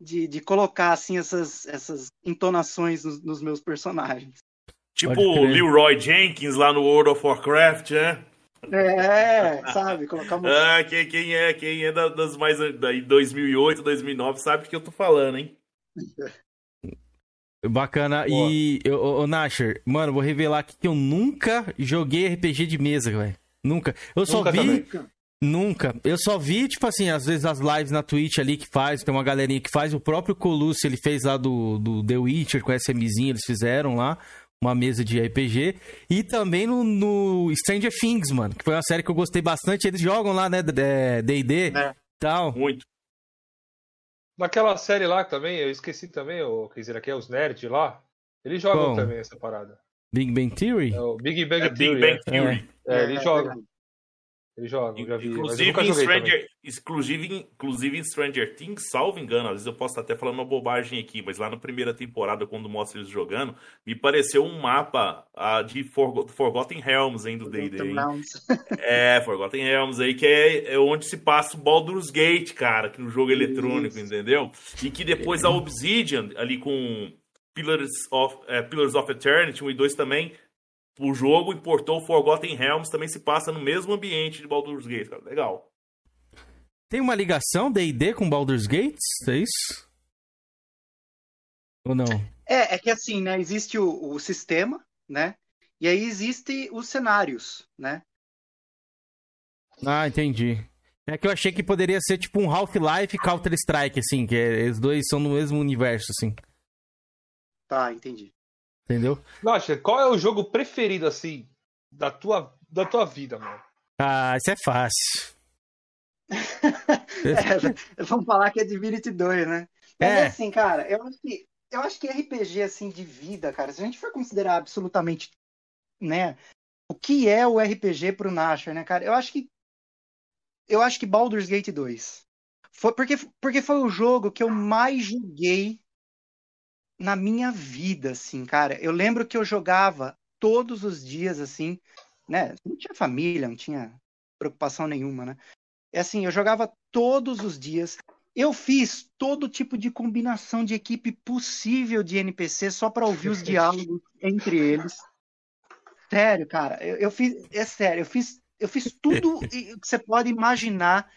[0.00, 4.38] de, de colocar assim essas, essas entonações nos, nos meus personagens.
[4.94, 5.46] tipo o.
[5.46, 8.24] Leroy Jenkins lá no World of Warcraft, né?
[8.72, 10.50] É, sabe, colocar uma...
[10.78, 14.76] Ah, quem, quem é, quem é da- das mais daí 2008, 2009 sabe do que
[14.76, 15.56] eu tô falando, hein?
[17.68, 18.24] Bacana.
[18.28, 23.10] E, ô, ô, Nasher, mano, vou revelar aqui que eu nunca joguei RPG de mesa,
[23.10, 23.34] velho.
[23.64, 23.94] Nunca.
[24.14, 24.58] Eu só Nunca vi.
[24.58, 24.86] também.
[25.42, 25.94] Nunca.
[26.02, 29.14] Eu só vi, tipo assim, às vezes as lives na Twitch ali que faz, tem
[29.14, 29.92] uma galerinha que faz.
[29.92, 34.18] O próprio Colucci, ele fez lá do, do The Witcher com SMzinho, eles fizeram lá
[34.62, 35.76] uma mesa de RPG.
[36.08, 39.86] E também no, no Stranger Things, mano, que foi uma série que eu gostei bastante.
[39.86, 41.72] Eles jogam lá, né, D&D e
[42.18, 42.52] tal.
[42.56, 42.86] Muito.
[44.38, 48.02] Naquela série lá também, eu esqueci também, o quer dizer, aqui é os nerds lá.
[48.44, 48.96] Eles jogam Qual?
[48.96, 49.78] também essa parada.
[50.12, 50.94] Big Bang Theory?
[50.94, 52.00] É o Big Bang É Big Theory.
[52.00, 52.30] Bang é.
[52.30, 52.70] Theory.
[52.86, 53.62] É, eles É, jogam.
[54.56, 55.28] Ele joga, eu já vi.
[55.28, 55.94] mas eu Inclusive nunca.
[55.94, 60.36] Stranger, inclusive, inclusive em Stranger Things, salvo engano, às vezes eu posso estar até falando
[60.36, 63.54] uma bobagem aqui, mas lá na primeira temporada, quando mostra eles jogando,
[63.86, 67.82] me pareceu um mapa ah, de Forgo- Forgotten Realms ainda do D&D.
[67.84, 67.94] hein?
[68.80, 73.00] É, Forgotten Realms aí, que é, é onde se passa o Baldur's Gate, cara, que
[73.00, 74.50] no jogo eletrônico, entendeu?
[74.82, 77.12] E que depois a Obsidian, ali com
[77.54, 80.32] Pillars of, é, Pillars of Eternity, 1 e 2 também,
[80.98, 85.22] o jogo importou Forgotten Realms, também se passa no mesmo ambiente de Baldur's Gate, cara.
[85.24, 85.70] Legal.
[86.88, 89.04] Tem uma ligação D&D com Baldur's Gates?
[89.28, 89.88] É isso?
[91.84, 92.06] Ou não?
[92.48, 93.38] É, é que assim, né?
[93.40, 95.34] Existe o, o sistema, né?
[95.80, 98.02] E aí existe os cenários, né?
[99.84, 100.64] Ah, entendi.
[101.06, 104.68] É que eu achei que poderia ser tipo um Half-Life e Counter-Strike, assim, que é-
[104.70, 106.34] os dois são no mesmo universo, assim.
[107.68, 108.32] Tá, entendi.
[108.86, 109.18] Entendeu?
[109.42, 111.48] Nossa, qual é o jogo preferido, assim,
[111.90, 113.60] da tua, da tua vida, mano?
[114.00, 115.36] Ah, isso é fácil.
[117.26, 119.68] É, vamos falar que é Divinity 2, né?
[119.98, 120.26] Mas É.
[120.26, 123.84] assim, cara, eu acho que eu acho que RPG assim de vida, cara, se a
[123.84, 125.30] gente for considerar absolutamente,
[126.00, 126.36] né,
[126.88, 129.04] o que é o RPG pro Nasher, né, cara?
[129.04, 129.48] Eu acho que
[130.68, 132.26] eu acho que Baldur's Gate 2
[132.72, 135.80] foi porque porque foi o jogo que eu mais joguei
[136.98, 138.78] na minha vida, assim, cara.
[138.80, 141.78] Eu lembro que eu jogava todos os dias assim,
[142.28, 142.54] né?
[142.64, 143.92] Não tinha família, não tinha
[144.38, 145.36] preocupação nenhuma, né?
[145.92, 147.98] É assim, eu jogava todos os dias.
[148.34, 153.42] Eu fiz todo tipo de combinação de equipe possível de NPC só para ouvir os
[153.42, 154.96] diálogos entre eles.
[156.10, 160.28] Sério, cara, eu, eu fiz, é sério, eu fiz, eu fiz tudo que você pode
[160.28, 161.10] imaginar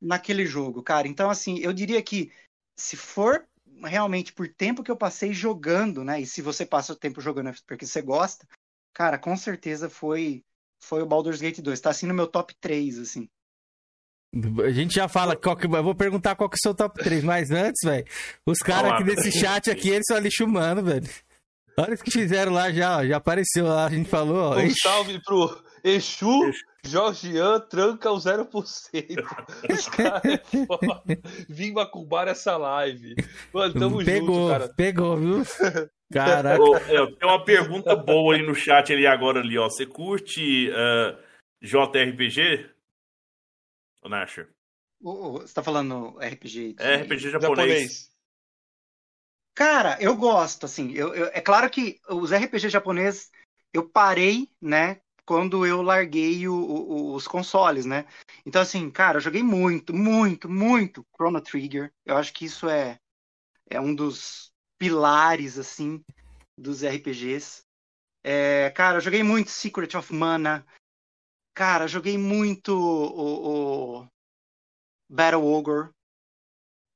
[0.00, 1.06] naquele jogo, cara.
[1.06, 2.32] Então, assim, eu diria que
[2.76, 3.46] se for
[3.84, 6.20] realmente por tempo que eu passei jogando, né?
[6.20, 8.46] E se você passa o tempo jogando é porque você gosta,
[8.92, 10.42] cara, com certeza foi
[10.82, 11.80] foi o Baldur's Gate 2.
[11.80, 13.28] Tá assim no meu top 3, assim.
[14.64, 15.66] A gente já fala qual que.
[15.66, 18.06] Eu vou perguntar qual que é o seu top 3, mas antes, velho,
[18.46, 21.08] os caras aqui desse chat aqui, eles são lixo humano, velho.
[21.76, 23.04] Olha o que fizeram lá já, ó.
[23.04, 24.58] Já apareceu lá, a gente falou, ó.
[24.58, 26.50] Um salve pro Exu,
[26.84, 28.48] Georgian, tranca o 0%.
[29.70, 31.02] Os caras é foda.
[31.48, 33.14] Vim macumbar essa live.
[33.52, 34.68] Mano, tamo pegou, junto, cara.
[34.74, 35.42] pegou, viu?
[36.12, 36.60] Caraca.
[36.62, 39.64] Ô, é, tem uma pergunta boa aí no chat ali agora ali, ó.
[39.70, 41.18] Você curte ah,
[41.62, 42.68] JRPG?
[44.02, 44.50] Ô, Nasher?
[45.00, 46.74] O- o- Você tá falando RPG?
[46.74, 48.10] de- É RPG japonês.
[49.54, 50.92] Cara, eu gosto, assim.
[50.92, 53.30] Eu, eu- é claro que os RPG japoneses
[53.72, 55.00] eu parei, né?
[55.24, 58.06] Quando eu larguei o- o- os consoles, né?
[58.44, 61.92] Então, assim, cara, eu joguei muito, muito, muito Chrono Trigger.
[62.04, 62.98] Eu acho que isso é,
[63.70, 66.04] é um dos pilares, assim,
[66.58, 67.62] dos RPGs.
[68.24, 70.66] É, cara, eu joguei muito Secret of Mana.
[71.54, 74.08] Cara, eu joguei muito o, o
[75.08, 75.90] Battle Ogre.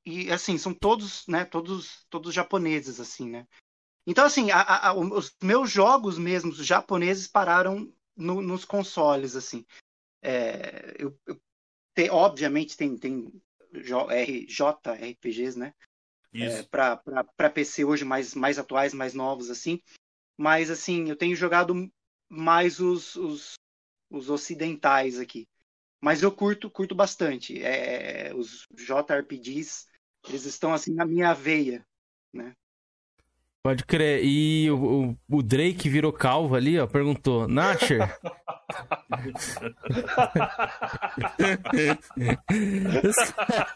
[0.05, 3.47] E assim, são todos, né, todos, todos japoneses assim, né?
[4.07, 9.65] Então assim, a- a- os meus jogos mesmos japoneses pararam no- nos consoles assim.
[10.23, 11.41] É, eu, eu
[11.95, 13.33] te- obviamente tem tem
[13.73, 15.75] JRPGs, né?
[16.33, 16.69] Isso.
[16.69, 19.81] para PC hoje mais mais atuais, mais novos assim.
[20.37, 21.91] Mas assim, eu tenho jogado
[22.29, 23.55] mais os, os,
[24.11, 25.49] os ocidentais aqui.
[26.01, 27.63] Mas eu curto, curto bastante.
[27.63, 29.87] É, os JRPGs,
[30.29, 31.87] eles estão assim na minha veia,
[32.33, 32.55] né?
[33.67, 34.21] Pode crer.
[34.23, 37.99] E o, o, o Drake virou calvo ali, ó, perguntou: Nasher.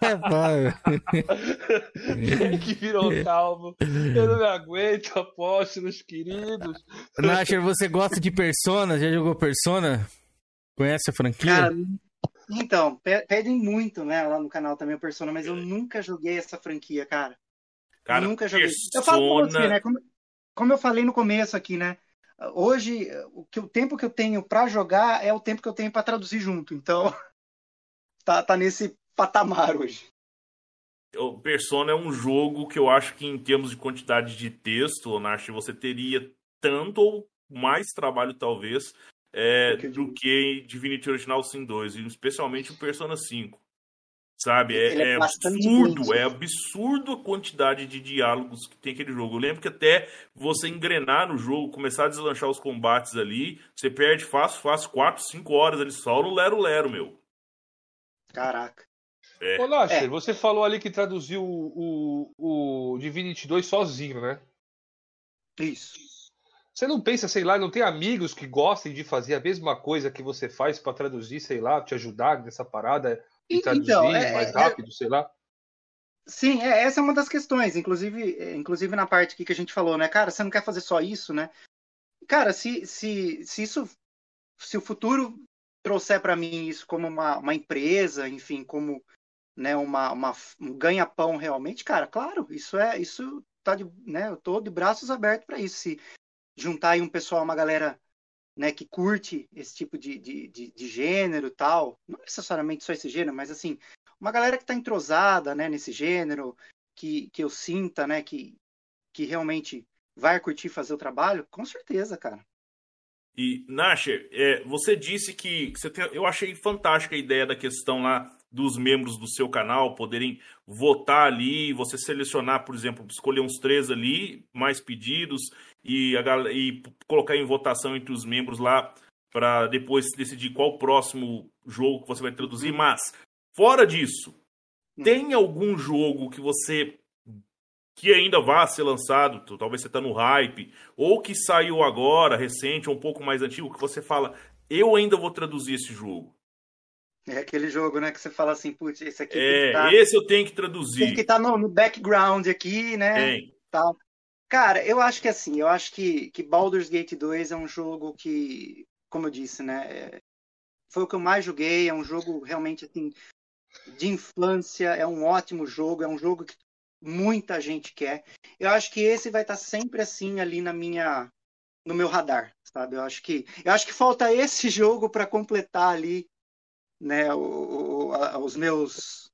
[0.01, 0.73] É, vai.
[2.63, 3.75] que virou calmo.
[3.81, 6.85] Eu não me aguento, apóstolos queridos.
[7.19, 8.97] Nasher, você gosta de Persona?
[8.97, 10.07] Já jogou Persona?
[10.77, 11.53] Conhece a franquia?
[11.53, 11.75] Cara,
[12.49, 16.39] então, pe- pedem muito, né, lá no canal também o Persona, mas eu nunca joguei
[16.39, 17.37] essa franquia, cara.
[18.05, 18.71] Cara, nunca joguei.
[18.95, 19.81] Eu falo com você, Persona- né?
[19.81, 20.01] Como,
[20.55, 21.99] como eu falei no começo aqui, né?
[22.55, 25.75] Hoje, o, que, o tempo que eu tenho pra jogar é o tempo que eu
[25.75, 26.73] tenho pra traduzir junto.
[26.75, 27.05] Então,
[28.25, 30.11] tá, tá nesse patamar hoje.
[31.17, 35.19] O Persona é um jogo que eu acho que, em termos de quantidade de texto,
[35.19, 38.95] Nash, você teria tanto ou mais trabalho, talvez,
[39.33, 43.61] é, do que Divinity Original Sin 2, e especialmente o Persona 5.
[44.43, 44.75] Sabe?
[44.75, 49.35] É, é é absurdo, é absurdo a quantidade de diálogos que tem aquele jogo.
[49.35, 53.91] Eu lembro que até você engrenar no jogo, começar a deslanchar os combates ali, você
[53.91, 57.21] perde fácil, fácil 4, 5 horas ali só no Lero Lero, meu.
[58.33, 58.87] Caraca.
[59.43, 59.61] É.
[59.61, 64.41] Ô, Nasher, você falou ali que traduziu o, o, o Divinity 2 sozinho, né?
[65.59, 65.99] Isso.
[66.73, 70.11] Você não pensa, sei lá, não tem amigos que gostem de fazer a mesma coisa
[70.11, 74.51] que você faz para traduzir, sei lá, te ajudar nessa parada e Então, é- mais
[74.51, 75.31] é- rápido, sei lá?
[76.27, 79.57] Sim, é, essa é uma das questões, inclusive, é, inclusive na parte aqui que a
[79.57, 80.09] gente falou, né?
[80.09, 81.51] Cara, você não quer fazer só isso, né?
[82.29, 83.91] Cara, se, se, se isso,
[84.57, 85.43] se o futuro
[85.83, 89.03] trouxer para mim isso como uma, uma empresa, enfim, como
[89.57, 94.37] né, uma, uma, um ganha-pão realmente, cara, claro, isso é, isso tá de, né, eu
[94.37, 95.77] tô de braços abertos para isso.
[95.77, 96.01] Se
[96.57, 98.01] juntar aí um pessoal, uma galera,
[98.61, 103.09] né, que curte esse tipo de, de, de, de gênero tal, não necessariamente só esse
[103.09, 103.79] gênero, mas assim,
[104.21, 106.55] uma galera que tá entrosada, né, nesse gênero,
[106.95, 108.55] que, que eu sinta, né, que,
[109.15, 109.83] que realmente
[110.15, 112.45] vai curtir fazer o trabalho, com certeza, cara.
[113.35, 117.57] E, Nasher, é, você disse que, que você tem- eu achei fantástica a ideia da
[117.57, 123.41] questão lá dos membros do seu canal poderem votar ali, você selecionar, por exemplo, escolher
[123.41, 125.43] uns três ali, mais pedidos,
[125.85, 128.93] e, a e colocar em votação entre os membros lá
[129.33, 132.73] para depois decidir qual o próximo jogo que você vai traduzir.
[132.73, 133.01] Mas,
[133.55, 134.35] fora disso,
[135.03, 136.99] tem algum jogo que você
[137.97, 142.89] que ainda vá ser lançado, talvez você tá no hype, ou que saiu agora, recente,
[142.89, 144.35] ou um pouco mais antigo, que você fala,
[144.71, 146.35] eu ainda vou traduzir esse jogo.
[147.27, 150.27] É aquele jogo, né, que você fala assim, putz, esse aqui É, tá, esse eu
[150.27, 151.01] tenho que traduzir.
[151.07, 153.15] tem que estar no, no background aqui, né?
[153.15, 153.55] Tem.
[153.71, 153.97] Tal.
[154.49, 158.15] Cara, eu acho que assim, eu acho que, que Baldur's Gate 2 é um jogo
[158.15, 160.23] que, como eu disse, né, é-
[160.93, 163.13] foi o que eu mais joguei, é um jogo realmente assim
[163.97, 166.55] de infância, é um ótimo jogo, é um jogo que
[167.01, 168.25] muita gente quer.
[168.59, 171.31] Eu acho que esse vai estar sempre assim ali na minha
[171.87, 172.97] no meu radar, sabe?
[172.97, 176.27] Eu acho que eu acho que falta esse jogo para completar ali,
[177.01, 179.31] né, o- o- a- os meus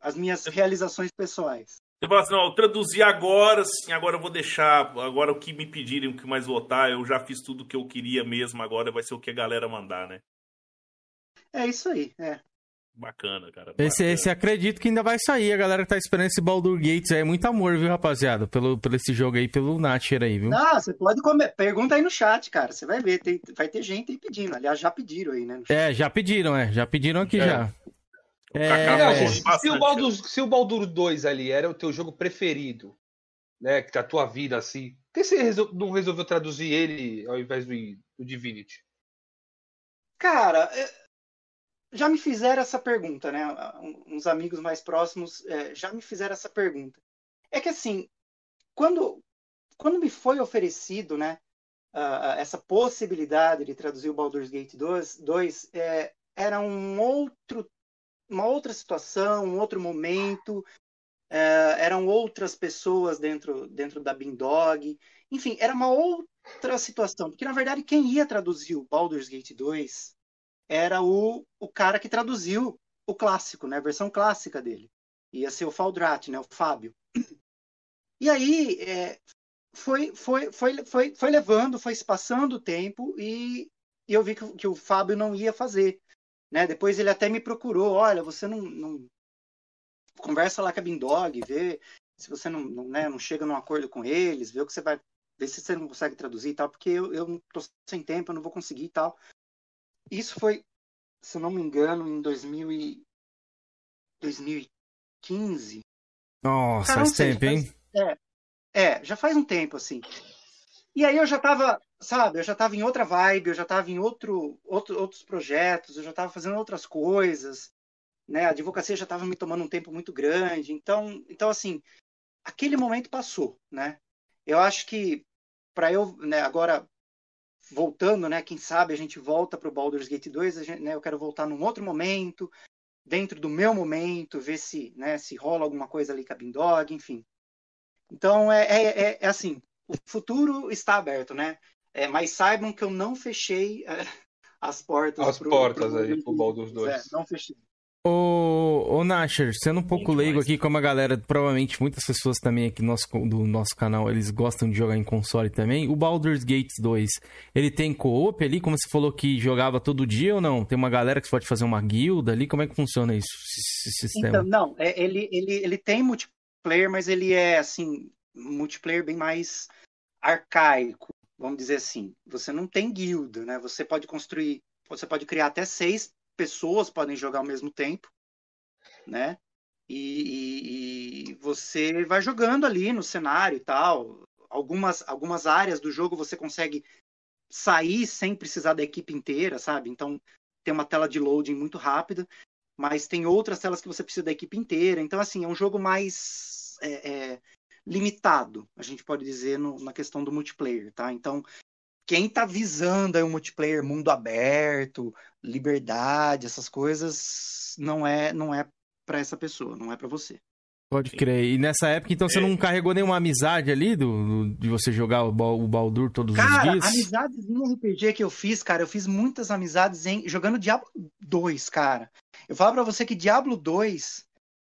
[0.00, 1.80] as minhas realizações pessoais.
[2.00, 5.52] Você fala assim, não, eu traduzi agora, sim, agora eu vou deixar, agora o que
[5.52, 8.62] me pedirem, o que mais votar, eu já fiz tudo o que eu queria mesmo,
[8.62, 10.20] agora vai ser o que a galera mandar, né?
[11.52, 12.40] É isso aí, é.
[13.00, 13.72] Bacana, cara.
[13.78, 15.52] Esse, esse acredito que ainda vai sair.
[15.52, 17.20] A galera tá esperando esse Baldur Gates aí.
[17.20, 18.48] É muito amor, viu, rapaziada?
[18.48, 20.50] Pelo, pelo esse jogo aí, pelo Natcher aí, viu?
[20.50, 21.54] Não, você pode comer.
[21.54, 22.72] Pergunta aí no chat, cara.
[22.72, 23.18] Você vai ver.
[23.20, 24.56] Tem- vai ter gente aí pedindo.
[24.56, 25.62] Aliás, já pediram aí, né?
[25.68, 26.72] É, já pediram, é.
[26.72, 27.46] Já pediram aqui É.
[27.46, 27.58] já.
[28.52, 29.26] Não, É,
[29.58, 32.96] se, o Baldur, se o Baldur 2 ali era o teu jogo preferido,
[33.60, 37.38] né, que da tua vida assim, por que você resol- não resolveu traduzir ele ao
[37.38, 37.72] invés do,
[38.18, 38.82] do Divinity?
[40.18, 40.90] Cara, é,
[41.92, 43.46] já me fizeram essa pergunta, né?
[43.80, 47.00] Um- Uns amigos mais próximos é, já me fizeram essa pergunta.
[47.50, 48.08] É que assim,
[48.74, 49.22] quando,
[49.78, 51.38] quando me foi oferecido, né,
[51.92, 57.70] a- essa possibilidade de traduzir o Baldur's Gate 2, 2 é, era um outro,
[58.28, 60.64] uma outra situação, um outro momento,
[61.30, 64.98] é, eram outras pessoas dentro, dentro da Bindog,
[65.30, 70.16] enfim, era uma outra situação, porque na verdade quem ia traduzir o Baldur's Gate 2
[70.68, 74.90] era o, o cara que traduziu o clássico, né, a versão clássica dele.
[75.32, 76.94] Ia ser o Faldrat, né, o Fábio.
[78.20, 79.20] E aí é,
[79.74, 83.70] foi, foi, foi, foi, foi levando, foi se passando o tempo e,
[84.08, 86.00] e eu vi que, o- que o Fábio não ia fazer.
[86.50, 86.66] Né?
[86.66, 89.06] Depois ele até me procurou, olha, você não, não-
[90.18, 91.80] conversa lá com a Bindog, vê
[92.16, 94.80] se você não, não, né, não chega num acordo com eles, vê o que você
[94.82, 95.00] vai,
[95.38, 98.34] vê se você não consegue traduzir e tal, porque eu, eu tô sem tempo, eu
[98.34, 99.16] não vou conseguir e tal.
[100.10, 100.64] Isso foi,
[101.20, 103.02] se eu não me engano, em 2000 e...
[104.20, 105.80] 2015.
[106.42, 107.74] Nossa, Cara, faz sei, tempo, hein?
[107.94, 108.18] É,
[108.72, 110.00] é, já faz um tempo, assim.
[110.94, 113.90] E aí eu já tava, sabe, eu já tava em outra vibe, eu já tava
[113.90, 117.72] em outro, outro, outros projetos, eu já tava fazendo outras coisas,
[118.26, 118.46] né?
[118.46, 120.72] A advocacia já tava me tomando um tempo muito grande.
[120.72, 121.80] Então, então assim,
[122.44, 123.98] aquele momento passou, né?
[124.44, 125.24] Eu acho que
[125.74, 126.88] para eu, né, agora
[127.70, 130.94] voltando, né, quem sabe a gente volta para o Baldur's Gate 2, a gente, né,
[130.94, 132.50] eu quero voltar num outro momento,
[133.04, 136.92] dentro do meu momento, ver se, né, se rola alguma coisa ali com a Bindog,
[136.94, 137.24] enfim.
[138.10, 141.58] Então é, é, é- é assim, o futuro está aberto, né?
[141.92, 143.88] É, mas saibam que eu não fechei é,
[144.60, 145.26] as portas.
[145.26, 146.94] As portas aí pro Baldur's 2.
[146.94, 147.56] É, não fechei.
[148.06, 152.66] Ô, ô Nasher, sendo um pouco leigo aqui, como a galera, provavelmente muitas pessoas também
[152.66, 155.88] aqui no nosso, do nosso canal, eles gostam de jogar em console também.
[155.88, 157.08] O Baldur's Gate 2,
[157.54, 160.64] ele tem co-op ali, como você falou que jogava todo dia ou não?
[160.64, 163.88] Tem uma galera que pode fazer uma guilda ali, como é que funciona isso, esse
[163.88, 164.28] esse sistema?
[164.28, 169.66] Então, não, é, ele, ele, ele tem multiplayer, mas ele é assim, multiplayer bem mais
[170.22, 172.14] arcaico, vamos dizer assim.
[172.26, 173.58] Você não tem guilda, né?
[173.58, 178.08] Você pode construir, você pode criar até seis pessoas podem jogar ao mesmo tempo,
[179.04, 179.36] né?
[179.88, 184.22] E, e- e você vai jogando ali no cenário e tal.
[184.48, 186.82] algumas, algumas áreas do jogo você consegue
[187.50, 189.90] sair sem precisar da equipe inteira, sabe?
[189.90, 190.20] Então
[190.64, 192.26] tem uma tela de loading muito rápida,
[192.76, 195.00] mas tem outras telas que você precisa da equipe inteira.
[195.00, 197.42] Então, assim, é um jogo mais é, é,
[197.86, 201.12] limitado, a gente pode dizer, no, na questão do multiplayer, tá?
[201.12, 201.42] Então,
[202.08, 205.14] quem tá visando aí um multiplayer mundo aberto,
[205.44, 208.66] liberdade, essas coisas, não é não é
[209.06, 210.40] para essa pessoa, não é para você.
[210.90, 211.44] Pode crer.
[211.44, 214.06] E nessa época, então, você não carregou nenhuma amizade ali do,
[214.46, 216.84] do- de você jogar o, o Baldur todos os Cara, dias?
[216.86, 220.88] amizades em RPG que eu fiz, cara, eu fiz muitas amizades em jogando Diablo
[221.20, 222.10] 2, cara.
[222.48, 224.24] Eu falo pra você que Diablo 2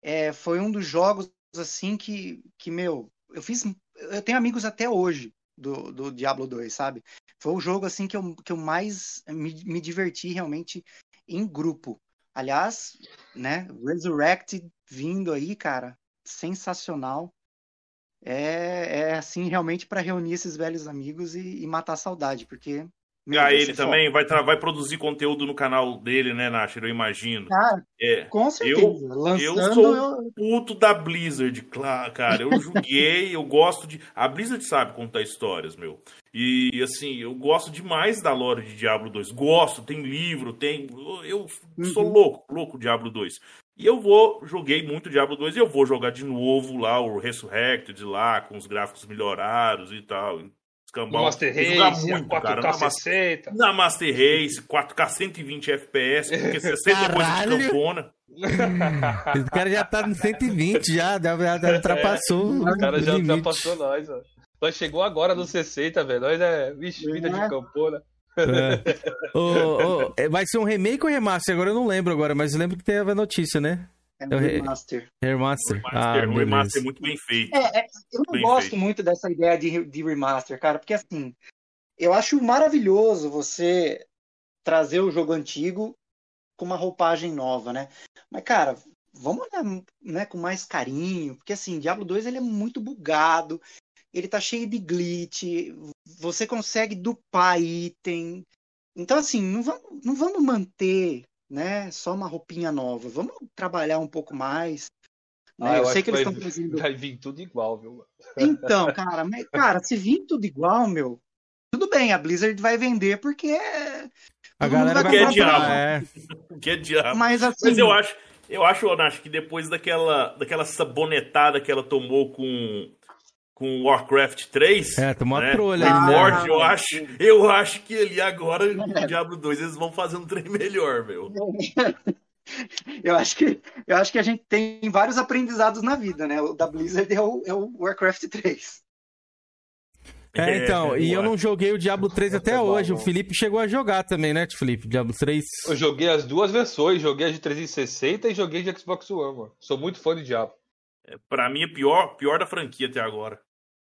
[0.02, 3.64] é, foi um dos jogos assim que, que meu, eu fiz,
[3.96, 7.02] eu tenho amigos até hoje do, do Diablo 2, sabe?
[7.38, 10.84] Foi o jogo assim que eu, que eu mais me, me diverti realmente
[11.28, 12.00] em grupo.
[12.34, 12.98] Aliás,
[13.34, 17.32] né, Resurrected vindo aí, cara, sensacional.
[18.26, 22.88] É, é assim realmente pra reunir esses velhos amigos e, e matar a saudade, porque
[23.38, 26.84] Ah, ele ser também vai, vai produzir conteúdo no canal dele, né, Nasher?
[26.84, 27.46] Eu imagino.
[27.48, 28.24] Cara, É.
[28.24, 28.80] com certeza.
[28.82, 28.98] Eu,
[29.38, 32.42] eu Lançando, sou eu- um puto da Blizzard, claro, cara.
[32.42, 33.98] Eu joguei, eu gosto de.
[34.14, 36.02] A Blizzard sabe contar histórias, meu.
[36.34, 39.30] E assim, eu gosto demais da lore de Diablo 2.
[39.30, 40.86] Gosto, tem livro, tem.
[41.24, 41.46] Eu
[41.94, 42.12] sou Uhum.
[42.12, 43.34] louco, louco Diablo 2.
[43.76, 47.18] E eu vou, joguei muito Diablo 2 e eu vou jogar de novo lá o
[47.18, 50.40] Resurrected lá, com os gráficos melhorados e tal.
[50.94, 51.20] Escambau.
[51.20, 52.62] No Master jogar Race, a muito, cara.
[52.62, 53.50] 4K Na Mas- 60.
[53.52, 58.10] na Master Race, 4K 120 FPS, porque 60 é coisa de campona.
[59.46, 63.30] O cara já tá no 120, já, já, já, já ultrapassou O cara já limite.
[63.32, 64.20] ultrapassou nós, ó.
[64.62, 66.20] Nós chegou agora no 60, velho.
[66.20, 68.00] Nós é, vixe, vida de campona.
[68.36, 69.38] É.
[69.38, 71.54] Ô, é, vai ser um remake ou remaster?
[71.54, 73.86] Agora eu não lembro agora, mas eu lembro que teve a notícia, né?
[74.18, 75.08] É o um re- remaster.
[75.22, 75.82] Remaster.
[75.86, 77.54] Ah, Master, um remaster muito bem feito.
[77.54, 78.76] É, é, eu não Bem gosto feito.
[78.76, 81.34] muito dessa ideia de, de remaster, cara, porque assim,
[81.98, 84.06] eu acho maravilhoso você
[84.64, 85.96] trazer o jogo antigo
[86.56, 87.88] com uma roupagem nova, né?
[88.30, 88.76] Mas, cara,
[89.12, 89.64] vamos olhar
[90.00, 93.60] né, com mais carinho, porque assim, Diablo 2 ele é muito bugado,
[94.12, 95.42] ele tá cheio de glitch,
[96.18, 98.42] você consegue dupar item.
[98.96, 104.06] Então, assim, não vamos, não vamos manter né, só uma roupinha nova, vamos trabalhar um
[104.06, 104.86] pouco mais.
[105.58, 105.68] né?
[105.70, 106.78] Ah, eu, acho sei que eles vai estão fazendo.
[106.78, 108.04] Vai vir tudo igual, viu?
[108.38, 111.20] Então, cara, mas, cara, se vir tudo igual, meu,
[111.72, 114.08] tudo bem, a Blizzard vai vender porque é-
[114.58, 115.64] A galera vai Que é comprar diabo.
[116.48, 117.18] pra- Que é diabo.
[117.18, 118.16] Mas, assim- eu acho,
[118.48, 122.92] eu acho, Onash, que depois daquela, daquela sabonetada que ela tomou com
[123.54, 125.52] com Warcraft 3, É, tomou uma né?
[125.52, 126.12] trolha Foi ali, né?
[126.12, 130.26] forte, eu acho, eu acho que ali agora no Diablo 2 eles vão fazer um
[130.26, 131.30] trem melhor, meu.
[133.02, 136.42] Eu acho que eu acho que a gente tem vários aprendizados na vida, né?
[136.42, 138.82] O da Blizzard é o, é o Warcraft 3.
[140.34, 142.92] É, então, É, e eu não joguei o Diablo 3 até é hoje.
[142.92, 142.98] bom.
[142.98, 144.86] O Felipe chegou a jogar também, né, Felipe?
[144.86, 145.42] Diablo 3.
[145.68, 149.52] Eu joguei as duas versões, joguei a de 360 e joguei de Xbox One, mano.
[149.58, 150.54] Sou muito fã de Diablo.
[151.30, 153.40] Pra mim é pior, pior da franquia até agora.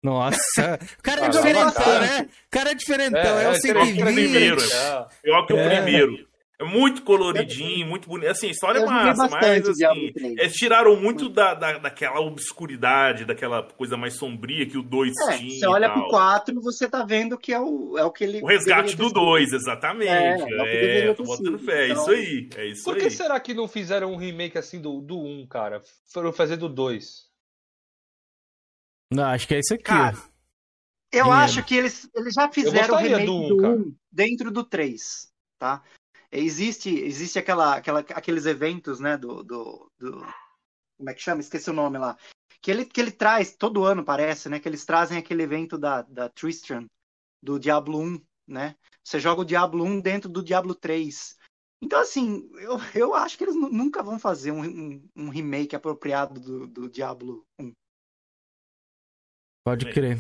[0.07, 2.01] Nossa, o cara é Ah, diferentão, cara.
[2.01, 2.29] né?
[2.47, 4.61] O cara é diferentão, É, é, o é, pior que o primeiro.
[4.61, 4.73] 120.
[4.73, 5.07] é.
[5.23, 5.69] Pior que o É.
[5.83, 6.27] primeiro.
[6.59, 8.31] É muito coloridinho, muito bonito.
[8.31, 10.39] Assim, a história é massa, mas assim, Diablo 3.
[10.39, 15.37] eles tiraram muito da, da, daquela obscuridade, daquela coisa mais sombria que o 2 É,
[15.37, 15.51] tinha.
[15.59, 18.41] você olha pro 4, você tá vendo que é o, é o que ele.
[18.43, 19.21] O resgate do ter sido.
[19.21, 20.09] 2, exatamente.
[20.09, 21.89] É, é o que deveria É, tô botando fé.
[21.89, 22.49] É Então- isso aí.
[22.57, 23.03] É isso Por aí.
[23.03, 25.83] que será que não fizeram um remake assim do, do 1, cara?
[26.11, 27.05] Foram fazer do 2.
[29.13, 29.85] Não, acho que é isso aqui.
[29.85, 30.17] Cara.
[31.13, 31.45] Eu Dinheiro.
[31.45, 33.85] acho que eles, eles já fizeram o remake do um, do 1 cara.
[34.11, 35.83] dentro do 3, tá?
[36.31, 40.27] Existe, existe aquela, aquela, aqueles eventos, né, do, do, do-
[40.99, 41.41] Como é que chama?
[41.41, 42.19] Esqueci o nome lá.
[42.61, 44.59] Que ele, que ele traz, todo ano parece, né?
[44.59, 46.85] Que eles trazem aquele evento da, da Tristram,
[47.41, 48.75] do Diablo 1, né?
[49.05, 51.37] Você joga o Diablo 1 dentro do Diablo 3.
[51.81, 55.77] Então, assim, eu, eu acho que eles nu- nunca vão fazer um, um, um remake
[55.77, 57.71] apropriado do, do Diablo 1.
[59.67, 60.17] Pode crer.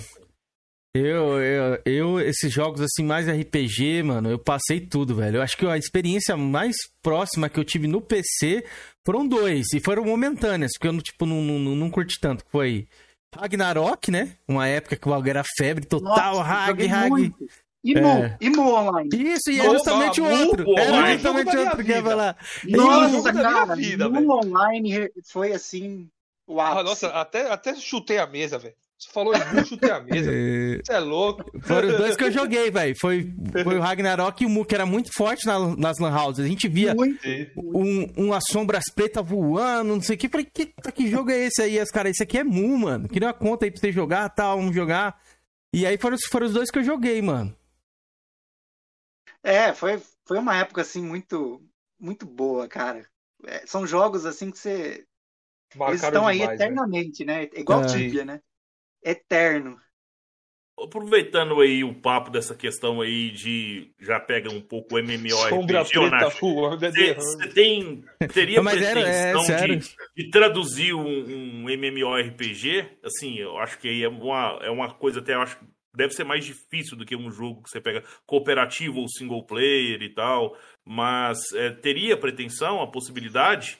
[0.92, 5.36] Eu, eu, eu, esses jogos assim, mais RPG, mano, eu passei tudo, velho.
[5.36, 8.64] Eu acho que a experiência mais próxima que eu tive no PC
[9.06, 12.42] foram dois, e foram momentâneas, porque eu, não, tipo, não, não, não curti tanto.
[12.50, 12.88] Foi
[13.32, 14.32] Ragnarok, né?
[14.48, 17.36] Uma época que o bagulho era febre total, Nossa, Rag, muito.
[17.84, 18.36] E Mu, É.
[18.40, 19.08] e Online.
[19.14, 20.64] Isso, e é justamente o outro.
[20.64, 22.36] Mu Era justamente da outro que ia falar.
[22.64, 26.08] Nossa, cara, vida, Online foi assim,
[26.46, 28.74] o Ah, nossa, até, até chutei a mesa, velho.
[28.98, 30.30] Você falou em Mu, chutei a mesa.
[30.32, 30.80] É.
[30.86, 31.44] Você é louco.
[31.60, 32.94] Foram os dois que eu joguei, velho.
[32.98, 33.30] Foi,
[33.62, 36.46] foi o Ragnarok e o Mu, que era muito forte na- nas Lan Houses.
[36.46, 36.94] A gente via
[37.56, 40.28] um, umas sombras pretas voando, não sei o que.
[40.30, 41.78] Falei, que, que jogo é esse aí?
[41.78, 43.06] As caras, esse aqui é Mu, mano.
[43.06, 45.20] Queria uma conta aí pra você jogar tal, vamos jogar.
[45.74, 47.54] E aí foram, foram os dois que eu joguei, mano.
[49.42, 51.62] É, foi, foi uma época assim muito
[51.98, 53.06] muito boa, cara.
[53.44, 55.04] É, são jogos assim que você
[55.74, 56.64] eles Marcaram estão aí demais, né?
[56.64, 57.44] eternamente, né?
[57.54, 57.86] É igual É.
[57.86, 58.40] Tibia, né?
[59.02, 59.76] Eterno.
[60.78, 65.98] Aproveitando aí o papo dessa questão aí de já pega um pouco o Sombra MMORPG,
[65.98, 67.22] ô, preta Nath, voando, é derrame.
[67.22, 69.78] Você tem teria mas era- é, pretensão de,
[70.14, 72.98] de traduzir um, um MMORPG?
[73.02, 75.64] Assim, eu acho que aí é uma, é uma coisa até eu acho que
[75.94, 80.02] deve ser mais difícil do que um jogo que você pega cooperativo ou single player
[80.02, 83.78] e tal, mas é, teria pretensão, a possibilidade?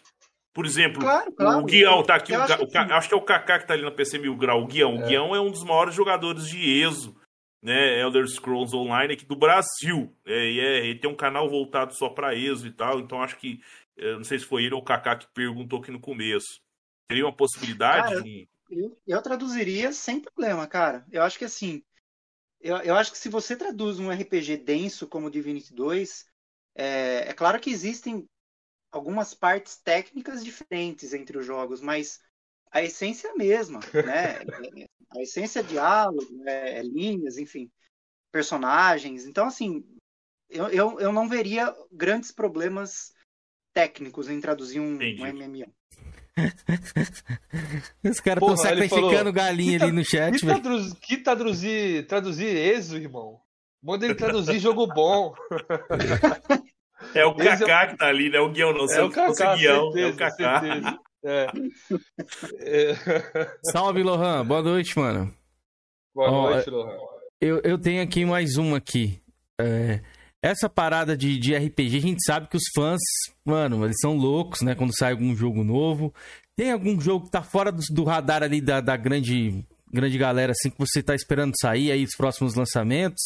[0.56, 1.58] Por exemplo, Claro, claro.
[1.58, 2.78] o Guião tá aqui, Eu o acho o que sim.
[2.78, 4.94] acho que é o Kaká que tá ali na PC Mil Grau, o Guião.
[4.94, 7.14] O Guião é um dos maiores jogadores de ESO,
[7.62, 10.16] né, Elder Scrolls Online aqui do Brasil.
[10.24, 13.36] É, e é, ele tem um canal voltado só pra ESO e tal, então acho
[13.36, 13.60] que,
[13.98, 16.58] eu não sei se foi ele ou o Kaká que perguntou aqui no começo.
[17.06, 18.48] Teria uma possibilidade Cara, de...
[18.70, 21.04] Eu, eu traduziria sem problema, cara.
[21.12, 21.82] Eu acho que assim,
[22.62, 26.24] eu, eu acho que se você traduz um RPG denso como Divinity 2,
[26.74, 28.26] é, é claro que existem
[28.96, 32.18] algumas partes técnicas diferentes entre os jogos, mas
[32.70, 34.40] a essência é a mesma, né?
[35.10, 37.70] A essência é diálogo, é, é linhas, enfim,
[38.32, 39.26] personagens.
[39.26, 39.84] Então, assim,
[40.48, 43.12] eu, eu, eu não veria grandes problemas
[43.72, 45.72] técnicos em traduzir um, um MMO.
[48.04, 52.96] Os caras estão sacrificando falou, galinha ali no chat, Que, traduz, que traduzir, traduzir ESO,
[52.96, 53.40] irmão?
[53.82, 55.34] Manda ele traduzir jogo bom.
[57.14, 58.38] É o Esse é Kaká que tá ali, né?
[58.40, 60.60] O Guião não, É o Kaká, Guião, é o Kaká.
[60.60, 60.98] certeza.
[61.24, 61.46] É.
[62.60, 62.94] É.
[63.72, 64.46] Salve, Lohan.
[64.46, 65.34] Boa noite, mano.
[66.14, 66.96] Boa Ó, noite, Lohan.
[67.40, 69.20] Eu, eu tenho aqui mais uma aqui.
[69.60, 70.00] É,
[70.42, 73.00] essa parada de, de RPG, a gente sabe que os fãs,
[73.44, 74.74] mano, eles são loucos, né?
[74.74, 76.14] Quando sai algum jogo novo.
[76.54, 80.52] Tem algum jogo que tá fora do, do radar ali da, da grande, grande galera,
[80.52, 83.22] assim, que você tá esperando sair aí, os próximos lançamentos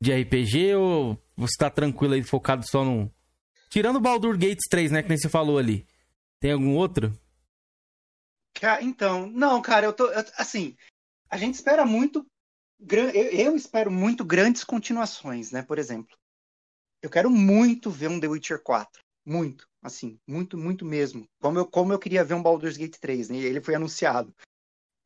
[0.00, 0.74] de RPG?
[0.76, 3.10] Ou você tá tranquilo aí, focado só no...
[3.72, 5.02] Tirando o Baldur Gates 3, né?
[5.02, 5.88] Que nem você falou ali.
[6.38, 7.18] Tem algum outro?
[8.82, 10.08] Então, não, cara, eu tô.
[10.12, 10.76] eu- Assim,
[11.30, 12.26] a gente espera muito.
[12.78, 15.62] Eu, eu espero muito grandes continuações, né?
[15.62, 16.14] Por exemplo,
[17.00, 19.02] eu quero muito ver um The Witcher 4.
[19.24, 19.66] Muito.
[19.80, 21.26] Assim, muito, muito mesmo.
[21.40, 23.38] Como eu, como eu queria ver um Baldur's Gate 3, né?
[23.38, 24.34] Ele foi anunciado.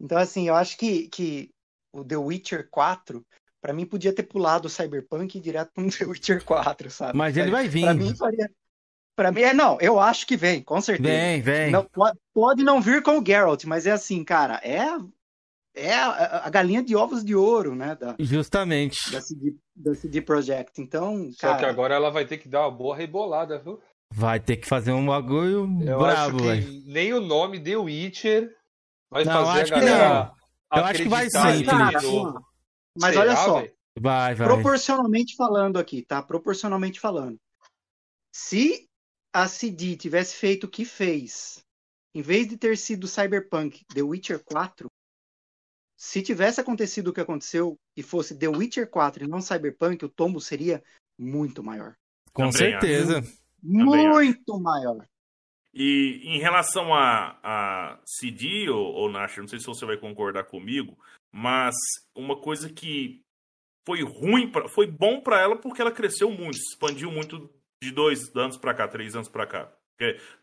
[0.01, 1.51] Então, assim, eu acho que, que
[1.93, 3.25] o The Witcher 4,
[3.67, 7.19] pra mim, podia ter pulado o Cyberpunk direto pra um The Witcher 4, sabe?
[7.19, 7.83] Mas ele vai vir.
[7.83, 8.49] Pra mim, faria.
[9.17, 11.09] Pra mim, é, não, eu acho que vem, com certeza.
[11.09, 11.71] Vem, vem.
[11.73, 14.87] Não, pode, pode não vir com o Geralt, mas é assim, cara, é,
[15.75, 17.97] é a, a galinha de ovos de ouro, né?
[17.97, 19.11] Da, Justamente.
[19.11, 20.81] da, CD, da CD Projekt.
[20.81, 23.81] Então, Só cara, que agora ela vai ter que dar uma boa rebolada, viu?
[24.15, 26.65] Vai ter que fazer um bagulho Eu brabo, acho velho.
[26.65, 28.55] que nem o nome The Witcher
[29.11, 30.09] vai Não, fazer acho a que galera
[30.73, 30.79] não.
[30.79, 32.47] Eu acho que vai ali Felipe.
[33.01, 33.77] Mas Será, olha só?
[33.99, 34.47] Vai, vai.
[34.47, 36.23] proporcionalmente falando aqui, tá?
[36.23, 37.39] Proporcionalmente falando.
[38.33, 38.89] Se
[39.33, 41.65] a CD tivesse feito o que fez,
[42.15, 44.91] em vez de ter sido Cyberpunk The Witcher 4,
[45.97, 50.09] se tivesse acontecido o que aconteceu e fosse The Witcher 4 e não Cyberpunk, o
[50.11, 50.83] tombo seria
[51.19, 51.97] muito maior.
[52.33, 53.23] Com Também certeza.
[53.63, 55.07] Muito maior.
[55.73, 60.45] E em relação a, a CD, ou, ou Nash, não sei se você vai concordar
[60.45, 60.99] comigo,
[61.37, 61.75] mas
[62.15, 63.21] uma coisa que
[63.87, 67.51] foi ruim, pra, foi bom pra ela porque ela cresceu muito, expandiu muito
[67.83, 69.71] de dois anos pra cá, três anos pra cá.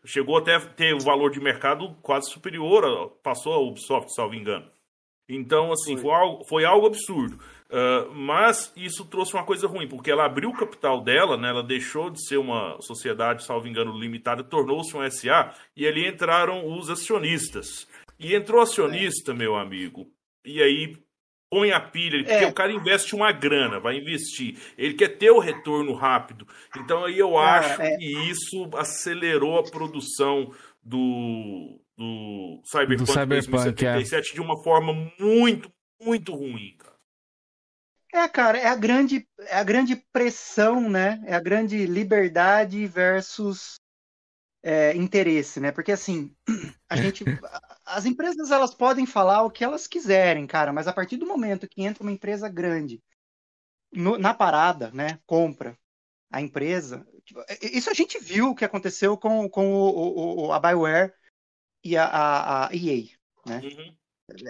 [0.04, 4.70] Chegou até a ter o valor de mercado quase superior, passou a Ubisoft, salvo engano.
[5.28, 7.40] Então, assim, foi algo, foi algo absurdo.
[7.70, 11.48] Ah, mas isso trouxe uma coisa ruim, porque ela abriu o capital dela, né?
[11.48, 16.72] Ela deixou de ser uma sociedade, salvo engano, limitada, tornou-se um SA, e ali entraram
[16.72, 17.88] os acionistas.
[18.16, 20.06] E entrou acionista, meu amigo,
[20.44, 20.96] e aí
[21.50, 22.46] põe a pilha, porque É.
[22.48, 24.58] o cara investe uma grana, vai investir.
[24.76, 26.46] Ele quer ter o retorno rápido.
[26.76, 27.96] Então aí eu Cara, acho é.
[27.96, 30.52] que isso acelerou a produção
[30.82, 35.72] do, do Cyberpunk, Do Cyberpunk, 2077 de uma forma muito,
[36.02, 36.94] muito ruim, cara.
[38.12, 41.20] É, cara, é a grande, é a grande pressão, né?
[41.26, 43.74] É a grande liberdade versus
[44.62, 45.72] é, interesse, né?
[45.72, 46.32] Porque assim,
[46.88, 47.24] a gente,
[47.84, 51.68] as empresas elas podem falar o que elas quiserem, cara, mas a partir do momento
[51.68, 53.02] que entra uma empresa grande
[53.92, 55.18] no- na parada, né?
[55.26, 55.76] Compra
[56.30, 57.06] a empresa.
[57.24, 61.12] tipo, Isso a gente viu o que aconteceu com, com o, o- o- a Bioware
[61.84, 63.04] e a, a, a EA,
[63.46, 63.60] né?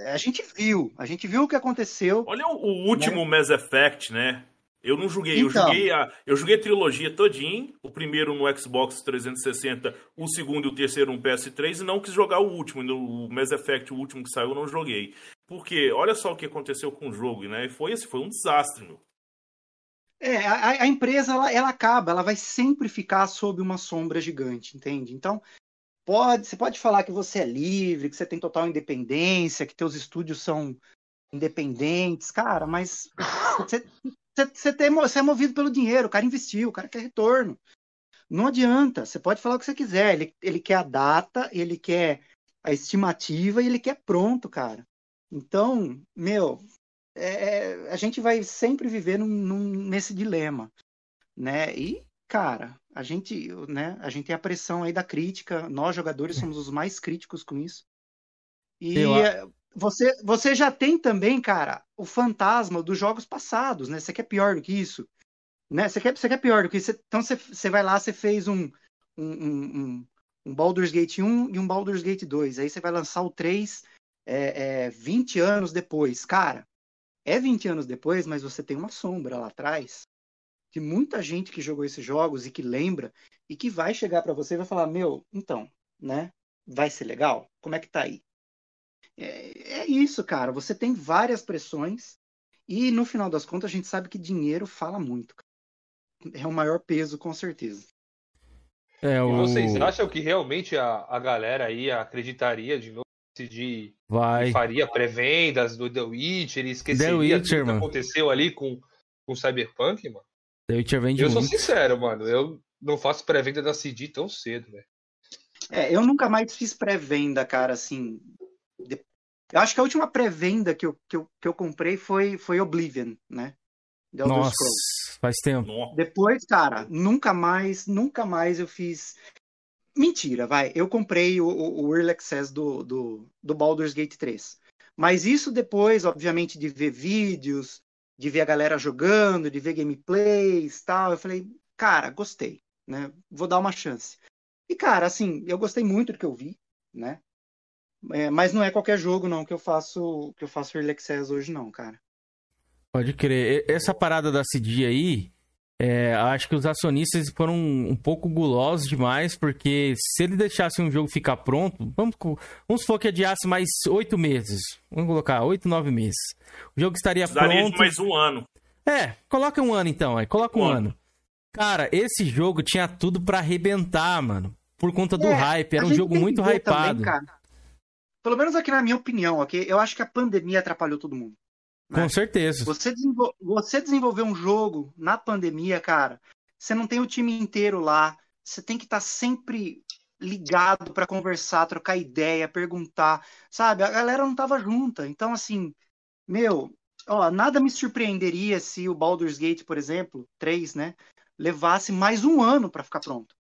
[0.06, 2.24] A gente viu, a gente viu o que aconteceu.
[2.26, 4.46] Olha o, o último Mass Effect, né?
[4.84, 5.66] Eu não joguei, eu Então.
[5.66, 10.70] joguei a, eu joguei a trilogia todinho, o primeiro no Xbox 360, o segundo e
[10.70, 14.22] o terceiro no PS3 e não quis jogar o último, no Mass Effect, o último
[14.22, 15.14] que saiu, eu não joguei.
[15.46, 17.66] Porque olha só o que aconteceu com o jogo, né?
[17.70, 19.00] Foi esse, foi um desastre, meu.
[20.20, 24.76] É, a, a empresa ela, ela acaba, ela vai sempre ficar sob uma sombra gigante,
[24.76, 25.14] entende?
[25.14, 25.42] Então,
[26.04, 29.94] pode, você pode falar que você é livre, que você tem total independência, que teus
[29.94, 30.76] estúdios são
[31.32, 33.10] independentes, cara, mas
[33.58, 33.84] você,
[34.34, 37.58] você, você, tem, você é movido pelo dinheiro, o cara investiu, o cara quer retorno.
[38.28, 41.78] Não adianta, você pode falar o que você quiser, ele, ele quer a data, ele
[41.78, 42.22] quer
[42.62, 44.86] a estimativa e ele quer pronto, cara.
[45.30, 46.64] Então, meu,
[47.14, 50.72] é, a gente vai sempre viver num, num- nesse dilema,
[51.36, 51.74] né?
[51.76, 56.36] E, cara, a gente, né, a gente tem a pressão aí da crítica, nós jogadores
[56.36, 57.84] somos os mais críticos com isso.
[58.80, 64.00] E Eu você, você já tem também, cara, o fantasma dos jogos passados, né?
[64.00, 65.08] Você quer pior do que isso?
[65.70, 65.88] Né?
[65.88, 66.92] Você quer, você quer pior do que isso?
[67.08, 68.70] Então você, você vai lá, você fez um,
[69.16, 69.24] um,
[69.98, 70.06] um,
[70.46, 72.58] um- Baldur's Gate 1 e um Baldur's Gate 2.
[72.58, 73.82] Aí você vai lançar o 3
[74.26, 76.24] é, é, 20 anos depois.
[76.24, 76.66] Cara,
[77.24, 80.06] é 20 anos depois, mas você tem uma sombra lá atrás
[80.72, 83.12] de muita gente que jogou esses jogos e que lembra
[83.48, 85.70] e que vai chegar pra você e vai falar: Meu, então,
[86.00, 86.32] né?
[86.66, 87.50] Vai ser legal?
[87.60, 88.22] Como é que tá aí?
[89.16, 90.50] É, é isso, cara.
[90.52, 92.16] Você tem várias pressões
[92.68, 95.34] e no final das contas a gente sabe que dinheiro fala muito.
[95.34, 96.42] cara.
[96.42, 97.86] É o maior peso, com certeza.
[99.02, 99.36] É, E o...
[99.36, 103.04] vocês acham que realmente a, a galera aí acreditaria de novo
[103.36, 104.52] de Vai.
[104.52, 107.78] faria pré-vendas do The Witcher e esqueceria The Witcher, tudo que mano.
[107.78, 108.80] aconteceu ali com
[109.26, 110.24] com o Cyberpunk, mano?
[110.68, 111.50] The Witcher vende Eu sou muito.
[111.50, 112.28] sincero, mano.
[112.28, 114.84] Eu não faço pré-venda da CD tão cedo, velho.
[115.70, 118.20] É, eu nunca mais fiz pré-venda, cara, assim.
[119.54, 122.36] De- Eu acho que a última pré-venda que eu, que, eu, que eu comprei foi,
[122.36, 123.54] foi Oblivion, né?
[124.14, 125.18] The Elder Nossa, Scrolls.
[125.20, 125.94] faz tempo.
[125.94, 129.16] Depois, cara, nunca mais, nunca mais eu fiz.
[129.96, 130.72] Mentira, vai.
[130.74, 134.58] Eu comprei o, o, o Early Access do, do, do Baldur's Gate 3.
[134.96, 137.82] Mas isso depois, obviamente, de ver vídeos,
[138.18, 141.12] de ver a galera jogando, de ver gameplays e tal.
[141.12, 143.12] Eu falei, cara, gostei, né?
[143.30, 144.18] Vou dar uma chance.
[144.68, 146.56] E, cara, assim, eu gostei muito do que eu vi,
[146.92, 147.20] né?
[148.12, 151.32] É, mas não é qualquer jogo, não, que eu faço que eu faço Early Access
[151.32, 151.98] hoje, não, cara.
[152.92, 153.64] Pode crer.
[153.68, 155.32] Essa parada da CD aí,
[155.80, 160.90] é, acho que os acionistas foram um pouco gulosos demais, porque se ele deixasse um
[160.90, 162.14] jogo ficar pronto, vamos,
[162.68, 164.60] vamos supor que adiasse mais oito meses.
[164.90, 166.34] Vamos colocar oito, nove meses.
[166.76, 167.78] O jogo estaria Precisaria de pronto.
[167.78, 168.46] mais um ano.
[168.86, 170.26] É, coloca um ano então, aí.
[170.26, 170.94] Coloca um Um ano.
[171.52, 174.54] Cara, esse jogo tinha tudo pra arrebentar, mano.
[174.76, 175.76] Por conta do É, hype.
[175.76, 177.00] Era um jogo muito hypado.
[177.00, 177.24] também, cara.
[178.24, 179.66] Pelo menos aqui na minha opinião, ok?
[179.68, 181.36] Eu acho que a pandemia atrapalhou todo mundo.
[181.92, 182.64] Com certeza.
[182.64, 183.34] Você, desenvol...
[183.38, 186.18] você desenvolver um jogo na pandemia, cara,
[186.58, 188.16] você não tem o time inteiro lá.
[188.42, 189.84] Você tem que estar sempre
[190.18, 193.82] ligado pra conversar, trocar ideia, perguntar, sabe?
[193.82, 195.06] A galera não tava junta.
[195.06, 195.74] Então, assim,
[196.26, 196.74] meu,
[197.06, 200.94] ó, nada me surpreenderia se o Baldur's Gate, por exemplo, 3, né,
[201.38, 203.34] levasse mais um ano pra ficar pronto.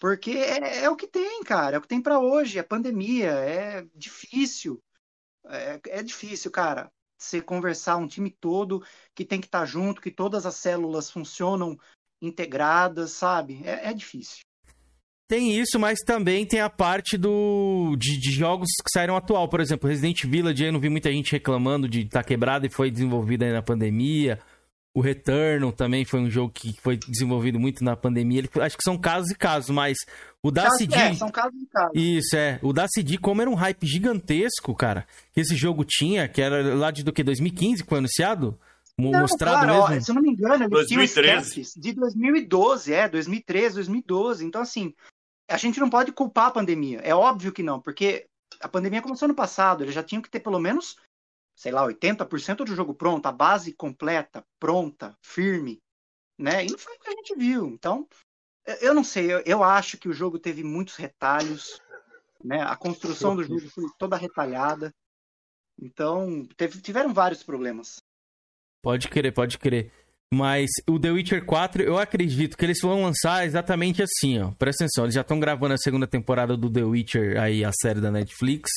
[0.00, 3.30] Porque é, é o que tem, cara, é o que tem pra hoje, é pandemia,
[3.30, 4.82] é difícil.
[5.48, 8.84] É, é difícil, cara, você conversar um time todo
[9.14, 11.76] que tem que estar junto, que todas as células funcionam
[12.20, 13.62] integradas, sabe?
[13.64, 14.40] É, é difícil.
[15.28, 19.48] Tem isso, mas também tem a parte do de, de jogos que saíram atual.
[19.48, 22.92] Por exemplo, Resident Village, eu não vi muita gente reclamando de estar quebrado e foi
[22.92, 24.40] desenvolvido aí na pandemia.
[24.96, 28.38] O Returnal também foi um jogo que foi desenvolvido muito na pandemia.
[28.38, 29.98] Ele- acho que são casos e casos, mas
[30.42, 30.94] o da CD...
[30.96, 31.92] é, são casos e casos.
[31.94, 32.58] Isso, é.
[32.62, 36.74] O da CD, como era um hype gigantesco, cara, que esse jogo tinha, que era
[36.74, 37.22] lá de do que?
[37.22, 38.58] 2015 que foi anunciado?
[38.98, 40.02] Não, Mostrado claro, ó, mesmo?
[40.02, 41.48] se eu não me engano, tinham 2013.
[41.50, 44.46] sketches de 2012, é, 2013, 2012.
[44.46, 44.94] Então, assim,
[45.46, 47.00] a gente não pode culpar a pandemia.
[47.00, 48.24] É óbvio que não, porque
[48.62, 50.96] a pandemia começou no passado, eles já tinham que ter pelo menos,
[51.56, 55.80] sei lá, 80% do jogo pronto, a base completa, pronta, firme,
[56.38, 56.64] né?
[56.66, 57.66] E não foi o que a gente viu.
[57.66, 58.06] Então,
[58.80, 61.80] eu- não sei, eu, eu acho que o jogo teve muitos retalhos,
[62.44, 62.60] né?
[62.62, 64.92] A construção do jogo foi toda retalhada.
[65.80, 67.96] Então, teve- tiveram vários problemas.
[68.82, 69.92] Pode crer, pode crer.
[70.32, 74.50] Mas o The Witcher 4, eu acredito que eles vão lançar exatamente assim, ó.
[74.52, 78.00] Presta atenção, eles já estão gravando a segunda temporada do The Witcher, aí a série
[78.00, 78.70] da Netflix.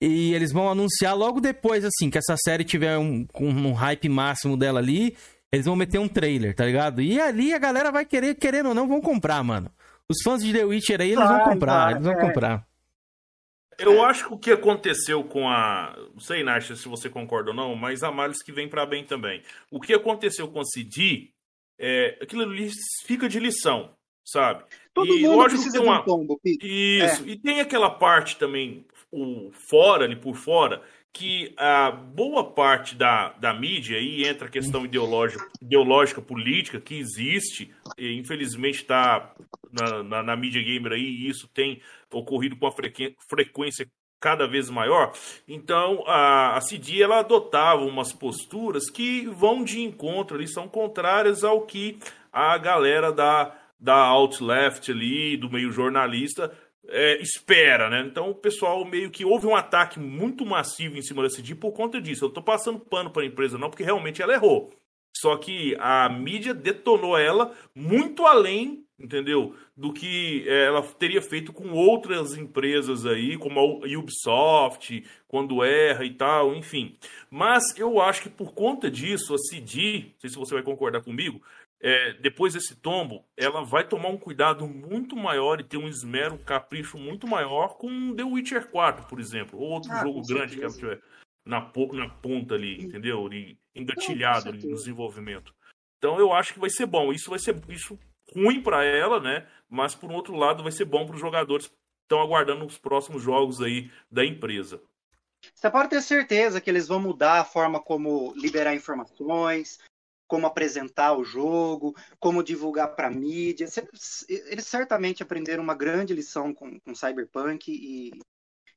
[0.00, 4.08] E eles vão anunciar logo depois, assim, que essa série tiver um, com um hype
[4.08, 5.16] máximo dela ali,
[5.50, 7.00] eles vão meter um trailer, tá ligado?
[7.00, 9.70] E ali a galera vai querer, querendo ou não, vão comprar, mano.
[10.08, 12.20] Os fãs de The Witcher aí, eles vão Vai, comprar, vai, eles vão é.
[12.20, 12.66] comprar.
[13.78, 15.94] Eu acho que o que aconteceu com a.
[16.12, 19.04] Não sei, Nath, se você concorda ou não, mas a males que vem para bem
[19.04, 19.42] também.
[19.70, 21.30] O que aconteceu com a CD,
[21.78, 22.70] é, aquilo ali
[23.04, 23.90] fica de lição,
[24.24, 24.64] sabe?
[24.94, 26.00] Todo e mundo precisa tem de uma...
[26.00, 26.64] um tombo, Pito.
[26.64, 27.24] Isso.
[27.24, 27.28] É.
[27.28, 28.86] E tem aquela parte também,
[29.16, 30.82] o fora, ali por fora,
[31.12, 36.98] que a boa parte da, da mídia, aí entra a questão ideológica, ideológica política que
[36.98, 39.34] existe, e infelizmente está
[39.72, 41.80] na, na, na mídia gamer aí, e isso tem
[42.12, 42.72] ocorrido com a
[43.26, 43.88] frequência
[44.20, 45.12] cada vez maior.
[45.48, 51.44] Então, a, a CD, ela adotava umas posturas que vão de encontro ali, são contrárias
[51.44, 51.98] ao que
[52.32, 56.52] a galera da, da alt-left ali, do meio jornalista,
[56.88, 58.00] é, espera, né?
[58.06, 61.72] Então o pessoal meio que houve um ataque muito massivo em cima da CD por
[61.72, 62.24] conta disso.
[62.24, 64.72] Eu tô passando pano para a empresa não, porque realmente ela errou.
[65.16, 69.54] Só que a mídia detonou ela muito além, entendeu?
[69.74, 76.04] Do que é, ela teria feito com outras empresas aí, como a Ubisoft, quando erra
[76.04, 76.96] e tal, enfim.
[77.30, 81.02] Mas eu acho que por conta disso, a CD, não sei se você vai concordar
[81.02, 81.40] comigo,
[81.80, 86.34] é, depois desse tombo, ela vai tomar um cuidado muito maior e ter um esmero,
[86.34, 90.56] um capricho muito maior com The Witcher 4, por exemplo, ou outro Ah, jogo grande
[90.56, 91.00] que ela tiver
[91.44, 91.60] na,
[91.92, 93.24] na ponta ali, entendeu?
[93.26, 95.54] Ali, engatilhado ali no desenvolvimento.
[95.98, 97.12] Então eu acho que vai ser bom.
[97.12, 97.98] Isso vai ser isso
[98.34, 99.46] ruim para ela, né?
[99.68, 103.22] Mas por outro lado vai ser bom para os jogadores que estão aguardando os próximos
[103.22, 104.80] jogos aí da empresa.
[105.54, 109.78] Você pode ter certeza que eles vão mudar a forma como liberar informações,
[110.26, 113.66] como apresentar o jogo, como divulgar para mídia.
[113.68, 113.88] Cê-
[114.28, 118.10] Eles certamente aprenderam uma grande lição com, com Cyberpunk e,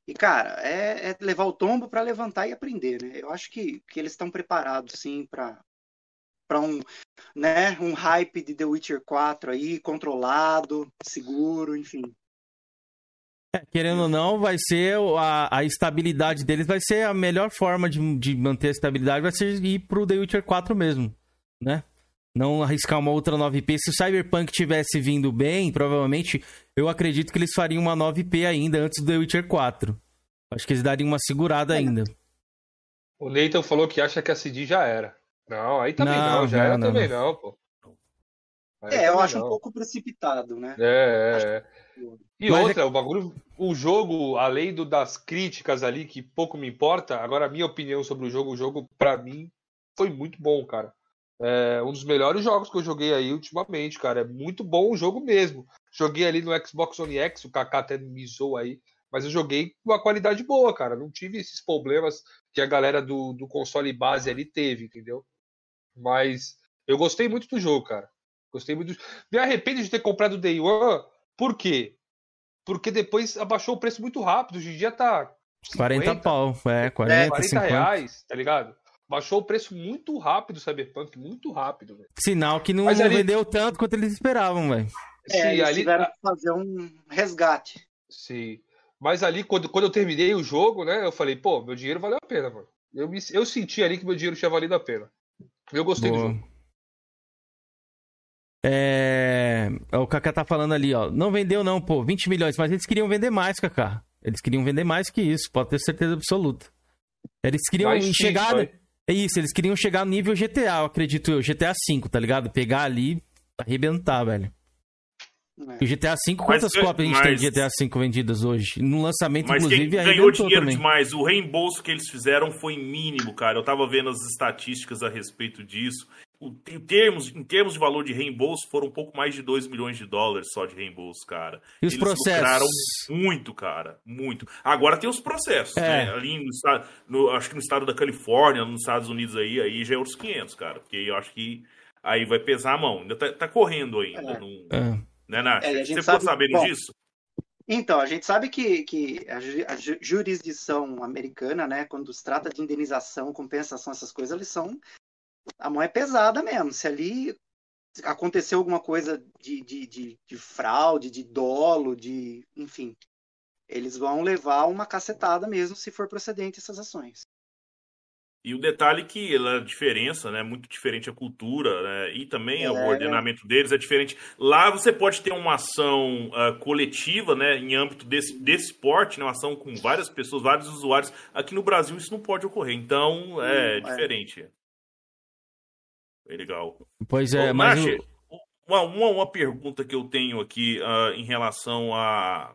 [0.06, 3.12] e cara, é, é levar o tombo para levantar e aprender, né?
[3.14, 5.58] Eu acho que, que eles estão preparados, sim, para
[6.48, 6.80] para um,
[7.32, 12.02] né, um hype de The Witcher 4 aí, controlado, seguro, enfim.
[13.70, 18.18] Querendo ou não, vai ser a, a estabilidade deles, vai ser a melhor forma de,
[18.18, 21.14] de manter a estabilidade, vai ser ir pro The Witcher 4 mesmo,
[21.60, 21.84] né?
[22.34, 23.76] Não arriscar uma outra 9P.
[23.78, 26.44] Se o Cyberpunk tivesse vindo bem, provavelmente,
[26.76, 30.00] eu acredito que eles fariam uma 9P ainda antes do The Witcher 4.
[30.52, 32.04] Acho que eles dariam uma segurada ainda.
[33.18, 35.16] O Nathan falou que acha que a CD já era.
[35.48, 37.34] Não, aí também não, Não, já não, era não, também não.
[37.34, 37.58] pô.
[38.82, 40.74] Aí É, eu acho um pouco precipitado, né?
[40.78, 41.64] É, é, é.
[42.38, 46.56] E Mas é outra, o bagulho, o jogo, além do, das críticas ali, que pouco
[46.56, 49.50] me importa, agora a minha opinião sobre o jogo, o jogo, pra mim,
[49.98, 50.94] foi muito bom, cara.
[51.42, 54.20] É um dos melhores jogos que eu joguei aí ultimamente, cara.
[54.20, 55.66] É muito bom o jogo mesmo.
[55.90, 58.78] Joguei ali no Xbox One X, o Kaká até me zoou aí,
[59.10, 60.94] mas eu joguei com uma qualidade boa, cara.
[60.94, 62.22] Não tive esses problemas
[62.52, 65.24] que a galera do, do console base ali teve, entendeu?
[65.96, 66.56] Mas
[66.86, 68.08] eu gostei muito do jogo, cara.
[68.52, 68.92] Gostei muito.
[68.92, 69.00] Do...
[69.32, 71.02] Me arrependo de ter comprado o Day One,
[71.38, 71.96] por quê?
[72.66, 74.56] Porque depois abaixou o preço muito rápido.
[74.56, 75.34] Hoje em dia tá
[75.74, 77.66] 40 pau, é, 40, é, 40 50.
[77.66, 78.76] reais, tá ligado?
[79.10, 82.08] Baixou o preço muito rápido o Cyberpunk, muito rápido, velho.
[82.16, 84.86] Sinal que não Mas ali- vendeu tanto quanto eles esperavam, velho.
[85.28, 87.84] É, Sim, eles ali- tiveram que fazer um resgate.
[88.08, 88.60] Sim.
[89.00, 92.18] Mas ali, quando, quando eu terminei o jogo, né, eu falei, pô, meu dinheiro valeu
[92.22, 92.68] a pena, mano.
[92.94, 95.10] Eu, me, eu senti ali que meu dinheiro tinha valido a pena.
[95.72, 96.28] Eu gostei Boa.
[96.28, 96.48] do jogo.
[98.64, 99.70] É...
[99.92, 101.10] O Kaká tá falando ali, ó.
[101.10, 102.04] Não vendeu, não, pô.
[102.04, 102.56] 20 milhões.
[102.56, 104.04] Mas eles queriam vender mais, Kaká.
[104.22, 106.66] Eles queriam vender mais que isso, pode ter certeza absoluta.
[107.42, 108.54] Eles queriam chegar.
[109.10, 111.40] É isso, eles queriam chegar no nível GTA, eu acredito eu.
[111.42, 112.48] GTA V, tá ligado?
[112.50, 113.20] Pegar ali,
[113.58, 114.52] arrebentar, velho.
[115.58, 115.84] É.
[115.84, 118.80] O GTA V, Mas- quantas cópias a gente tem mas- de GTA V vendidas hoje?
[118.80, 120.76] No lançamento, Mas quem inclusive, ganhou arrebentou dinheiro também.
[120.76, 123.58] demais, o reembolso que eles fizeram foi mínimo, cara.
[123.58, 126.06] Eu tava vendo as estatísticas a respeito disso.
[126.42, 129.98] Em termos, em termos de valor de reembolso, foram um pouco mais de 2 milhões
[129.98, 131.60] de dólares só de reembolso, cara.
[131.82, 132.40] E os Eles processos?
[132.40, 132.66] lucraram
[133.10, 134.00] muito, cara.
[134.06, 134.46] Muito.
[134.64, 136.06] Agora tem os processos, É.
[136.06, 136.10] né?
[136.12, 139.84] Ali no estado, no- acho que no estado da Califórnia, nos Estados Unidos aí, aí
[139.84, 140.80] já é outros 500, cara.
[140.80, 141.62] Porque eu acho que
[142.02, 143.00] aí vai pesar a mão.
[143.00, 144.20] Ainda tá, tá correndo ainda.
[144.32, 144.38] É.
[144.40, 144.98] Não, É.
[145.28, 145.64] né, Nath?
[145.64, 146.90] É, Você ficou sabe- sabendo bom, disso?
[147.68, 152.24] Então, a gente sabe que, que a, ju- a ju- jurisdição americana, né, quando se
[152.24, 154.76] trata de indenização, compensação, essas coisas, eles são.
[155.58, 156.72] A mão é pesada mesmo.
[156.72, 157.34] Se ali
[158.04, 162.44] aconteceu alguma coisa de, de, de, de fraude, de dolo, de.
[162.56, 162.94] Enfim.
[163.68, 167.20] Eles vão levar uma cacetada mesmo se for procedente essas ações.
[168.42, 172.70] E o detalhe que a diferença, né, muito diferente a cultura, né, e também É.
[172.70, 174.16] o ordenamento deles é diferente.
[174.38, 179.26] Lá você pode ter uma ação ah, coletiva, né, em âmbito desse, desse porte, né,
[179.26, 181.12] uma ação com várias pessoas, vários usuários.
[181.34, 183.80] Aqui no Brasil isso não pode ocorrer, então é Hum, é.
[183.80, 184.48] diferente.
[186.30, 186.78] Bem legal.
[187.08, 187.84] Pois é, Ô, mas.
[188.66, 192.54] Uma, uma, uma pergunta que eu tenho aqui ah, em relação a,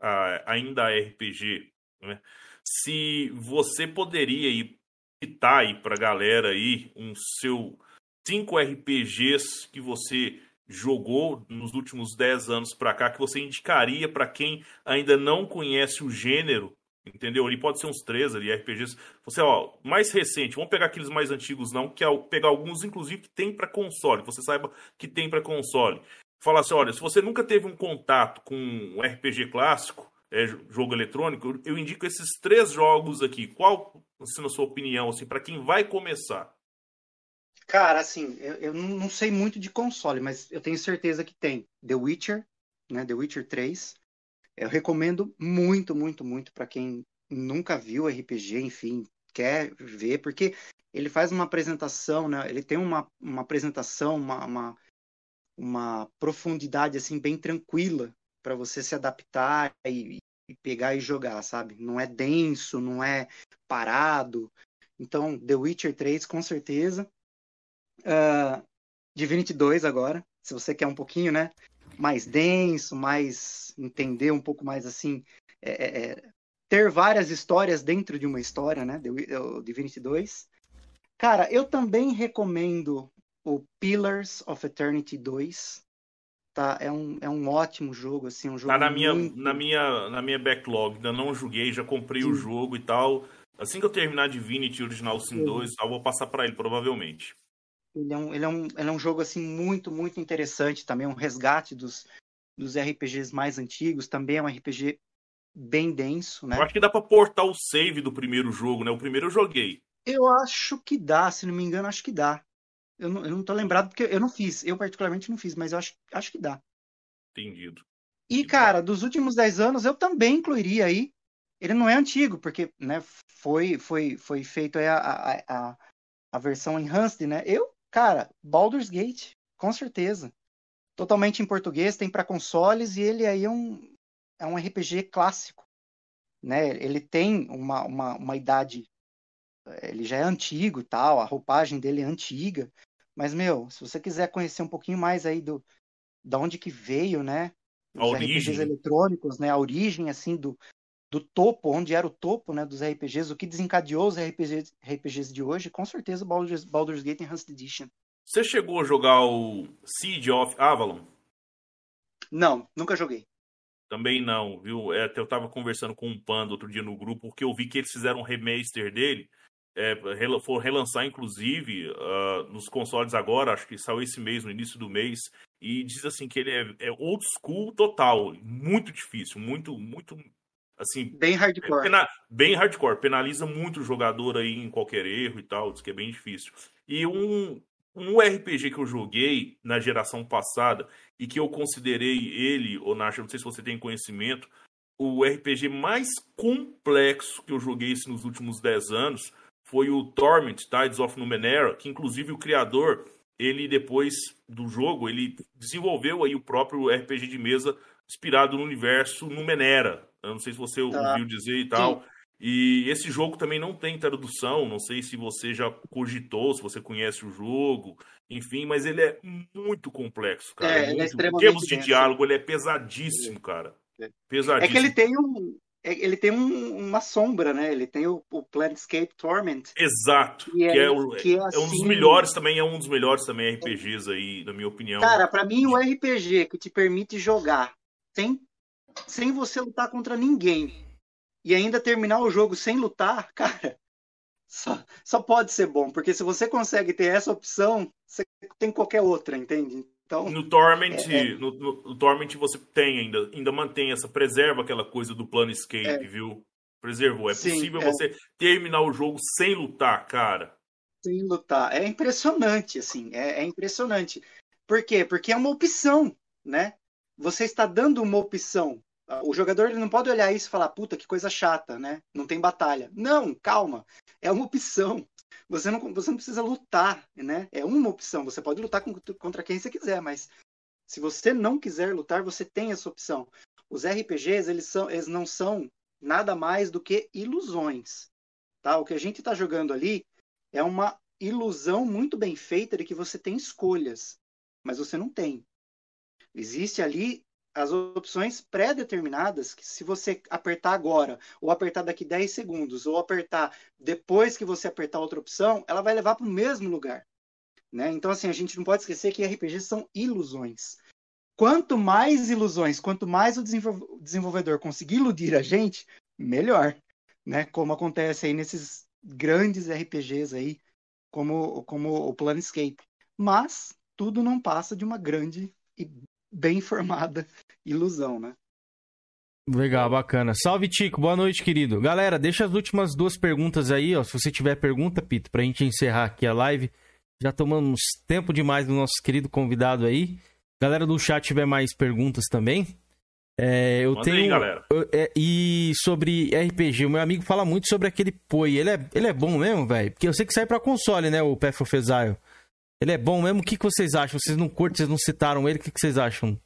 [0.00, 1.72] a ainda a RPG
[2.02, 2.20] né?
[2.64, 4.78] Se você poderia ir
[5.22, 7.78] citar aí pra galera aí um seu
[8.26, 14.26] cinco RPGs que você jogou nos últimos 10 anos pra cá que você indicaria pra
[14.26, 16.76] quem ainda não conhece o gênero,
[17.06, 17.46] entendeu?
[17.46, 18.96] Ali pode ser uns três ali RPGs.
[19.24, 23.22] Você, ó, mais recente, vamos pegar aqueles mais antigos não, que é pegar alguns inclusive
[23.22, 26.00] que tem pra console, você saiba que tem pra console.
[26.40, 30.64] Falar assim, olha, se você nunca teve um contato com um RPG clássico, é, jo-
[30.70, 33.46] jogo eletrônico, eu- indico esses três jogos aqui.
[33.46, 36.52] Qual, assim, na sua opinião, assim, para quem vai começar?
[37.66, 41.66] Cara, assim, eu, eu não sei muito de console, mas eu tenho certeza que tem
[41.86, 42.44] The Witcher,
[42.90, 43.04] né?
[43.04, 43.94] The Witcher 3.
[44.62, 50.54] Eu recomendo muito, muito, muito para quem nunca viu RPG, enfim, quer ver, porque
[50.94, 52.48] ele faz uma apresentação, né?
[52.48, 54.78] Ele tem uma, uma apresentação, uma, uma,
[55.56, 60.18] uma profundidade assim bem tranquila para você se adaptar e,
[60.48, 61.74] e pegar e jogar, sabe?
[61.80, 63.26] Não é denso, não é
[63.66, 64.48] parado.
[64.96, 67.10] Então, The Witcher 3, com certeza.
[68.04, 68.62] Ah,
[69.12, 71.50] Divinity 2 agora, se você quer um pouquinho, né?
[71.98, 75.24] Mais denso, mais entender um pouco mais assim,
[75.60, 76.22] é, é, é,
[76.68, 79.00] ter várias histórias dentro de uma história, né?
[79.38, 80.48] O Divinity 2.
[81.18, 83.10] Cara, eu também recomendo
[83.44, 85.82] o Pillars of Eternity 2.
[86.54, 86.76] Tá?
[86.80, 89.36] É um, é um ótimo jogo, assim, um jogo Tá na minha, muito...
[89.36, 93.26] na minha, na minha backlog, ainda não joguei, já comprei o jogo e tal.
[93.56, 95.44] Assim que eu terminar Divinity Original Sin Sim.
[95.44, 97.34] 2, eu vou passar para ele, provavelmente.
[97.94, 101.06] Ele é um, ele é um, ele é um jogo assim muito, muito interessante também,
[101.06, 102.06] um resgate dos,
[102.56, 104.98] dos RPGs mais antigos, também é um RPG
[105.54, 106.56] bem denso, né?
[106.56, 108.90] Eu acho que dá pra portar o save do primeiro jogo, né?
[108.90, 109.82] O primeiro eu joguei.
[110.06, 112.42] Eu acho que dá, se não me engano, acho que dá.
[112.98, 115.72] Eu não, eu não tô lembrado porque eu não fiz, eu particularmente não fiz, mas
[115.72, 116.60] eu acho, acho que dá.
[117.36, 117.82] Entendido.
[118.30, 121.12] E, cara, dos últimos 10 anos eu também incluiria aí.
[121.60, 125.78] Ele não é antigo, porque né, foi, foi, foi feito aí a, a, a,
[126.32, 127.42] a versão enhanced, né?
[127.46, 130.32] Eu, cara, Baldur's Gate, com certeza.
[130.96, 133.96] Totalmente em português, tem para consoles e ele aí é um,
[134.38, 135.64] é um RPG clássico.
[136.42, 136.70] Né?
[136.82, 138.90] Ele tem uma, uma, uma idade.
[139.82, 142.72] Ele já é antigo e tal, a roupagem dele é antiga.
[143.14, 145.64] Mas, meu, se você quiser conhecer um pouquinho mais aí do,
[146.24, 147.52] da onde que veio, né?
[147.94, 148.38] A Os origem.
[148.38, 149.50] RPGs eletrônicos, né?
[149.50, 150.58] A origem, assim, do,
[151.12, 152.64] do topo, onde era o topo, né?
[152.64, 157.20] Dos RPGs, o que desencadeou os RPGs, RPGs de hoje, com certeza Baldur's, Baldur's Gate
[157.20, 157.86] Enhanced Edition.
[158.24, 161.04] Você chegou a jogar o Siege of Avalon?
[162.30, 163.26] Não, nunca joguei.
[163.90, 164.90] Também não, viu?
[164.94, 167.68] É, até eu tava conversando com um Panda outro dia no grupo, porque eu vi
[167.68, 169.28] que eles fizeram um remaster dele.
[169.76, 169.94] É,
[170.42, 174.88] for relançar, inclusive, ah, nos consoles agora, acho que saiu esse mês, no início do
[174.88, 175.30] mês,
[175.60, 180.16] e diz assim que ele é, é old school total, muito difícil, muito, muito,
[180.78, 181.16] assim...
[181.18, 181.82] Bem hardcore.
[181.82, 185.90] pena- bem hardcore, penaliza muito o jogador aí em qualquer erro e tal, diz que
[185.90, 186.52] é bem difícil.
[186.86, 187.60] E um,
[187.94, 190.88] um RPG que eu joguei na geração passada,
[191.18, 194.48] e que eu considerei ele, ou Nash, não sei se você tem conhecimento,
[194.98, 199.32] o RPG mais complexo que eu joguei assim, nos últimos 10 anos
[199.64, 203.08] foi o Torment, Tides of Numenera, que inclusive o criador,
[203.38, 204.14] ele depois
[204.48, 207.76] do jogo, ele desenvolveu aí o próprio RPG de mesa
[208.08, 210.08] inspirado no universo Numenera.
[210.22, 211.10] Eu não sei se você Tá.
[211.12, 212.04] ouviu dizer e tal.
[212.44, 216.80] E esse jogo também não tem tradução, não sei se você já cogitou, se você
[216.80, 217.96] conhece o jogo,
[218.28, 219.18] enfim, mas ele é
[219.54, 220.72] muito complexo, cara.
[220.72, 221.02] É, ele é muito...
[221.02, 223.74] Em extremamente termos de diálogo, ele é pesadíssimo, cara.
[224.00, 224.72] É Pesadíssimo.
[224.72, 225.56] que ele tem um.
[225.84, 227.70] é- Ele tem um- uma sombra, né?
[227.72, 229.62] Ele tem o, o Planescape Torment.
[229.76, 230.46] Exato.
[230.50, 232.78] Que Que é- é, o- que é é um dos assim- melhores também, é um
[232.78, 235.00] dos melhores também RPGs aí, na minha opinião.
[235.00, 237.72] Cara, pra mim o RPG que te permite jogar
[238.14, 238.40] sem,
[239.06, 240.72] sem você lutar contra ninguém
[241.44, 243.78] e ainda terminar o jogo sem lutar, cara,
[244.46, 248.24] só, só pode ser bom, porque se você consegue ter essa opção, você
[248.58, 249.86] tem qualquer outra, entende?
[250.04, 251.34] Então, No Torment, É, é.
[251.34, 255.88] No, no- Torment você tem ainda, ainda mantém essa, preserva aquela coisa do plano escape,
[255.88, 255.98] É.
[256.08, 256.44] viu?
[256.82, 257.30] Preservou.
[257.30, 257.84] É Sim, possível é.
[257.84, 260.54] você terminar o jogo sem lutar, cara.
[261.04, 261.72] sem lutar.
[261.74, 264.20] É impressionante, assim, é, é impressionante.
[264.66, 265.04] Por quê?
[265.04, 266.14] Porque é uma opção,
[266.44, 266.74] né?
[267.16, 268.82] Você está dando uma opção.
[269.24, 272.00] O jogador ele não pode olhar isso e falar, puta, que coisa chata, né?
[272.14, 272.90] Não tem batalha.
[272.94, 273.84] Não, calma.
[274.20, 275.06] É uma opção.
[275.48, 277.48] Você não, você não precisa lutar, né?
[277.52, 278.24] É uma opção.
[278.24, 278.82] Você pode lutar
[279.18, 280.30] contra quem você quiser, mas
[280.86, 283.28] se você não quiser lutar, você tem essa opção.
[283.68, 285.70] Os RPGs, eles, são, eles não são
[286.00, 288.10] nada mais do que ilusões.
[288.62, 288.78] Tá?
[288.78, 290.06] O que a gente está jogando ali
[290.52, 294.18] é uma ilusão muito bem feita de que você tem escolhas,
[294.62, 295.44] mas você não tem.
[296.34, 302.86] Existe ali as opções pré-determinadas, que se você apertar agora, ou apertar daqui 10 segundos,
[302.86, 307.06] ou apertar depois que você apertar outra opção, ela vai levar para o mesmo lugar.
[307.70, 307.90] Né?
[307.90, 310.78] Então, assim, a gente não pode esquecer que RPGs são ilusões.
[311.36, 315.86] Quanto mais ilusões, quanto mais o desenvol- desenvolvedor conseguir iludir a gente,
[316.18, 316.76] melhor.
[317.24, 317.44] Né?
[317.46, 320.60] Como acontece aí nesses grandes RPGs aí,
[321.10, 322.78] como, como o Planescape.
[323.16, 325.90] Mas tudo não passa de uma grande e
[326.32, 327.26] bem formada
[327.66, 328.32] ilusão, né?
[329.48, 330.32] Legal, bacana.
[330.34, 331.00] Salve, Tico.
[331.00, 331.80] Boa noite, querido.
[331.80, 334.04] Galera, deixa as últimas duas perguntas aí, ó.
[334.04, 336.70] Se você tiver pergunta, Pito, pra gente encerrar aqui a live.
[337.20, 340.18] Já tomamos tempo demais do nosso querido convidado aí.
[340.62, 342.68] Galera do chat tiver mais perguntas também.
[343.38, 344.16] É, eu Manda tenho.
[344.22, 344.64] aí, galera.
[344.70, 348.56] eu- é, e sobre RPG, o meu amigo fala muito sobre aquele Poi.
[348.56, 349.90] Ele é, ele é bom mesmo, velho?
[349.90, 351.20] Porque eu sei que sai pra console, né?
[351.20, 352.16] O Path of Exile.
[352.82, 353.40] Ele é bom mesmo?
[353.40, 354.18] O que, que vocês acham?
[354.18, 356.38] Vocês não curtem, vocês não citaram ele, o que, que vocês acham?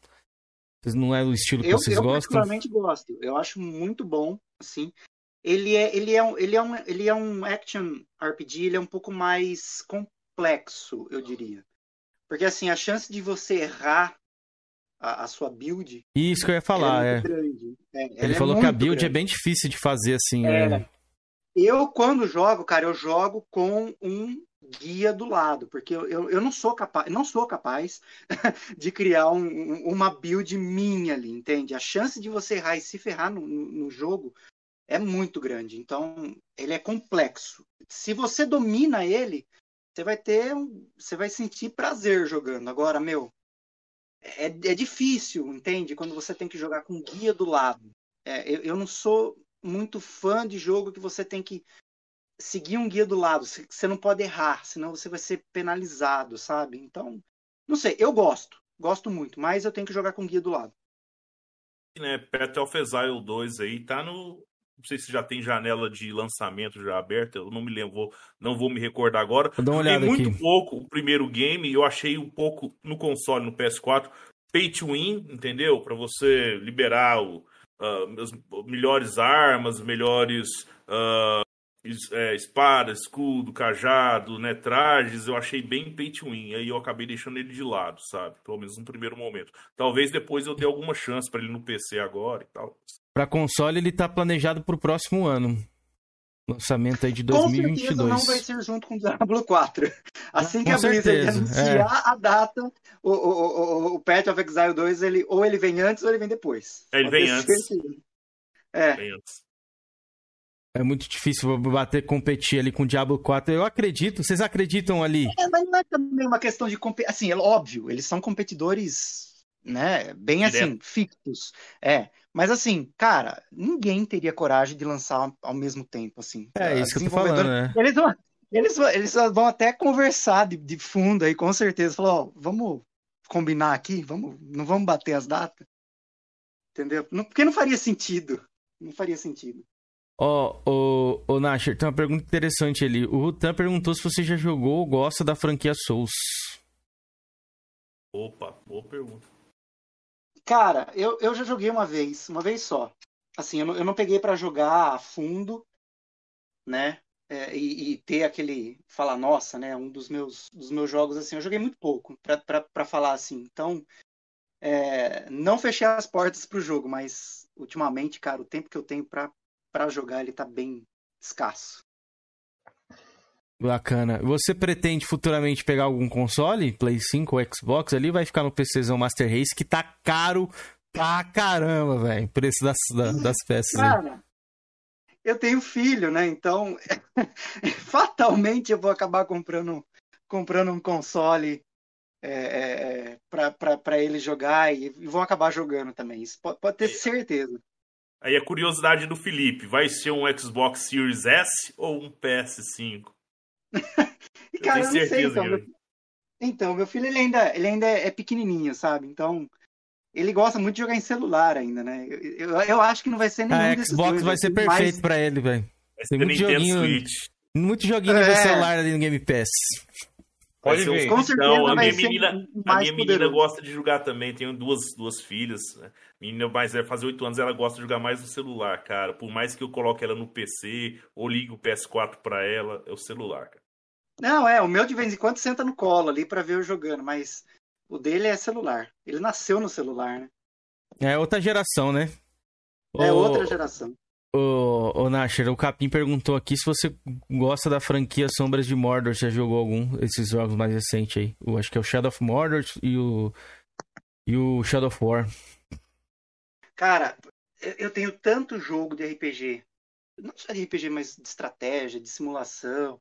[0.82, 2.20] Vocês não é o estilo que Eu, vocês eu gostam?
[2.20, 3.18] particularmente gosto.
[3.22, 4.92] Eu acho muito bom, assim.
[5.42, 8.66] Ele é, ele é, um, ele é um, ele é um action RPG.
[8.66, 11.64] Ele é um pouco mais complexo, eu diria.
[12.28, 14.14] Porque assim, a chance de você errar
[15.00, 18.02] a, a sua build Isso que eu ia falar, é é.
[18.02, 19.12] É, Ele é falou que a build é grande.
[19.12, 20.88] bem difícil de fazer, assim, É.
[21.56, 24.44] Eu, quando jogo, cara, eu jogo com um
[24.78, 28.00] guia do lado, porque eu, eu, eu não sou capaz, não sou capaz
[28.76, 31.74] de criar um- um- uma build minha ali, entende?
[31.74, 34.34] A chance de você errar e se ferrar no, no, no jogo
[34.88, 35.78] é muito grande.
[35.78, 37.66] Então, ele é complexo.
[37.88, 39.46] Se você domina ele,
[39.94, 42.68] você vai ter, um- você vai sentir prazer jogando.
[42.68, 43.32] Agora, meu,
[44.22, 45.94] é, é difícil, entende?
[45.94, 47.90] Quando você tem que jogar com guia do lado.
[48.24, 51.64] É, eu, eu não sou muito fã de jogo que você tem que
[52.40, 53.46] seguir um guia do lado.
[53.46, 56.78] Você não pode errar, senão você vai ser penalizado, sabe?
[56.78, 57.22] Então,
[57.68, 60.74] não sei, eu gosto, gosto muito, mas eu tenho que jogar com guia do lado.
[61.98, 64.44] né, Path of Exile 2 aí tá no.
[64.78, 68.14] Não sei se já tem janela de lançamento já aberta, eu não me lembro, vou-
[68.38, 69.50] não vou me recordar agora.
[69.58, 70.38] Dar uma olhada muito aqui.
[70.38, 74.10] pouco o primeiro game, eu achei um pouco no console, no PS4,
[74.52, 75.80] pay to win, entendeu?
[75.80, 77.42] Pra você liberar o,
[77.78, 78.30] as
[78.66, 80.48] melhores armas, melhores
[80.88, 81.42] ah,
[81.84, 86.54] es- é, espada, escudo, cajado, né, trajes, eu achei bem pay to win.
[86.54, 88.34] Aí eu acabei deixando ele de lado, sabe?
[88.44, 89.52] Pelo menos no primeiro momento.
[89.76, 92.76] Talvez depois eu dê alguma chance pra ele no PC agora e tal.
[93.14, 95.56] Pra console, ele tá planejado pro próximo ano.
[96.48, 98.08] Lançamento aí de Com certeza 2022.
[98.08, 99.92] não vai ser junto com o Diablo 4.
[100.32, 104.72] Assim que Com a Blizzard anunciar a data, o, o, o, o Path of Exile
[104.72, 106.86] 2, ele, ou ele vem antes ou ele vem depois.
[106.92, 107.56] É, ele Pode vem antes.
[108.72, 108.96] É.
[108.96, 109.46] Bem antes.
[110.72, 113.52] É muito difícil bater, competir ali com o Diablo 4.
[113.52, 115.26] Eu acredito, vocês acreditam ali?
[115.38, 117.10] É, mas não é também uma questão de competição.
[117.10, 119.35] Assim, é óbvio, eles são competidores,
[119.66, 120.14] né?
[120.14, 120.84] Bem assim, Direto.
[120.84, 121.52] fictos.
[121.82, 122.08] É.
[122.32, 126.50] Mas assim, cara, ninguém teria coragem de lançar ao mesmo tempo, assim.
[126.54, 127.74] É, isso que eu tô desenvolvedora- falando, né?
[127.76, 128.14] Eles vão,
[128.52, 131.94] eles, vão- eles vão até conversar de, de fundo aí, com certeza.
[131.94, 132.82] Falou, ó, vamos
[133.28, 135.66] combinar aqui, vamos, não vamos bater as datas.
[136.72, 137.06] Entendeu?
[137.10, 138.42] Não- porque não faria sentido.
[138.78, 139.64] Não faria sentido.
[140.18, 143.06] Ó, ô, ô, Nasher, tem uma pergunta interessante ali.
[143.06, 146.10] O Rutan perguntou se você já jogou ou gosta da franquia Souls.
[148.14, 149.26] Opa, boa pergunta.
[150.46, 152.90] Cara, eu, eu já joguei uma vez, uma vez só.
[153.36, 155.66] Assim, eu não, eu não peguei pra jogar a fundo,
[156.66, 157.00] né?
[157.28, 159.74] É, e, e ter aquele falar, nossa, né?
[159.76, 162.16] Um dos meus, dos meus jogos, assim, eu joguei muito pouco
[162.72, 163.40] pra falar assim.
[163.42, 163.84] Então,
[164.60, 169.04] é, não fechei as portas pro jogo, mas ultimamente, cara, o tempo que eu tenho
[169.06, 169.32] pra
[169.90, 170.84] jogar, ele tá bem
[171.22, 171.85] escasso.
[173.60, 174.18] Bacana.
[174.22, 176.72] Você pretende futuramente pegar algum console?
[176.72, 178.10] Play 5 ou Xbox ali?
[178.10, 180.48] Vai ficar no PCzão Master Race, que tá caro
[180.92, 182.28] pra caramba, velho.
[182.28, 183.80] Preço das, da- das peças.
[183.80, 183.88] aí.
[183.90, 184.22] Cara,
[185.24, 186.26] eu tenho filho, né?
[186.26, 186.76] Então,
[187.78, 189.84] fatalmente eu vou acabar comprando,
[190.28, 191.64] comprando um console
[192.22, 193.18] é, é,
[193.82, 196.22] para ele jogar e, e vou acabar jogando também.
[196.22, 197.58] Isso pode, pode ter certeza.
[198.20, 203.15] Aí a curiosidade do Felipe, vai ser um Xbox Series S ou um PS5?
[204.52, 205.24] E, cara, eu, não sei.
[205.26, 205.64] Então, meu,
[206.40, 209.06] então, meu filho ele ainda, ele ainda é pequenininho, sabe?
[209.06, 209.48] Então,
[210.14, 212.06] ele gosta muito de jogar em celular ainda, né?
[212.08, 214.50] Eu, eu, eu acho que não vai ser nenhum A desses Xbox dois, vai ser
[214.52, 215.62] mais- perfeito pra ele, velho.
[215.62, 217.10] Vai Tem ser muito joguinho, Switch.
[217.56, 218.34] muito joguinho no É.
[218.36, 219.48] celular ali no Game Pass.
[220.66, 224.34] Vai ser Com certeza Não, a minha menina, a minha menina gosta de jogar também.
[224.34, 225.60] Tenho duas, duas filhas.
[225.76, 225.92] né?
[226.20, 229.14] Menina mais vai fazer oito anos, ela gosta de jogar mais no celular, cara.
[229.14, 232.92] Por mais que eu coloque ela no PC ou ligue o PS4 pra ela, é
[232.92, 233.62] o celular, cara.
[234.20, 236.62] Não, é, o meu de vez em quando senta no colo ali pra ver eu
[236.62, 237.44] jogando, mas
[237.88, 238.90] o dele é celular.
[239.06, 240.30] Ele nasceu no celular, né?
[240.98, 242.10] É outra geração, né?
[242.98, 243.94] É outra geração.
[244.34, 246.94] Ô, ô Nasher, o Capim perguntou aqui se você
[247.30, 251.36] gosta da franquia Sombras de Mordor, já jogou algum desses jogos mais recentes aí.
[251.44, 253.32] Eu acho que é o Shadow of Mordor e o,
[254.26, 255.26] e o Shadow of War.
[256.74, 257.16] Cara,
[257.78, 259.64] eu tenho tanto jogo de RPG,
[260.18, 263.00] não só de RPG, mas de estratégia, de simulação,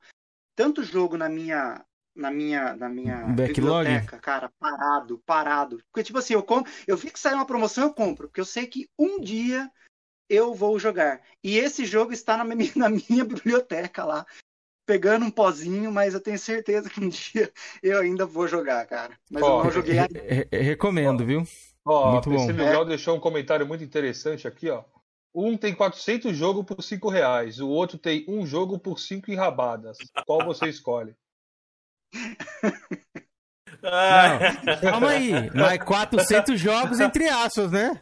[0.56, 1.86] tanto jogo na minha
[2.16, 3.84] na minha na minha Backlog?
[3.90, 5.84] biblioteca, cara, parado, parado.
[5.92, 6.64] Porque tipo assim, eu com...
[6.88, 9.70] eu vi que saiu uma promoção, eu compro, porque eu sei que um dia
[10.30, 11.22] eu vou jogar.
[11.44, 14.26] E esse jogo está na minha, na minha biblioteca lá,
[14.86, 19.18] pegando um pozinho, mas eu tenho certeza que um dia eu ainda vou jogar, cara.
[19.30, 20.20] Mas eu Ó, não joguei ainda.
[20.20, 21.44] Re- re- recomendo, viu?
[21.84, 22.48] Ó, Muito bom.
[22.48, 24.84] Miguel deixou um comentário muito interessante aqui, ó.
[25.34, 29.98] Um tem 400 jogos por 5 reais, o outro tem um jogo por 5 enrabadas.
[30.26, 31.14] Qual você escolhe?
[33.82, 35.32] Não, calma aí.
[35.54, 38.02] Mas 400 jogos entre aspas, né?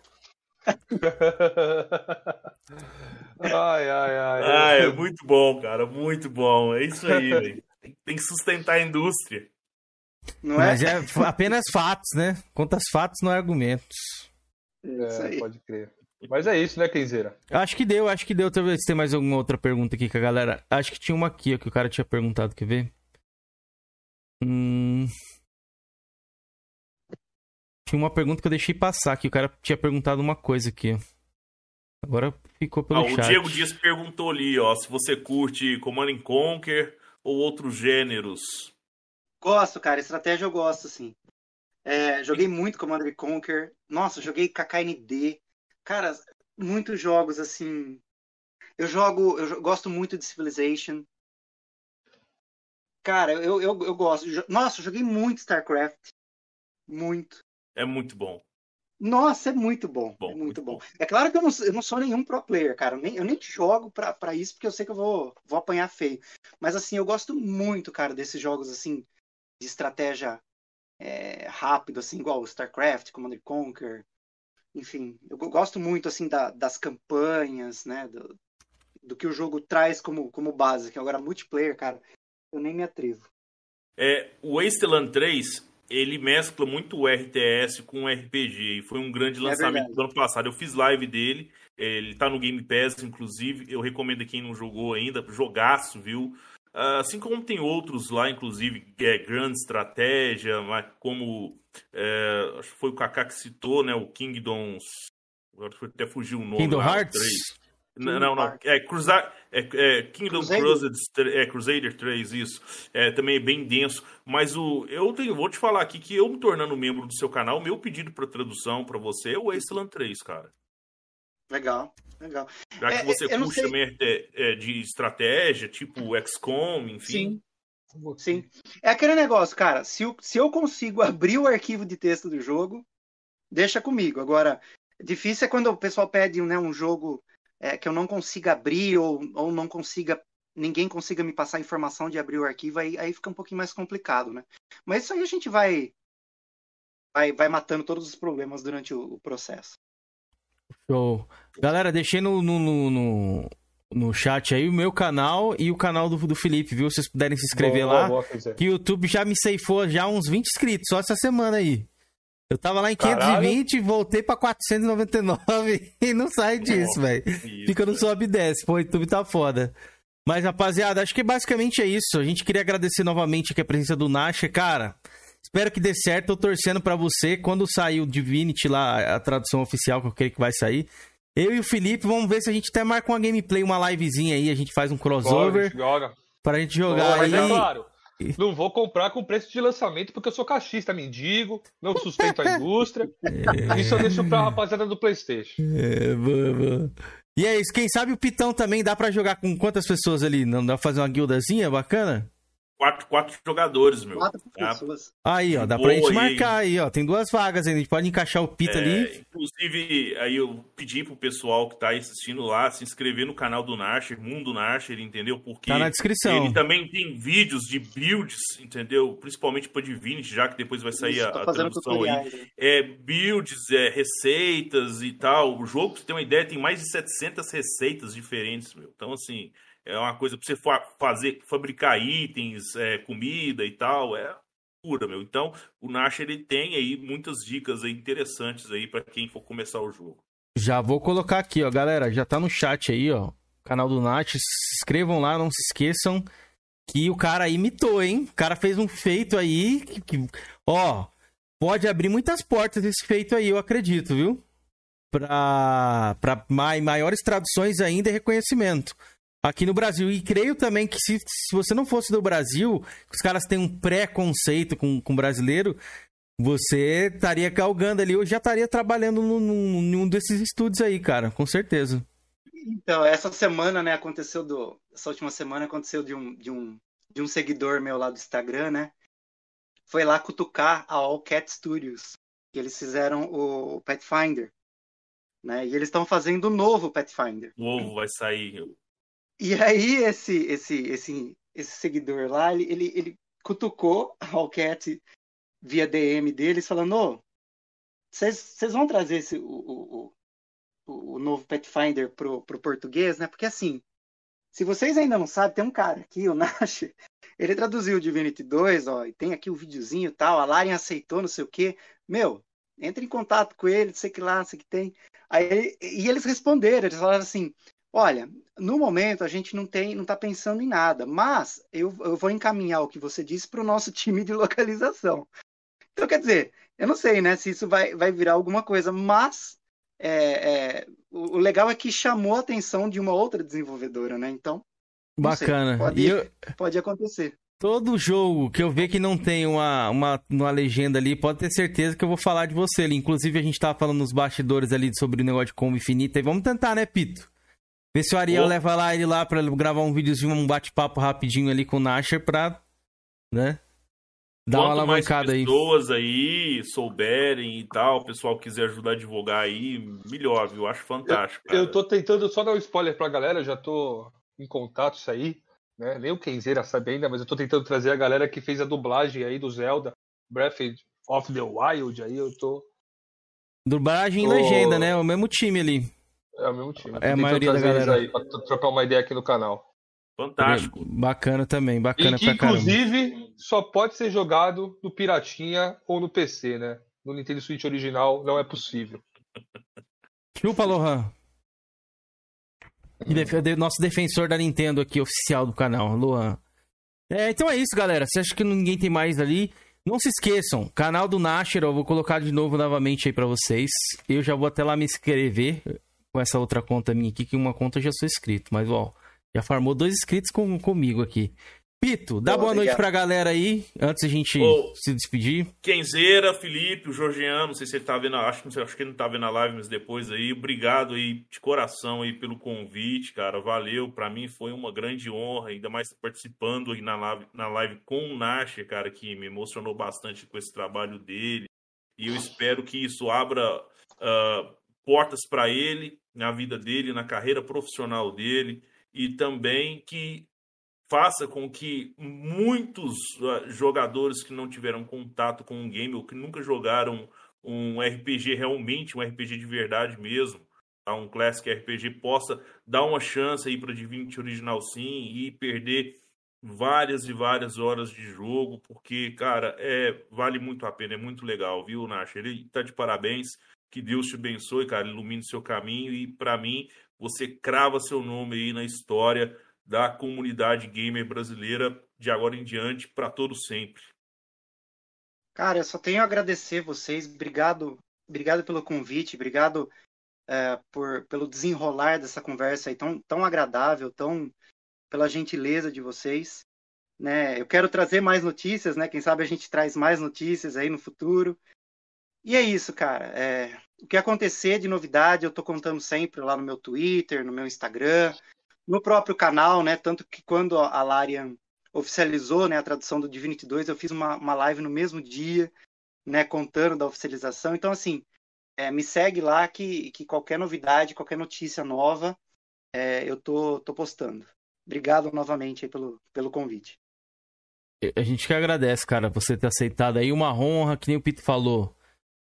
[3.40, 4.44] Ai, ai, ai.
[4.44, 6.74] Ah, é muito bom, cara, muito bom.
[6.76, 7.64] É isso aí, velho.
[8.06, 9.48] Tem- que sustentar a indústria.
[10.42, 12.42] Não Mas é f- apenas fatos, né?
[12.54, 13.98] Contas fatos, não argumentos.
[14.86, 15.92] É, pode crer.
[16.30, 17.38] Mas é isso, né, Kenzeira?
[17.52, 18.50] Acho que deu, acho que deu.
[18.50, 20.64] Deixa eu ver se tem mais alguma outra pergunta aqui que a galera.
[20.70, 22.94] Acho que tinha uma aqui ó, que o cara tinha perguntado, quer ver?
[24.42, 25.06] Hum...
[27.94, 30.98] Tinha uma pergunta que eu deixei passar, que o cara tinha perguntado uma coisa aqui.
[32.04, 33.28] Agora ficou pelo Ah, o chat.
[33.28, 38.42] Diego Dias perguntou ali, ó, se você curte Command and Conquer ou outros gêneros.
[39.40, 40.00] Gosto, cara.
[40.00, 41.14] Estratégia eu gosto, sim.
[41.86, 43.72] É, joguei muito Commander and Conquer.
[43.88, 45.40] Nossa, joguei KKND.
[45.84, 46.20] Cara,
[46.58, 48.02] muitos jogos, assim.
[48.76, 49.38] Eu jogo.
[49.38, 51.04] Eu gosto muito de Civilization.
[53.04, 54.26] Cara, eu, eu, eu gosto.
[54.50, 56.10] Nossa, eu joguei muito StarCraft.
[56.88, 57.44] Muito.
[57.76, 58.42] É muito bom.
[59.00, 60.16] Nossa, é muito bom.
[60.22, 60.80] é muito, bom.
[60.98, 62.96] É claro que eu não, sou- eu não sou nenhum pro player, cara.
[62.96, 65.60] Eu nem, eu nem jogo pra, pra isso, porque eu sei que eu vou, vou
[65.60, 66.20] apanhar feio.
[66.60, 69.06] Mas assim, eu gosto muito, cara, desses jogos assim,
[69.60, 70.40] de estratégia
[71.00, 74.06] é, rápido, assim, igual o StarCraft, Command and Conquer.
[74.74, 78.08] Enfim, eu go- gosto muito assim da- das campanhas, né?
[78.08, 78.40] Do,
[79.02, 80.92] do que o jogo traz como, como base.
[80.92, 82.02] Que agora multiplayer, cara,
[82.52, 83.28] eu nem me atrevo.
[83.98, 88.80] É, o Wasteland 3, ele mescla muito o RTS com o RPG.
[88.80, 89.94] E foi um grande É lançamento verdade.
[89.96, 90.46] do ano passado.
[90.48, 91.52] Eu fiz live dele.
[91.78, 93.66] Ele tá no Game Pass, inclusive.
[93.72, 95.24] Eu recomendo a quem não jogou ainda.
[95.30, 96.36] Jogaço, viu?
[96.74, 100.56] Ah, Assim como tem outros lá, inclusive, é, Grande Estratégia,
[101.00, 101.58] como
[101.94, 103.94] é, acho que foi o Kaká que citou, né?
[103.94, 105.08] O Kingdoms.
[105.56, 106.58] Agora foi- até fugiu o nome.
[106.58, 107.56] Kingdom lá, Hearts?
[107.96, 108.58] Não, não, não.
[108.64, 109.32] É, Cruza...
[109.54, 110.62] é, é Kingdom Crusader?
[110.64, 112.90] Crusader, é, Crusader 3, isso.
[112.94, 114.04] É, também é bem denso.
[114.26, 117.30] Mas o, eu tenho, vou te falar aqui que eu me tornando membro do seu
[117.30, 120.52] canal, o meu pedido para tradução para você é o Wasteland 3, cara.
[121.52, 122.48] Legal, legal.
[122.80, 127.06] Já que É, você eu não curte também é, é, de estratégia, tipo XCOM, enfim.
[127.08, 127.42] Sim.
[128.18, 128.50] Sim.
[128.82, 129.84] É aquele negócio, cara.
[129.84, 132.84] Se, eu- se eu consigo abrir o arquivo de texto do jogo,
[133.52, 134.20] deixa comigo.
[134.20, 134.60] Agora,
[135.00, 137.24] difícil é quando o pessoal pede né, um jogo
[137.60, 140.22] é, que eu não consiga abrir ou, ou não consiga.
[140.56, 143.58] Ninguém consiga me passar a informação de abrir o arquivo, aí, aí fica um pouquinho
[143.58, 144.44] mais complicado, né?
[144.86, 145.94] Mas isso aí a gente vai.
[147.16, 149.78] Vai, vai matando todos os problemas durante o, o processo.
[150.90, 151.28] Show.
[151.60, 153.50] Galera, deixei no, no, no, no,
[153.94, 156.90] no chat aí o meu canal e o canal do, do Felipe, viu?
[156.90, 158.08] Se vocês puderem se inscrever Boa, lá.
[158.08, 158.58] boa, Kenzeira.
[158.58, 161.88] que o YouTube já me ceifou já uns 20 inscritos, só essa semana aí.
[162.50, 163.42] Eu tava lá em Caralho.
[163.42, 167.24] 520, voltei pra 499 e não sai disso, velho.
[167.66, 168.66] Fica no sobe e desce.
[168.66, 169.74] Pô, o YouTube tá foda.
[170.28, 172.18] Mas, rapaziada, acho que basicamente é isso.
[172.20, 174.48] A gente queria agradecer novamente aqui a presença do Nasha.
[174.48, 174.96] Cara,
[175.44, 176.28] espero que dê certo.
[176.28, 177.36] Tô torcendo pra você.
[177.36, 180.88] Quando sair o Divinity lá, a tradução oficial que eu creio que vai sair.
[181.36, 184.36] Eu e o Felipe, vamos ver se a gente até marca uma gameplay, uma livezinha
[184.36, 184.50] aí.
[184.50, 186.14] A gente faz um crossover gente joga.
[186.44, 187.44] pra gente jogar Mas aí.
[187.44, 187.86] é claro,
[188.38, 192.56] não vou comprar com preço de lançamento porque eu sou cachista, mendigo, não sustento a
[192.58, 193.10] indústria.
[193.78, 195.62] Isso eu deixo pra rapaziada do PlayStation.
[195.76, 196.92] É, boa, boa.
[197.38, 200.46] E é isso, quem sabe o Pitão também dá pra jogar com quantas pessoas ali?
[200.46, 202.32] Não dá pra fazer uma guildazinha bacana?
[202.84, 204.18] Quatro, quatro jogadores, meu.
[204.18, 204.70] Quatro Tá?
[204.74, 205.14] pessoas.
[205.24, 206.90] Aí, ó, dá Boa, pra gente marcar aí, ó.
[206.90, 209.26] Tem duas vagas ainda, a gente pode encaixar o Pita É, ali.
[209.30, 213.64] Inclusive, aí eu pedi pro pessoal que tá aí assistindo lá se inscrever no canal
[213.64, 215.40] do Nasher, Mundo Nasher, entendeu?
[215.40, 216.44] Porque Tá na descrição.
[216.46, 219.14] ele também tem vídeos de builds, entendeu?
[219.14, 222.40] Principalmente pra Divinity, já que depois vai sair Isso, a, tô a tradução tutoriais, aí.
[222.42, 222.48] né?
[222.58, 225.58] É builds, é, receitas e tal.
[225.58, 228.92] O jogo, pra você ter uma ideia, tem mais de 700 receitas diferentes, meu.
[228.94, 229.52] Então, assim,
[229.86, 234.16] é uma coisa pra você fa- fazer, fabricar itens, é, comida e tal.
[234.16, 234.36] É
[234.86, 235.22] loucura, meu.
[235.22, 239.82] Então, o Nash ele tem aí muitas dicas aí interessantes aí para quem for começar
[239.82, 240.18] o jogo.
[240.58, 243.32] Já vou colocar aqui, ó, galera, já tá no chat aí, ó,
[243.64, 246.24] canal do Nath, se inscrevam lá, não se esqueçam
[246.90, 248.28] que o cara imitou, hein?
[248.30, 250.28] O cara fez um feito aí que, que
[250.68, 251.08] ó,
[251.60, 254.44] pode abrir muitas portas esse feito aí, eu acredito, viu?
[256.50, 258.96] Mai- maiores traduções ainda e reconhecimento
[259.44, 260.10] aqui no Brasil.
[260.10, 263.68] E creio também que se, se você não fosse do Brasil, os caras têm um
[263.68, 265.78] preconceito com, com brasileiro,
[266.40, 271.30] você estaria galgando ali, eu já estaria trabalhando num, num, num desses estúdios aí, cara,
[271.30, 272.04] com certeza.
[272.66, 274.80] Então, essa semana, né, aconteceu do.
[274.94, 276.80] Essa última semana aconteceu de um, de um,
[277.14, 278.92] de um seguidor meu lá do Instagram, né?
[279.86, 282.14] Foi lá cutucar a All Cat Studios.
[282.54, 284.52] Que eles fizeram o Pathfinder.
[285.44, 285.66] Né?
[285.66, 287.52] E eles estão fazendo o novo Pathfinder.
[287.58, 288.64] O ovo vai sair.
[289.46, 295.04] E aí, esse, esse, esse, esse seguidor lá, ele, ele, ele cutucou a Cat
[295.62, 297.24] via DM deles, falando: Ô,
[298.10, 300.14] vocês vão trazer esse, o, o,
[300.86, 303.28] o, novo Pathfinder pro, pro português, né?
[303.28, 303.82] Porque assim,
[304.50, 306.86] se vocês ainda não sabem, tem um cara aqui, o Nash,
[307.38, 310.76] ele traduziu o Divinity 2, ó, e tem aqui o videozinho e tal, a Larian
[310.76, 311.78] aceitou, não sei o quê.
[312.08, 312.42] Meu,
[312.78, 314.96] entre em contato com ele, sei que lá, sei que tem.
[315.30, 317.54] Aí, e eles responderam, eles falaram assim:
[317.94, 322.18] olha, no momento a gente não tem, não tá pensando em nada, mas eu, eu
[322.18, 325.28] vou encaminhar o que você disse para o nosso time de localização.
[325.94, 329.58] Então, quer dizer, eu não sei, né, se isso vai, vai virar alguma coisa, mas
[330.00, 334.30] é, é, o, o legal é que chamou a atenção de uma outra desenvolvedora, né?
[334.30, 334.66] Então,
[335.18, 335.78] não sei, Bacana.
[335.78, 337.38] pode, eu- pode acontecer.
[337.60, 341.50] Todo jogo que eu ver que não tem uma, uma, uma legenda ali, pode ter
[341.50, 342.96] certeza que eu vou falar de você ali.
[342.96, 346.20] Inclusive, a gente tava falando nos bastidores ali sobre o negócio de combo infinita.
[346.20, 347.32] E vamos tentar, né, Pito?
[347.96, 351.52] Ver se o Ariel leva lá ele lá pra gravar um videozinho, um bate-papo rapidinho
[351.52, 352.60] ali com o Nasher pra,
[353.32, 353.60] né?
[354.50, 355.46] Dar uma Quanto mais alavancada aí.
[355.46, 359.80] pessoas aí souberem e tal, o pessoal quiser ajudar a divulgar aí,
[360.10, 360.68] melhor, viu?
[360.68, 361.46] Acho fantástico.
[361.46, 361.58] cara.
[361.58, 365.10] Eu tô tentando só dar um spoiler pra galera, eu já tô em contato isso
[365.10, 365.40] aí,
[365.78, 365.98] né?
[366.00, 368.66] Nem o Kenzeira sabe ainda, mas eu tô tentando trazer a galera que fez a
[368.66, 369.94] dublagem aí do Zelda,
[370.30, 370.60] Breath
[371.08, 372.66] of the Wild, aí eu tô.
[373.66, 374.32] Dublagem e Ô.
[374.32, 374.96] legenda, né?
[374.96, 375.93] O mesmo time ali.
[376.40, 376.98] É o mesmo time.
[377.02, 377.96] É a maioria da galera.
[377.96, 379.74] Aí, pra trocar uma ideia aqui no canal.
[380.16, 380.84] Fantástico.
[380.86, 382.60] Bacana também, bacana E que, pra caramba.
[382.60, 386.80] inclusive, só pode ser jogado no Piratinha ou no PC, né?
[387.04, 389.00] No Nintendo Switch original não é possível.
[390.38, 391.12] Chupa, Lohan.
[393.58, 396.38] Nosso defensor da Nintendo aqui, oficial do canal, Luan.
[397.10, 398.06] É, então é isso, galera.
[398.08, 399.52] Você acha que ninguém tem mais ali?
[399.86, 403.70] Não se esqueçam, canal do Nasher, eu vou colocar de novo novamente aí pra vocês.
[404.08, 405.62] Eu já vou até lá me inscrever
[406.14, 408.94] com essa outra conta minha aqui, que uma conta eu já sou inscrito, mas ó,
[409.36, 411.34] já farmou dois inscritos com, comigo aqui.
[411.82, 412.78] Pito, dá Boa, boa noite obrigado.
[412.78, 414.72] pra galera aí, antes a gente Ô.
[414.74, 415.48] se despedir.
[415.62, 418.64] Kenzeira, Felipe, o Jorgeano, não sei se ele tá vendo, a- acho, que não sei,
[418.64, 422.02] acho que ele não tá vendo a live, mas depois aí, obrigado aí de coração
[422.04, 426.82] aí pelo convite, cara, valeu, pra mim foi uma grande honra, ainda mais participando aí
[426.82, 430.98] na live, na live com o Nasher, cara, que me emocionou bastante com esse trabalho
[431.00, 431.48] dele,
[432.00, 433.44] e eu espero que isso abra
[434.00, 434.54] ah,
[434.86, 438.64] portas para ele, na vida dele, na carreira profissional dele,
[438.94, 440.28] e também que
[440.90, 446.14] faça com que muitos ah, jogadores que não tiveram contato com um game ou que
[446.14, 447.10] nunca jogaram
[447.44, 450.40] um RPG realmente, um RPG de verdade mesmo,
[450.86, 450.94] tá?
[450.94, 456.00] um Classic RPG, possa dar uma chance aí para Divinity Original sim e perder
[456.44, 461.26] várias e várias horas de jogo, porque, cara, é vale muito a pena, é muito
[461.26, 462.16] legal, viu, Nash?
[462.18, 463.38] Ele tá de parabéns,
[463.74, 468.36] que Deus te abençoe, cara, ilumine seu caminho e, para mim, você crava seu nome
[468.36, 469.36] aí na história
[469.66, 473.82] da comunidade gamer brasileira de agora em diante para todo sempre.
[475.34, 477.08] Cara, eu só tenho a agradecer vocês.
[477.08, 479.68] Obrigado, obrigado pelo convite, obrigado
[480.28, 484.32] é, por, pelo desenrolar dessa conversa aí tão, tão agradável, tão
[484.88, 486.46] pela gentileza de vocês.
[487.00, 487.42] Né?
[487.42, 488.88] Eu quero trazer mais notícias, né?
[488.88, 491.36] Quem sabe a gente traz mais notícias aí no futuro.
[492.24, 493.08] E é isso, cara.
[493.20, 497.34] É, o que acontecer de novidade, eu tô contando sempre lá no meu Twitter, no
[497.34, 498.16] meu Instagram,
[498.66, 499.76] no próprio canal, né?
[499.76, 501.36] Tanto que quando a Larian
[501.74, 505.52] oficializou né, a tradução do Divinity 2, eu fiz uma, uma live no mesmo dia,
[506.06, 507.56] né, contando da oficialização.
[507.56, 508.06] Então, assim,
[508.56, 512.18] é, me segue lá que, que qualquer novidade, qualquer notícia nova,
[512.72, 514.26] é, eu tô, tô postando.
[514.66, 516.80] Obrigado novamente pelo, pelo convite.
[517.98, 520.10] A gente que agradece, cara, você ter aceitado aí.
[520.10, 521.76] Uma honra, que nem o Pito falou.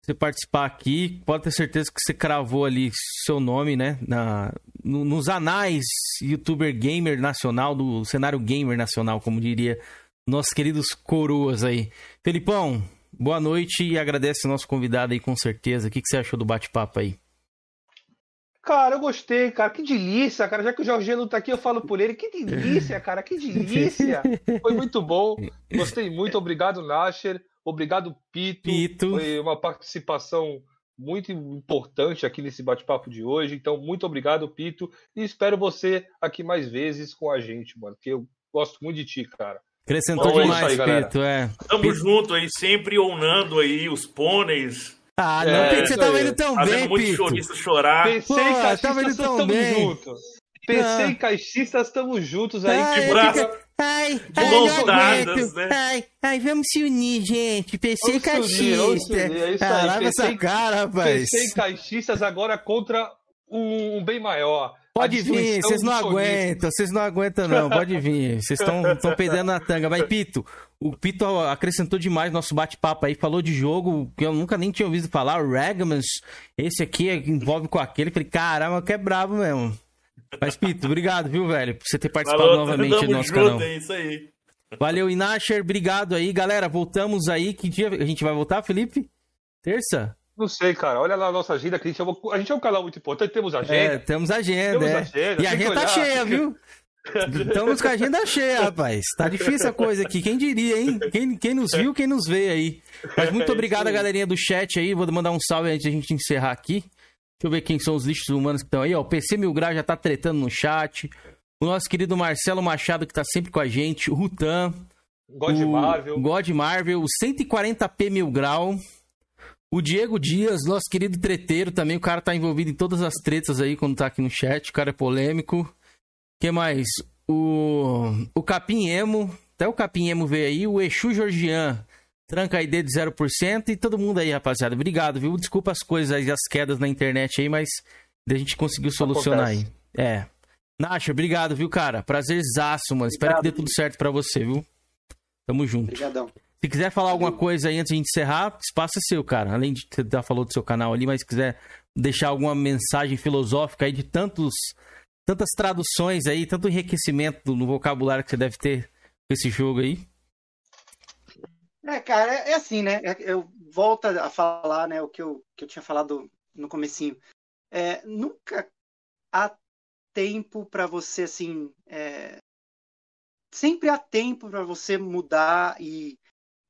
[0.01, 2.89] Você participar aqui, pode ter certeza que você cravou ali
[3.26, 3.99] seu nome, né?
[4.07, 4.53] Na,
[4.84, 5.84] no- nos anais
[6.21, 9.80] youtuber gamer nacional, do cenário gamer nacional, como diria
[10.26, 11.91] nossos queridos coroas aí.
[12.23, 12.81] Felipão,
[13.11, 15.89] boa noite e agradece nosso convidado aí com certeza.
[15.89, 17.19] O que, que você achou do bate-papo aí?
[18.63, 19.69] Cara, eu gostei, cara.
[19.69, 20.63] Que delícia, cara.
[20.63, 22.13] Já que o Jorginho não tá aqui, eu falo por ele.
[22.13, 23.23] Que delícia, cara.
[23.23, 24.21] Que delícia.
[24.61, 25.35] Foi muito bom.
[25.73, 26.38] Gostei muito.
[26.38, 27.41] Obrigado, Nasher.
[27.70, 28.62] Obrigado, Pito.
[28.64, 29.10] Pito.
[29.12, 30.62] Foi uma participação
[30.98, 33.56] muito importante aqui nesse bate-papo de hoje.
[33.56, 34.91] Então, muito obrigado, Pito.
[35.16, 37.96] E espero você aqui mais vezes com a gente, mano.
[37.96, 39.60] Porque eu gosto muito de ti, cara.
[39.86, 41.06] Acrescentou Então é demais, aí, galera.
[41.08, 41.50] Pito, é.
[41.68, 45.00] Tamo junto aí, sempre honrando aí os pôneis.
[45.18, 46.24] Ah, não, É, Pito, você tava aí.
[46.24, 47.18] indo tão Fazendo bem, muito Pito.
[47.18, 48.04] chorizo chorar.
[48.06, 49.74] PC Pô, e caixistas tava indo tão estamos bem.
[49.74, 50.20] juntos.
[50.68, 51.08] PC Ah.
[51.08, 52.78] e caixistas estamos juntos aí.
[52.78, 55.56] Ai, que braço- fica- Ai, De ai, mãos não dadas, aguento.
[55.56, 55.69] né?
[55.72, 57.77] Ai, ai, vamos se unir, gente.
[57.77, 61.30] PC e Vamos unir, unir, é isso Ah, aí, PC essa cara, rapaz.
[61.30, 63.10] PC e caixistas agora contra
[63.49, 64.73] um, um bem maior.
[64.93, 68.41] Pode vir, vocês não aguentam, vocês não aguentam não, pode vir.
[68.41, 69.89] Vocês estão perdendo na tanga.
[69.89, 70.45] Mas, Pito,
[70.77, 74.85] o Pito acrescentou demais nosso bate-papo aí, falou de jogo que eu nunca nem tinha
[74.85, 76.06] ouvido falar, o Ragmans,
[76.57, 78.11] esse aqui envolve com aquele.
[78.11, 79.73] Falei, caramba, que é brabo mesmo.
[80.39, 83.61] Mas, Pito, obrigado, viu, velho, por você ter participado Falou, novamente do nosso junto, canal.
[83.61, 84.30] É isso aí.
[84.80, 86.31] Valeu, Inasher, obrigado aí.
[86.31, 87.53] Galera, voltamos aí.
[87.53, 89.10] Que dia a gente vai voltar, Felipe?
[89.64, 90.15] Terça?
[90.38, 91.01] Não sei, cara.
[91.01, 92.84] Olha lá a nossa agenda, que a gente, é uma- a gente é um canal
[92.84, 93.76] muito importante, temos agenda.
[93.76, 94.95] É, temos agenda, Temos é.
[94.97, 96.56] agenda, E a agenda tá cheia, viu?
[97.47, 99.03] Estamos com a agenda cheia, rapaz.
[99.18, 100.22] Tá difícil a coisa aqui.
[100.22, 100.99] Quem diria, hein?
[101.11, 102.81] Quem, quem nos viu, quem nos vê aí.
[103.18, 103.93] Mas muito É obrigado, aí.
[103.93, 104.93] galerinha do chat aí.
[104.93, 106.84] Vou mandar um salve antes da gente encerrar aqui.
[107.40, 108.94] Deixa eu ver quem são os lixos humanos que estão aí.
[108.94, 111.10] Ó, o PC Mil Grau já tá tretando no chat.
[111.61, 114.11] O nosso querido Marcelo Machado, que tá sempre com a gente.
[114.11, 114.74] O Rutan.
[115.30, 116.20] God o Marvel.
[116.20, 117.02] God Marvel.
[117.02, 118.78] O 140p Mil Grau.
[119.72, 121.95] O Diego Dias, nosso querido treteiro também.
[121.95, 124.70] O cara tá envolvido em todas as tretas aí quando tá aqui no chat.
[124.70, 125.74] O cara é polêmico.
[126.41, 126.88] que mais?
[127.26, 129.34] O, o Capim Emo.
[129.56, 130.68] Até o Capim Emo veio aí.
[130.68, 131.86] O Exu Georgian.
[132.30, 133.69] Tranca ID de 0%.
[133.69, 134.76] E todo mundo aí, rapaziada.
[134.76, 135.35] Obrigado, viu?
[135.35, 137.68] Desculpa as coisas aí, as quedas na internet aí, mas
[138.30, 139.73] a gente conseguiu solucionar Acontece.
[139.97, 140.06] aí.
[140.06, 140.26] É.
[140.80, 142.03] Nasha, obrigado, viu, cara?
[142.03, 143.10] Prazerzaço, mano.
[143.10, 144.64] Espero que dê tudo certo pra você, viu?
[145.47, 145.85] Tamo junto.
[145.85, 146.31] Obrigadão.
[146.64, 149.53] Se quiser falar alguma coisa aí antes de a gente encerrar, espaço é seu, cara.
[149.53, 151.60] Além de você já falou do seu canal ali, mas se quiser
[151.97, 154.53] deixar alguma mensagem filosófica aí de tantos,
[155.26, 160.09] tantas traduções aí, tanto enriquecimento no vocabulário que você deve ter com esse jogo aí.
[161.90, 162.95] É, cara, é, é assim, né?
[163.03, 167.18] É- Eu volto a falar, né, o que eu, que eu tinha falado no comecinho.
[167.72, 168.70] É, nunca
[169.34, 169.56] há
[170.14, 172.40] tempo para você, assim, é,
[173.52, 176.18] sempre há tempo para você mudar e,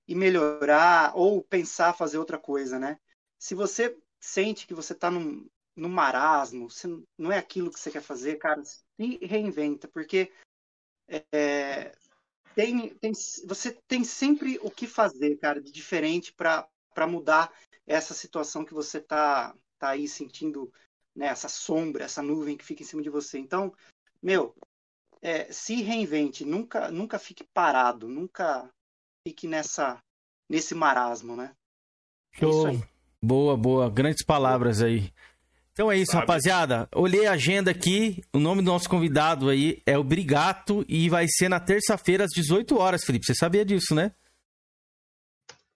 [0.07, 2.99] e melhorar ou pensar fazer outra coisa, né?
[3.39, 7.91] Se você sente que você tá num, num marasmo, não- não é aquilo que você
[7.91, 8.83] quer fazer, cara, se
[9.23, 10.31] reinventa, porque
[11.31, 11.91] é,
[12.59, 13.13] tem, tem,
[13.47, 16.67] você tem sempre o que fazer, cara, de diferente para
[17.07, 17.53] mudar
[17.87, 20.69] essa situação que você tá, tá aí sentindo,
[21.15, 23.39] né, essa sombra, essa nuvem que fica em cima de você.
[23.39, 23.73] Então,
[24.21, 24.53] meu,
[25.21, 28.69] é, se reinvente, nunca, nunca fique parado, nunca
[29.25, 29.97] fique nessa,
[30.49, 31.55] nesse marasmo, né?
[32.33, 32.77] Show.
[33.21, 33.89] Boa, boa.
[33.89, 35.13] Grandes palavras aí.
[35.79, 36.23] Então é isso, Sabe.
[36.23, 36.89] rapaziada.
[36.93, 38.21] Olhei a agenda aqui.
[38.33, 42.31] O nome do nosso convidado aí é o Brigato e vai ser na terça-feira às
[42.35, 43.25] 18 horas, Felipe.
[43.25, 44.11] Você sabia disso, né?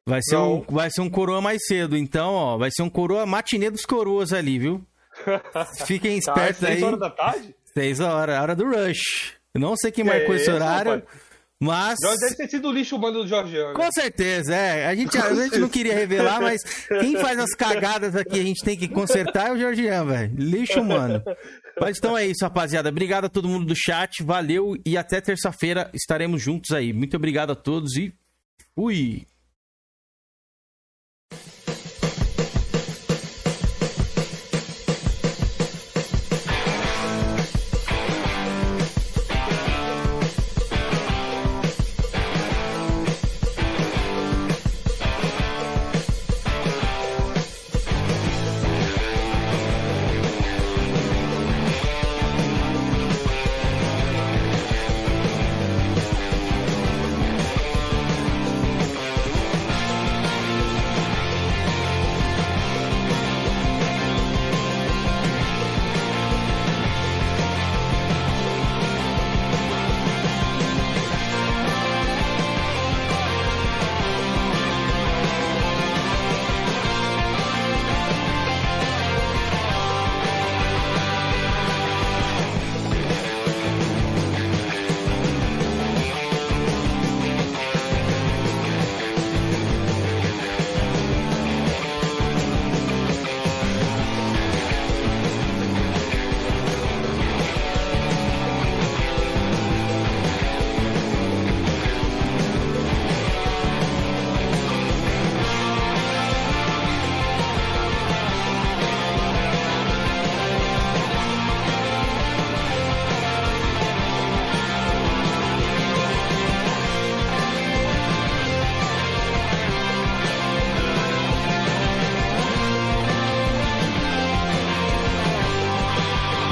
[0.06, 1.96] Vai ser, um, vai ser um coroa mais cedo.
[1.96, 4.86] Então, ó, vai ser um coroa matinê dos coroas ali, viu?
[5.88, 6.84] Fiquem Tá, espertos seis aí.
[6.84, 7.56] horas da tarde?
[7.74, 9.36] 6 horas, hora do rush.
[9.54, 11.33] Eu não sei quem Que marcou é esse horário, rapaz?
[11.64, 11.98] Mas.
[12.02, 13.74] Já deve ter sido o lixo humano do Jorgiano.
[13.74, 14.86] Com certeza, é.
[14.86, 18.64] A gente, a gente não queria revelar, mas quem faz as cagadas aqui a gente
[18.64, 20.34] tem que consertar é o Georgian, velho.
[20.38, 21.22] Lixo humano.
[21.80, 22.90] Mas então é isso, rapaziada.
[22.90, 26.94] Obrigado a todo mundo do chat, valeu e até terça-feira estaremos juntos aí.
[26.94, 28.14] Muito obrigado a todos e
[28.76, 29.26] fui!